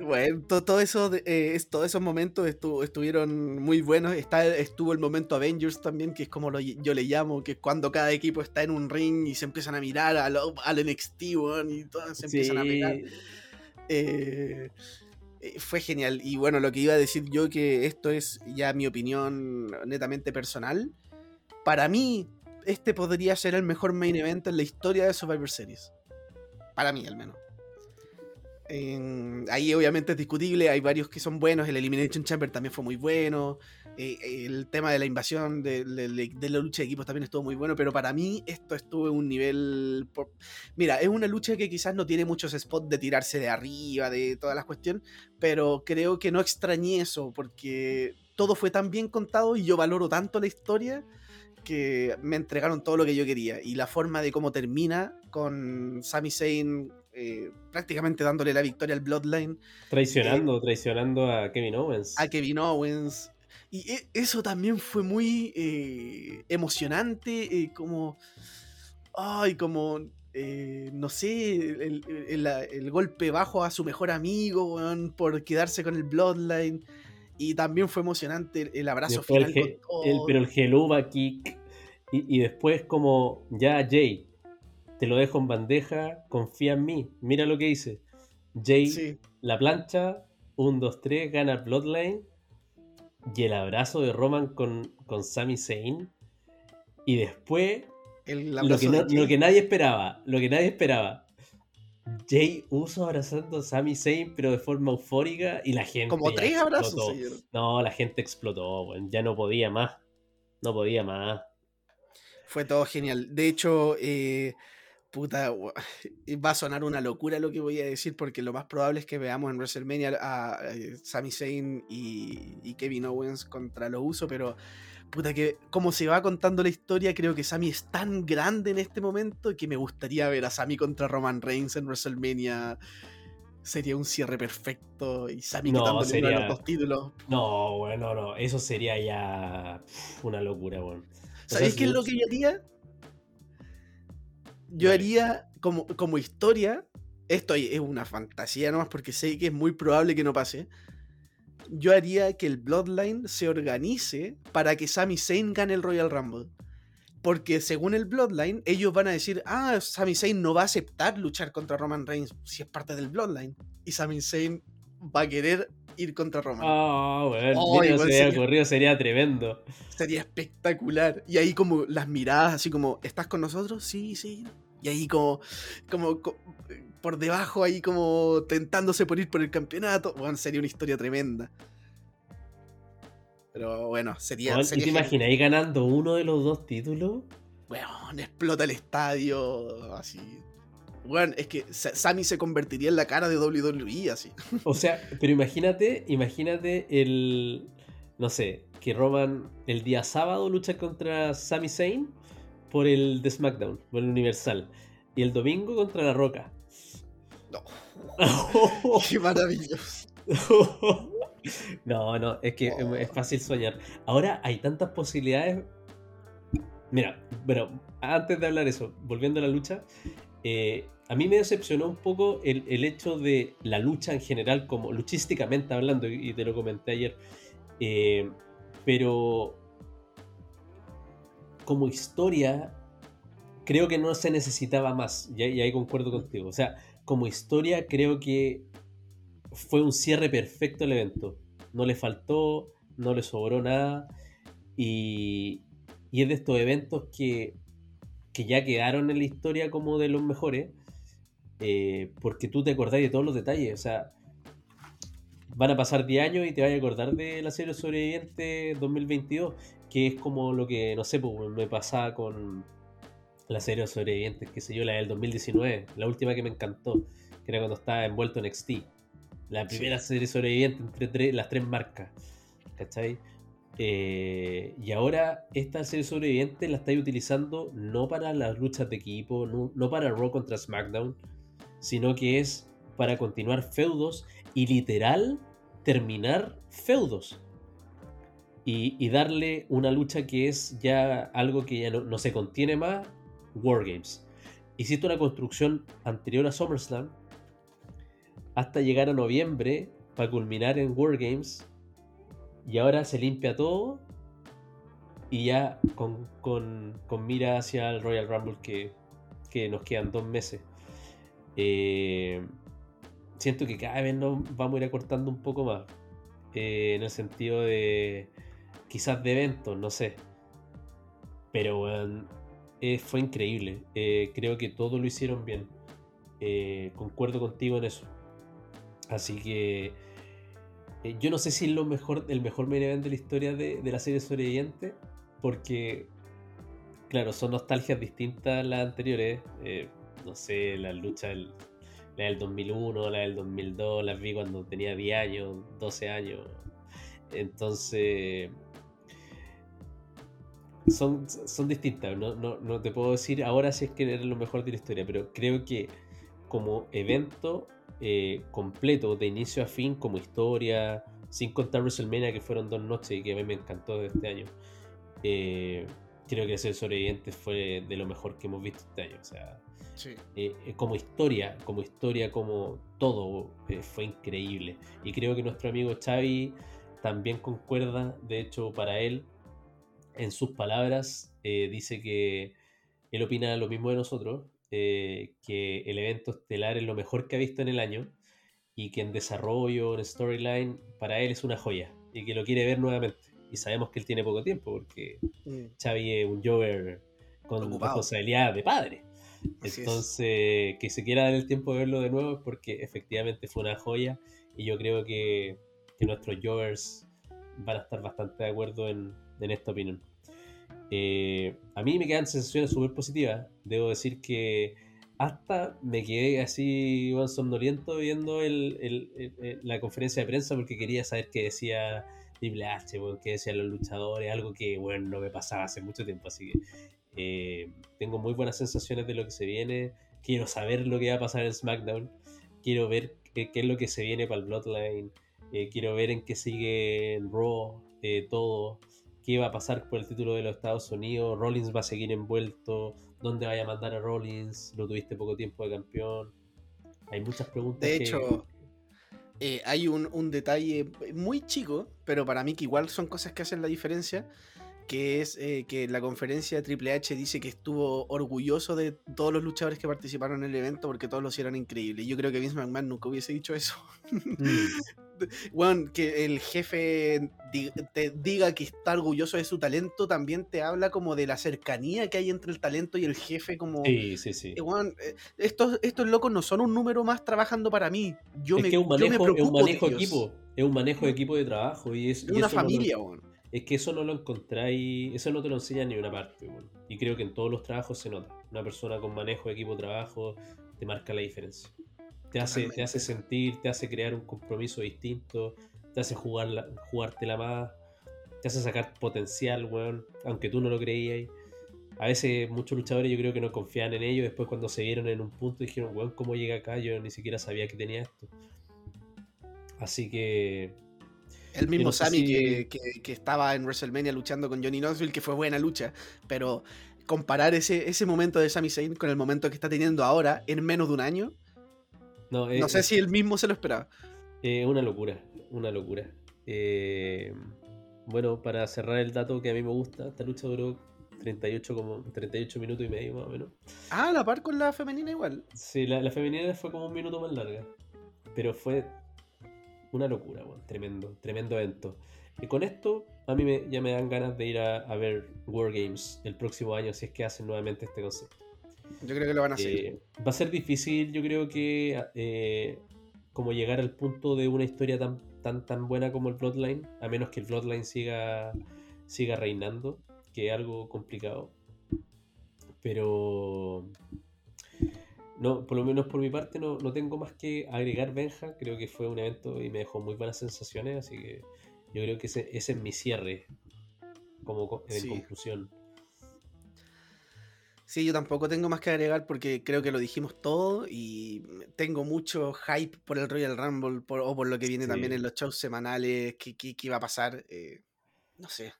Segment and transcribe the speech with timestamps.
[0.00, 4.14] Bueno, to- todo eso, eh, es- todos esos momentos estu- estuvieron muy buenos.
[4.14, 7.58] Está, estuvo el momento Avengers también, que es como lo, yo le llamo, que es
[7.58, 10.78] cuando cada equipo está en un ring y se empiezan a mirar a lo- al
[10.78, 11.22] NXT,
[11.68, 12.62] y todos se empiezan a.
[12.62, 13.04] Sí.
[13.88, 14.70] Eh,
[15.40, 16.20] eh, fue genial.
[16.24, 20.32] Y bueno, lo que iba a decir yo, que esto es ya mi opinión netamente
[20.32, 20.90] personal.
[21.64, 22.28] Para mí,
[22.66, 25.92] este podría ser el mejor main event en la historia de Survivor Series.
[26.74, 27.36] Para mí, al menos.
[28.68, 32.96] Ahí obviamente es discutible, hay varios que son buenos, el Elimination Chamber también fue muy
[32.96, 33.58] bueno,
[33.96, 37.76] eh, el tema de la invasión de, la lucha de equipos también estuvo muy bueno,
[37.76, 40.08] pero para mí esto estuvo en un nivel...
[40.76, 44.36] Mira, es una lucha que quizás no tiene muchos spots de tirarse de arriba, de
[44.36, 45.02] todas las cuestiones,
[45.38, 50.08] pero creo que no extrañé eso, porque todo fue tan bien contado y yo valoro
[50.08, 51.04] tanto la historia
[51.64, 53.60] que me entregaron todo lo que yo quería.
[53.62, 59.00] Y la forma de cómo termina con Sami Zayn eh, prácticamente dándole la victoria al
[59.00, 59.58] Bloodline
[59.90, 62.14] Traicionando, traicionando a Kevin Owens.
[62.18, 63.30] a Kevin Owens.
[63.70, 68.18] Y e- eso también fue muy eh, emocionante, eh, como...
[69.16, 70.00] Ay, como...
[70.32, 74.80] eh, no sé, el, el- golpe bajo a su mejor amigo,
[75.16, 76.84] por quedarse con el Bloodline.
[77.38, 80.04] Y también fue emocionante el, abrazo Después final con todo.
[80.04, 81.56] el- pero el Geluba Kick.
[82.12, 84.26] Y, y después, como ya Jay,
[84.98, 87.10] te lo dejo en bandeja, confía en mí.
[87.20, 88.00] Mira lo que hice.
[88.62, 89.18] Jay, Sí.
[89.40, 90.24] la plancha,
[90.56, 92.22] 1, 2, 3, gana Bloodline.
[93.34, 96.10] Y el abrazo de Roman con, con Sami Zayn.
[97.06, 97.84] Y después,
[98.26, 101.26] El lo que, no- lo que nadie esperaba, lo que nadie esperaba.
[102.28, 106.08] Jay Uso abrazando a Sami Zayn, pero de forma eufórica, y la gente.
[106.08, 107.10] Como tres abrazos explotó.
[107.12, 107.38] se dieron.
[107.52, 109.10] No, la gente explotó, weón.
[109.10, 109.96] Ya no podía más.
[110.62, 111.40] No podía más.
[112.46, 113.34] Fue todo genial.
[113.34, 114.54] De hecho, eh,
[115.14, 115.54] Puta,
[116.44, 119.06] va a sonar una locura lo que voy a decir porque lo más probable es
[119.06, 120.58] que veamos en WrestleMania a,
[121.04, 124.56] Sami Zayn y, Kevin Owens contra los Usos, pero
[125.10, 128.78] puta que como se va contando la historia, creo que Sami es tan grande en
[128.78, 132.76] este momento que me gustaría ver a Sami contra Roman Reigns en WrestleMania.
[133.62, 136.40] Sería un cierre perfecto y Sami no, sería...
[136.40, 137.12] los dos títulos.
[137.28, 139.80] No, bueno, no, eso sería ya
[140.24, 141.04] una locura, bueno.
[141.46, 142.62] ¿Sabéis qué es lo que yo haría?
[144.76, 146.84] Yo haría como, como historia,
[147.28, 150.68] esto es una fantasía nomás porque sé que es muy probable que no pase.
[151.70, 156.48] Yo haría que el Bloodline se organice para que Sami Zayn gane el Royal Rumble.
[157.22, 161.16] Porque según el Bloodline, ellos van a decir, ah, Sami Zayn no va a aceptar
[161.16, 163.56] luchar contra Roman Reigns si es parte del Bloodline.
[163.86, 164.62] Y Sami Zayn
[165.00, 166.66] va a querer ir contra Roman.
[166.68, 169.64] Ah, bueno, sería, sería tremendo.
[169.88, 171.24] Sería espectacular.
[171.26, 173.84] Y ahí como las miradas, así como, ¿estás con nosotros?
[173.84, 174.44] Sí, sí.
[174.84, 175.40] Y ahí como,
[175.90, 176.20] como,
[177.00, 180.12] por debajo, ahí como tentándose por ir por el campeonato.
[180.12, 181.50] Bueno, sería una historia tremenda.
[183.54, 184.60] Pero bueno, sería.
[184.60, 187.22] ¿Y te imaginas ahí ganando uno de los dos títulos?
[187.66, 190.20] Bueno, explota el estadio, así.
[191.06, 194.32] Bueno, es que Sammy se convertiría en la cara de WWE, así.
[194.64, 197.68] O sea, pero imagínate, imagínate el.
[198.18, 202.10] No sé, que Roman el día sábado lucha contra Sami Zayn
[202.74, 204.68] por el de SmackDown, por el Universal.
[205.14, 206.52] Y el domingo contra La Roca.
[207.52, 207.62] No.
[209.08, 210.08] Qué maravilloso.
[211.84, 213.78] no, no, es que es fácil soñar.
[214.06, 215.62] Ahora hay tantas posibilidades.
[216.90, 217.16] Mira,
[217.46, 219.84] bueno, antes de hablar eso, volviendo a la lucha,
[220.42, 224.90] eh, a mí me decepcionó un poco el, hecho de la lucha en general, como
[224.90, 227.16] luchísticamente hablando, y te lo comenté ayer.
[227.78, 228.28] Eh,
[228.84, 229.63] pero
[231.64, 232.72] como historia,
[233.64, 235.30] creo que no se necesitaba más.
[235.36, 236.48] Y, ahí concuerdo contigo.
[236.48, 238.62] O sea, como historia, creo que
[239.52, 241.38] fue un cierre perfecto el evento.
[241.72, 244.08] No le faltó, no le sobró nada.
[244.76, 245.62] Y,
[246.10, 247.54] y es de estos eventos que,
[248.32, 250.70] que, ya quedaron en la historia como de los mejores.
[251.60, 253.74] Eh, porque tú te acordás de todos los detalles.
[253.74, 254.12] O sea,
[255.56, 259.54] van a pasar 10 años y te vas a acordar de la serie sobreviviente 2022
[259.94, 262.64] que es como lo que, no sé, pues, me pasaba con
[263.48, 266.94] la serie sobrevivientes, que sé yo, la del 2019, la última que me encantó,
[267.44, 268.70] que era cuando estaba envuelto en XT.
[269.50, 272.10] La primera serie sobreviviente entre las tres marcas,
[272.74, 273.18] ¿cachai?
[273.78, 279.46] Eh, y ahora esta serie sobreviviente la estáis utilizando no para las luchas de equipo,
[279.46, 281.16] no, no para Raw contra SmackDown,
[281.78, 285.38] sino que es para continuar feudos y literal
[285.84, 287.43] terminar feudos
[288.64, 293.06] y, darle una lucha que es ya algo que ya no, se contiene más,
[293.54, 294.26] Wargames.
[294.76, 297.10] Hiciste una construcción anterior a SummerSlam
[298.54, 301.66] hasta llegar a noviembre para culminar en Wargames
[302.66, 304.00] y ahora se limpia todo
[305.30, 306.96] y ya con,
[307.26, 308.92] mira hacia el Royal Rumble que,
[309.68, 310.60] nos quedan dos meses.
[311.56, 312.44] Eh,
[313.38, 315.82] siento que cada vez nos vamos a ir acortando un poco más.
[316.54, 318.28] Eh, en el sentido de
[318.88, 320.16] quizás de eventos, no sé.
[321.52, 321.86] Pero
[322.80, 323.82] eh, fue increíble.
[323.94, 325.68] Eh, creo que todo lo hicieron bien.
[326.40, 328.06] Eh, concuerdo contigo en eso.
[329.08, 329.92] Así que
[331.20, 333.80] yo no sé si es lo mejor, el mejor main event de la historia de,
[333.84, 334.94] la serie sobreviviente.
[335.42, 336.06] Porque,
[337.08, 339.40] claro, son nostalgias distintas a las anteriores.
[340.24, 341.52] no sé, la lucha del,
[342.16, 346.40] la del 2001, la del 2002, las vi cuando tenía 10 años, 12 años.
[347.32, 348.50] Entonces,
[350.88, 352.16] son, son distintas.
[352.16, 355.04] No, no, te puedo decir ahora si es que era lo mejor de la historia,
[355.06, 355.88] pero creo que
[356.48, 357.66] como evento
[358.00, 363.12] eh, completo, de inicio a fin, como historia, sin contar WrestleMania, que fueron dos noches
[363.12, 364.44] y que a mí me encantó de este año,
[365.22, 365.86] eh,
[366.28, 369.16] creo que ser sobreviviente fue de lo mejor que hemos visto este año.
[369.20, 369.60] O sea,
[370.36, 374.76] eh, como historia, como historia, como todo, fue increíble.
[375.02, 376.52] Y creo que nuestro amigo Xavi
[377.02, 379.24] también concuerda, de hecho, para él
[380.16, 382.52] en sus palabras, eh, dice que
[383.12, 387.36] él opina lo mismo de nosotros, eh, que el evento estelar es lo mejor que
[387.36, 388.10] ha visto en el año
[388.74, 392.66] y que en desarrollo, en storyline, para él es una joya y que lo quiere
[392.66, 393.22] ver nuevamente.
[393.52, 395.76] Y sabemos que él tiene poco tiempo porque mm.
[395.80, 397.00] Xavi es un Jover
[397.46, 399.02] con responsabilidad de padre.
[399.62, 403.62] Entonces, que se quiera dar el tiempo de verlo de nuevo es porque efectivamente fue
[403.62, 404.18] una joya
[404.56, 405.58] y yo creo que,
[405.98, 407.06] que nuestros Jovers
[407.58, 410.00] van a estar bastante de acuerdo en, en esta opinión.
[410.90, 413.46] Eh, a mí me quedan sensaciones súper positivas.
[413.64, 414.74] Debo decir que
[415.18, 418.40] hasta me quedé así igual somnoliento viendo
[419.62, 422.04] la conferencia de prensa porque quería saber qué decía
[422.40, 426.28] Triple H, qué decían los luchadores, algo que bueno no me pasaba hace mucho tiempo,
[426.28, 426.58] así que
[427.16, 431.16] eh, tengo muy buenas sensaciones de lo que se viene, quiero saber lo que va
[431.16, 432.10] a pasar en SmackDown,
[432.62, 435.12] quiero ver qué, es lo que se viene para el Bloodline,
[435.52, 437.80] eh, quiero ver en qué sigue en Raw,
[438.28, 438.80] todo,
[439.24, 442.12] qué va a pasar por el título de los Estados Unidos, Rollins va a seguir
[442.12, 446.32] envuelto, dónde vaya a mandar a Rollins, lo tuviste poco tiempo de campeón.
[447.06, 447.80] Hay muchas preguntas.
[447.80, 448.46] De hecho,
[449.40, 453.42] eh, hay un, un, detalle muy chico, pero para mí que igual son cosas que
[453.42, 454.28] hacen la diferencia,
[454.86, 459.32] que es eh, que la conferencia de Triple H dice que estuvo orgulloso de todos
[459.32, 462.04] los luchadores que participaron en el evento porque todos lo hicieron increíble.
[462.04, 463.74] Yo creo que Vince McMahon nunca hubiese dicho eso.
[465.52, 467.30] bueno, que el jefe
[467.92, 472.10] te diga que está orgulloso de su talento también te habla como de la cercanía
[472.10, 476.08] que hay entre el talento y el jefe como sí sí sí eh, estos, estos
[476.08, 479.26] locos no son un número más trabajando para mí yo es me, que un manejo,
[479.28, 482.10] yo me es un manejo de equipo es un manejo de equipo de trabajo y
[482.10, 482.98] es, una familia
[483.54, 486.50] es que eso no lo encontráis, eso no te lo enseña ni una parte.
[486.88, 488.34] Y creo que en todos los trabajos se nota.
[488.50, 490.34] Una persona con manejo de equipo de trabajo
[490.76, 491.70] te marca la diferencia.
[492.34, 495.54] Te hace, te hace sentir, te hace crear un compromiso distinto,
[495.94, 497.70] te hace jugar la, jugártela más,
[498.42, 501.30] te hace sacar potencial, weón, aunque tú no lo creías.
[502.00, 505.06] A veces muchos luchadores yo creo que no confían en ellos, después cuando se vieron
[505.06, 506.76] en un punto dijeron, weón, ¿cómo llega acá?
[506.78, 508.26] Yo ni siquiera sabía que tenía esto.
[509.78, 510.74] Así que
[511.52, 515.60] el mismo Sammy que, que, estaba en WrestleMania luchando con Johnny Knoxville, que fue buena
[515.60, 515.92] lucha,
[516.26, 516.64] pero
[517.06, 520.64] comparar ese, ese momento de Sami Zayn con el momento que está teniendo ahora en
[520.64, 521.32] menos de un año,
[522.34, 523.88] no, no sé si él mismo se lo esperaba.
[524.42, 526.10] Eh, una locura, una locura.
[526.46, 527.32] Eh,
[528.06, 530.76] bueno, para cerrar el dato que a mí me gusta, esta lucha duró
[531.20, 533.48] 38, como, 38 minutos y medio más o menos.
[533.90, 535.44] Ah, la par con la femenina igual.
[535.54, 537.64] Sí, la, la femenina fue como un minuto más larga.
[538.34, 538.84] Pero fue
[539.92, 541.96] una locura, tremendo, tremendo evento.
[542.42, 545.28] Y con esto, a mí me, ya me dan ganas de ir a, a, ver
[545.46, 548.43] Wargames el próximo año, si es que hacen nuevamente este concepto.
[549.02, 549.76] Yo creo que lo van a hacer.
[549.76, 552.78] Eh, va a ser difícil, yo creo que, eh,
[553.32, 557.08] como llegar al punto de una historia tan, tan, tan buena como el Bloodline, a
[557.08, 558.52] menos que el Bloodline siga,
[559.06, 559.98] siga reinando,
[560.32, 561.50] que es algo complicado.
[562.82, 563.86] Pero
[565.38, 568.56] no, por lo menos por mi parte no, tengo más que agregar Benja.
[568.56, 571.42] Creo que fue un evento y me dejó muy buenas sensaciones, así que
[571.92, 573.46] yo creo que ese, es mi cierre
[574.44, 575.70] como en conclusión.
[577.86, 581.42] Sí, yo tampoco tengo más que agregar porque creo que lo dijimos todo y
[581.76, 585.34] tengo mucho hype por el Royal Rumble o por lo que viene también en los
[585.34, 587.82] shows semanales, qué, qué, va a pasar, eh,
[588.38, 588.72] no sé.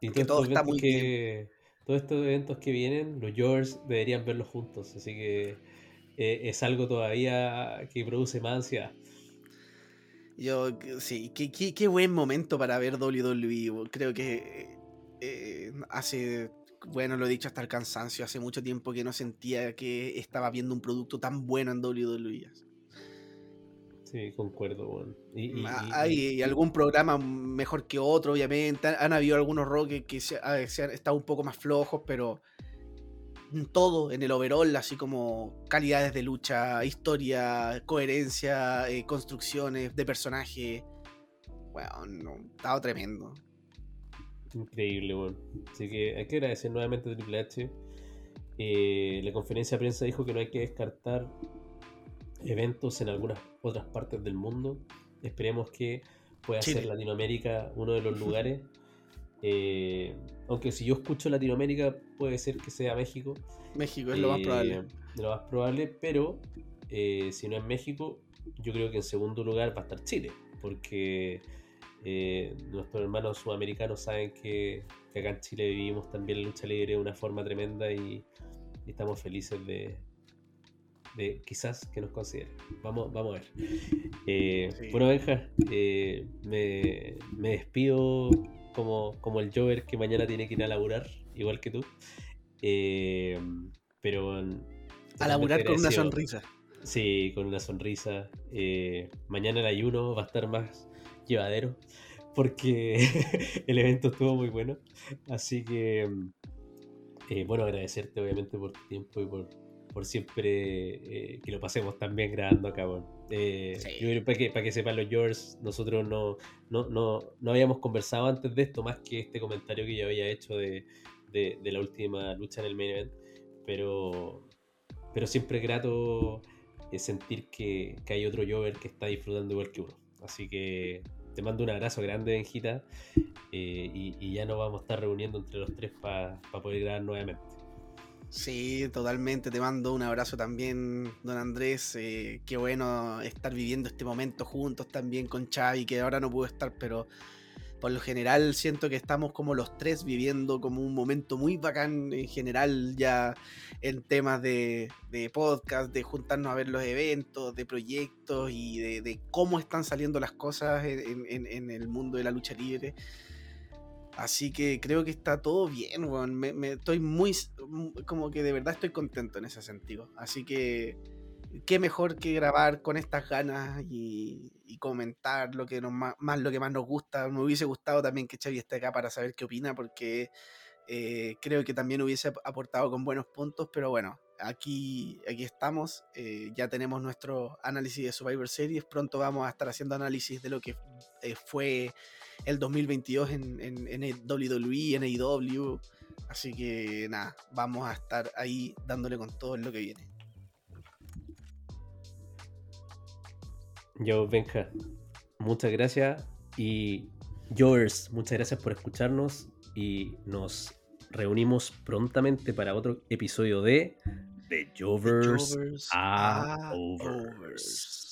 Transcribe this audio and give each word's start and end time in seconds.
Y 0.00 0.10
todo 0.10 0.44
está 0.44 0.62
muy 0.62 0.80
bien 0.80 1.48
todos 1.88 2.02
estos 2.02 2.22
eventos 2.22 2.58
que 2.58 2.70
vienen, 2.70 3.18
los 3.18 3.32
Yours 3.32 3.80
deberían 3.88 4.22
verlos 4.26 4.46
juntos, 4.48 4.94
así 4.94 5.14
que 5.14 5.56
eh, 6.18 6.40
es 6.44 6.62
algo 6.62 6.86
todavía 6.86 7.88
que 7.90 8.04
produce 8.04 8.42
más 8.42 8.56
ansiedad. 8.56 8.92
Yo, 10.36 10.78
sí, 11.00 11.32
qué, 11.34 11.50
qué, 11.50 11.88
buen 11.88 12.12
momento 12.12 12.58
para 12.58 12.78
ver 12.78 12.96
WWE. 12.96 13.88
Creo 13.90 14.12
que 14.12 14.68
eh, 15.22 15.72
hace, 15.88 16.50
bueno, 16.92 17.16
lo 17.16 17.26
he 17.26 17.28
dicho 17.28 17.48
hasta 17.48 17.60
el 17.60 17.68
cansancio, 17.68 18.24
hace 18.24 18.40
mucho 18.40 18.62
tiempo 18.62 18.92
que 18.92 19.04
no 19.04 19.12
sentía 19.12 19.74
que 19.74 20.18
estaba 20.18 20.50
viendo 20.50 20.74
un 20.74 20.80
producto 20.80 21.20
tan 21.20 21.46
bueno 21.46 21.72
en 21.72 21.84
WWE. 21.84 22.50
Sí, 24.04 24.32
concuerdo, 24.32 25.06
y, 25.34 25.64
Hay 25.92 26.42
algún 26.42 26.72
programa 26.72 27.18
mejor 27.18 27.86
que 27.86 27.98
otro, 27.98 28.32
obviamente. 28.32 28.88
Han, 28.88 29.12
habido 29.12 29.36
algunos 29.36 29.66
rock 29.66 30.06
que, 30.06 30.20
se, 30.20 30.38
han 30.38 30.90
estado 30.90 31.16
un 31.16 31.24
poco 31.24 31.44
más 31.44 31.58
flojos, 31.58 32.02
pero 32.06 32.40
todo 33.72 34.10
en 34.10 34.22
el 34.22 34.30
overall, 34.30 34.74
así 34.76 34.96
como 34.96 35.62
calidades 35.68 36.14
de 36.14 36.22
lucha, 36.22 36.82
historia, 36.86 37.82
coherencia, 37.84 38.88
eh, 38.88 39.04
construcciones 39.04 39.94
de 39.94 40.04
personaje. 40.06 40.84
Bueno, 41.72 42.06
no, 42.06 42.36
estado 42.56 42.80
tremendo. 42.80 43.34
Increíble, 44.54 45.14
bueno. 45.14 45.36
Así 45.70 45.88
que 45.88 46.16
hay 46.16 46.26
que 46.26 46.36
agradecer 46.36 46.70
nuevamente 46.70 47.10
a 47.10 47.16
Triple 47.16 47.38
H. 47.38 47.70
Eh, 48.58 49.20
la 49.22 49.32
conferencia 49.32 49.76
de 49.76 49.80
prensa 49.80 50.04
dijo 50.04 50.24
que 50.24 50.32
no 50.32 50.40
hay 50.40 50.50
que 50.50 50.60
descartar 50.60 51.28
eventos 52.44 53.00
en 53.00 53.08
algunas 53.08 53.38
otras 53.62 53.84
partes 53.86 54.22
del 54.22 54.34
mundo. 54.34 54.78
Esperemos 55.22 55.70
que 55.70 56.02
pueda 56.46 56.62
ser 56.62 56.84
Latinoamérica 56.86 57.72
uno 57.76 57.92
de 57.92 58.02
los 58.02 58.18
lugares. 58.20 58.60
Eh, 59.42 60.14
aunque 60.48 60.72
si 60.72 60.84
yo 60.84 60.94
escucho 60.94 61.28
Latinoamérica, 61.28 61.96
puede 62.16 62.38
ser 62.38 62.56
que 62.56 62.70
sea 62.70 62.94
México. 62.94 63.34
México 63.74 64.12
es 64.12 64.18
lo 64.18 64.30
más 64.30 64.40
probable. 64.40 64.74
Eh, 64.76 64.82
lo 65.16 65.30
más 65.30 65.40
probable, 65.40 65.86
pero 65.86 66.38
eh, 66.90 67.30
si 67.32 67.48
no 67.48 67.56
es 67.56 67.64
México, 67.64 68.18
yo 68.60 68.72
creo 68.72 68.90
que 68.90 68.96
en 68.96 69.02
segundo 69.02 69.44
lugar 69.44 69.76
va 69.76 69.82
a 69.82 69.84
estar 69.84 70.02
Chile, 70.04 70.32
porque 70.60 71.40
nuestros 72.04 73.02
hermanos 73.02 73.38
sudamericanos 73.38 74.00
saben 74.00 74.32
que, 74.32 74.84
acá 75.10 75.30
en 75.30 75.40
Chile 75.40 75.68
vivimos 75.68 76.10
también 76.10 76.42
la 76.42 76.48
lucha 76.48 76.66
libre 76.66 76.92
de 76.92 76.98
una 76.98 77.14
forma 77.14 77.44
tremenda 77.44 77.90
y 77.92 78.24
estamos 78.86 79.20
felices 79.20 79.64
de, 79.66 79.96
de 81.16 81.42
quizás 81.44 81.86
que 81.86 82.00
nos 82.00 82.10
considere. 82.10 82.50
Vamos, 82.82 83.12
vamos 83.12 83.36
a 83.36 83.40
ver. 83.40 83.48
Eh, 84.30 84.90
bueno, 84.92 85.08
Benja, 85.08 85.48
eh, 85.70 86.26
me, 86.44 87.16
despido 87.48 88.30
como, 88.74 89.16
como 89.20 89.40
el 89.40 89.50
Jover 89.52 89.84
que 89.84 89.96
mañana 89.96 90.26
tiene 90.26 90.46
que 90.46 90.54
ir 90.54 90.62
a 90.62 90.68
laburar, 90.68 91.08
igual 91.34 91.60
que 91.60 91.70
tú. 91.70 91.84
Eh, 92.60 93.38
pero. 94.02 94.44
A 95.18 95.28
laburar 95.28 95.64
con 95.64 95.78
una 95.80 95.90
sonrisa. 95.90 96.42
Sí, 96.82 97.32
con 97.34 97.46
una 97.46 97.58
sonrisa. 97.58 98.30
mañana 99.28 99.60
el 99.60 99.66
ayuno 99.66 100.14
va 100.14 100.22
a 100.22 100.26
estar 100.26 100.46
más 100.46 100.87
llevadero 101.28 101.76
porque 102.34 102.94
el 103.66 103.78
evento 103.78 104.08
estuvo 104.08 104.36
muy 104.36 104.48
bueno. 104.48 104.78
Así 105.28 105.64
que, 105.64 106.08
bueno, 107.46 107.64
agradecerte 107.64 108.20
obviamente 108.20 108.56
por 108.56 108.72
tu 108.72 108.80
tiempo 108.88 109.20
y 109.20 109.26
por, 109.26 109.48
por 109.92 110.04
siempre 110.04 111.34
eh, 111.34 111.40
que 111.42 111.50
lo 111.50 111.58
pasemos 111.58 111.98
también 111.98 112.30
grabando 112.30 112.68
acá. 112.68 112.86
Eh, 113.30 113.76
yo 114.00 114.08
creo 114.08 114.24
para 114.24 114.38
que, 114.38 114.50
para 114.50 114.62
que 114.62 114.70
sepan 114.70 114.94
los 114.94 115.08
yours, 115.08 115.58
nosotros 115.62 116.06
no, 116.06 116.36
no, 116.70 116.88
no, 116.88 117.24
no, 117.40 117.50
habíamos 117.50 117.78
conversado 117.78 118.26
antes 118.26 118.54
de 118.54 118.62
esto, 118.62 118.82
más 118.82 119.00
que 119.00 119.18
este 119.18 119.40
comentario 119.40 119.84
que 119.84 119.96
yo 119.96 120.06
había 120.06 120.28
hecho 120.28 120.56
de, 120.56 120.86
de, 121.32 121.58
la 121.72 121.80
última 121.80 122.34
lucha 122.34 122.60
en 122.60 122.68
el 122.68 122.76
main 122.76 122.90
event, 122.90 123.12
pero 123.66 124.48
pero 125.12 125.26
siempre 125.26 125.58
es 125.58 125.64
grato 125.64 126.42
eh, 126.92 126.98
sentir 127.00 127.48
que, 127.48 127.96
hay 128.08 128.26
otro 128.26 128.44
Jover 128.48 128.74
que 128.74 128.86
está 128.86 129.06
disfrutando 129.06 129.52
igual 129.54 129.72
que 129.72 129.80
uno. 129.80 129.94
Así 130.22 130.48
que 130.48 131.02
te 131.38 131.42
mando 131.42 131.62
un 131.62 131.70
abrazo 131.70 132.02
grande, 132.02 132.32
Benjita, 132.32 132.82
eh, 133.52 133.90
y, 133.94 134.32
ya 134.32 134.44
nos 134.44 134.58
vamos 134.58 134.80
a 134.80 134.82
estar 134.82 134.98
reuniendo 134.98 135.38
entre 135.38 135.60
los 135.60 135.72
tres 135.76 135.92
para 136.00 136.40
poder 136.50 136.80
grabar 136.80 137.02
nuevamente. 137.02 137.40
Sí, 138.28 138.88
totalmente. 138.92 139.48
Te 139.52 139.60
mando 139.60 139.94
un 139.94 140.02
abrazo 140.02 140.36
también, 140.36 141.12
don 141.22 141.38
Andrés. 141.38 141.94
Eh, 141.94 142.40
qué 142.44 142.56
bueno 142.56 143.20
estar 143.20 143.54
viviendo 143.54 143.88
este 143.88 144.04
momento 144.04 144.44
juntos 144.44 144.88
también 144.88 145.28
con 145.28 145.48
Xavi, 145.48 145.86
que 145.86 146.00
ahora 146.00 146.18
no 146.18 146.28
pudo 146.28 146.46
estar, 146.46 146.72
pero 146.76 147.06
por 147.80 147.90
lo 147.90 148.00
general 148.00 148.54
siento 148.54 148.88
que 148.88 148.96
estamos 148.96 149.32
como 149.32 149.54
los 149.54 149.76
tres 149.78 150.04
viviendo 150.04 150.60
como 150.60 150.80
un 150.80 150.94
momento 150.94 151.36
muy 151.36 151.56
bacán 151.56 152.12
en 152.12 152.28
general 152.28 152.96
ya 152.96 153.34
en 153.80 154.02
temas 154.02 154.42
de, 154.42 154.90
podcast, 155.32 155.92
de 155.92 156.02
juntarnos 156.02 156.52
a 156.52 156.54
ver 156.54 156.68
los 156.68 156.82
eventos, 156.82 157.54
de 157.54 157.66
proyectos 157.66 158.50
y 158.52 158.78
de, 158.78 159.20
cómo 159.30 159.58
están 159.58 159.84
saliendo 159.84 160.20
las 160.20 160.32
cosas 160.32 160.84
en 160.84 161.70
el 161.70 161.88
mundo 161.88 162.18
de 162.18 162.24
la 162.24 162.30
lucha 162.30 162.54
libre. 162.54 162.94
Así 164.18 164.50
que 164.50 164.80
creo 164.80 165.04
que 165.04 165.12
está 165.12 165.42
todo 165.42 165.68
bien, 165.68 166.04
weón. 166.06 166.34
Me, 166.34 166.72
estoy 166.72 166.98
muy. 166.98 167.32
Como 168.04 168.32
que 168.32 168.42
de 168.42 168.52
verdad 168.52 168.74
estoy 168.74 168.90
contento 168.90 169.38
en 169.38 169.44
ese 169.44 169.62
sentido. 169.62 170.10
Así 170.16 170.44
que. 170.44 170.96
Qué 171.64 171.78
mejor 171.78 172.16
que 172.16 172.34
grabar 172.34 172.82
con 172.82 172.96
estas 172.96 173.28
ganas 173.28 173.82
y, 173.88 174.52
comentar 174.80 175.56
lo 175.56 175.66
que 175.66 175.80
nos, 175.80 175.92
más, 175.92 176.38
lo 176.38 176.50
que 176.50 176.60
más 176.60 176.70
nos 176.70 176.86
gusta. 176.86 177.28
Me 177.28 177.40
hubiese 177.40 177.64
gustado 177.64 178.00
también 178.00 178.28
que 178.28 178.38
Xavi 178.40 178.58
esté 178.58 178.76
acá 178.76 178.92
para 178.92 179.10
saber 179.10 179.34
qué 179.34 179.44
opina, 179.44 179.74
porque 179.74 180.30
eh, 180.86 181.36
creo 181.40 181.64
que 181.64 181.74
también 181.74 182.00
hubiese 182.02 182.32
aportado 182.44 182.90
con 182.90 183.04
buenos 183.04 183.26
puntos. 183.26 183.70
Pero 183.72 183.90
bueno, 183.90 184.20
aquí, 184.38 185.20
aquí 185.28 185.42
estamos. 185.42 186.04
Eh, 186.14 186.52
ya 186.54 186.68
tenemos 186.68 187.02
nuestro 187.02 187.58
análisis 187.62 188.04
de 188.04 188.12
Survivor 188.12 188.48
Series. 188.48 188.84
Pronto 188.84 189.18
vamos 189.18 189.46
a 189.46 189.50
estar 189.50 189.68
haciendo 189.68 189.94
análisis 189.94 190.40
de 190.42 190.50
lo 190.50 190.60
que 190.60 190.76
eh, 191.22 191.34
fue 191.34 191.92
el 192.44 192.58
2022 192.58 193.30
en, 193.30 193.60
en, 193.60 194.02
en 194.02 194.30
WWE, 194.30 194.94
en 194.94 195.02
AEW. 195.02 195.80
Así 196.28 196.52
que 196.52 197.08
nada, 197.08 197.34
vamos 197.52 197.88
a 197.88 197.94
estar 197.94 198.30
ahí 198.36 198.74
dándole 198.86 199.18
con 199.18 199.36
todo 199.38 199.56
lo 199.56 199.72
que 199.72 199.78
viene. 199.78 200.17
Yo, 204.00 204.28
Benja, 204.28 204.70
muchas 205.38 205.72
gracias. 205.72 206.24
Y 206.56 207.08
Jovers, 207.56 208.12
muchas 208.12 208.38
gracias 208.38 208.60
por 208.62 208.72
escucharnos. 208.72 209.48
Y 209.74 210.14
nos 210.26 210.74
reunimos 211.10 211.70
prontamente 211.84 212.52
para 212.52 212.74
otro 212.74 213.02
episodio 213.08 213.62
de 213.62 213.96
The 214.48 214.72
Jovers, 214.78 215.88
Are 215.92 216.56
Overs. 216.74 218.07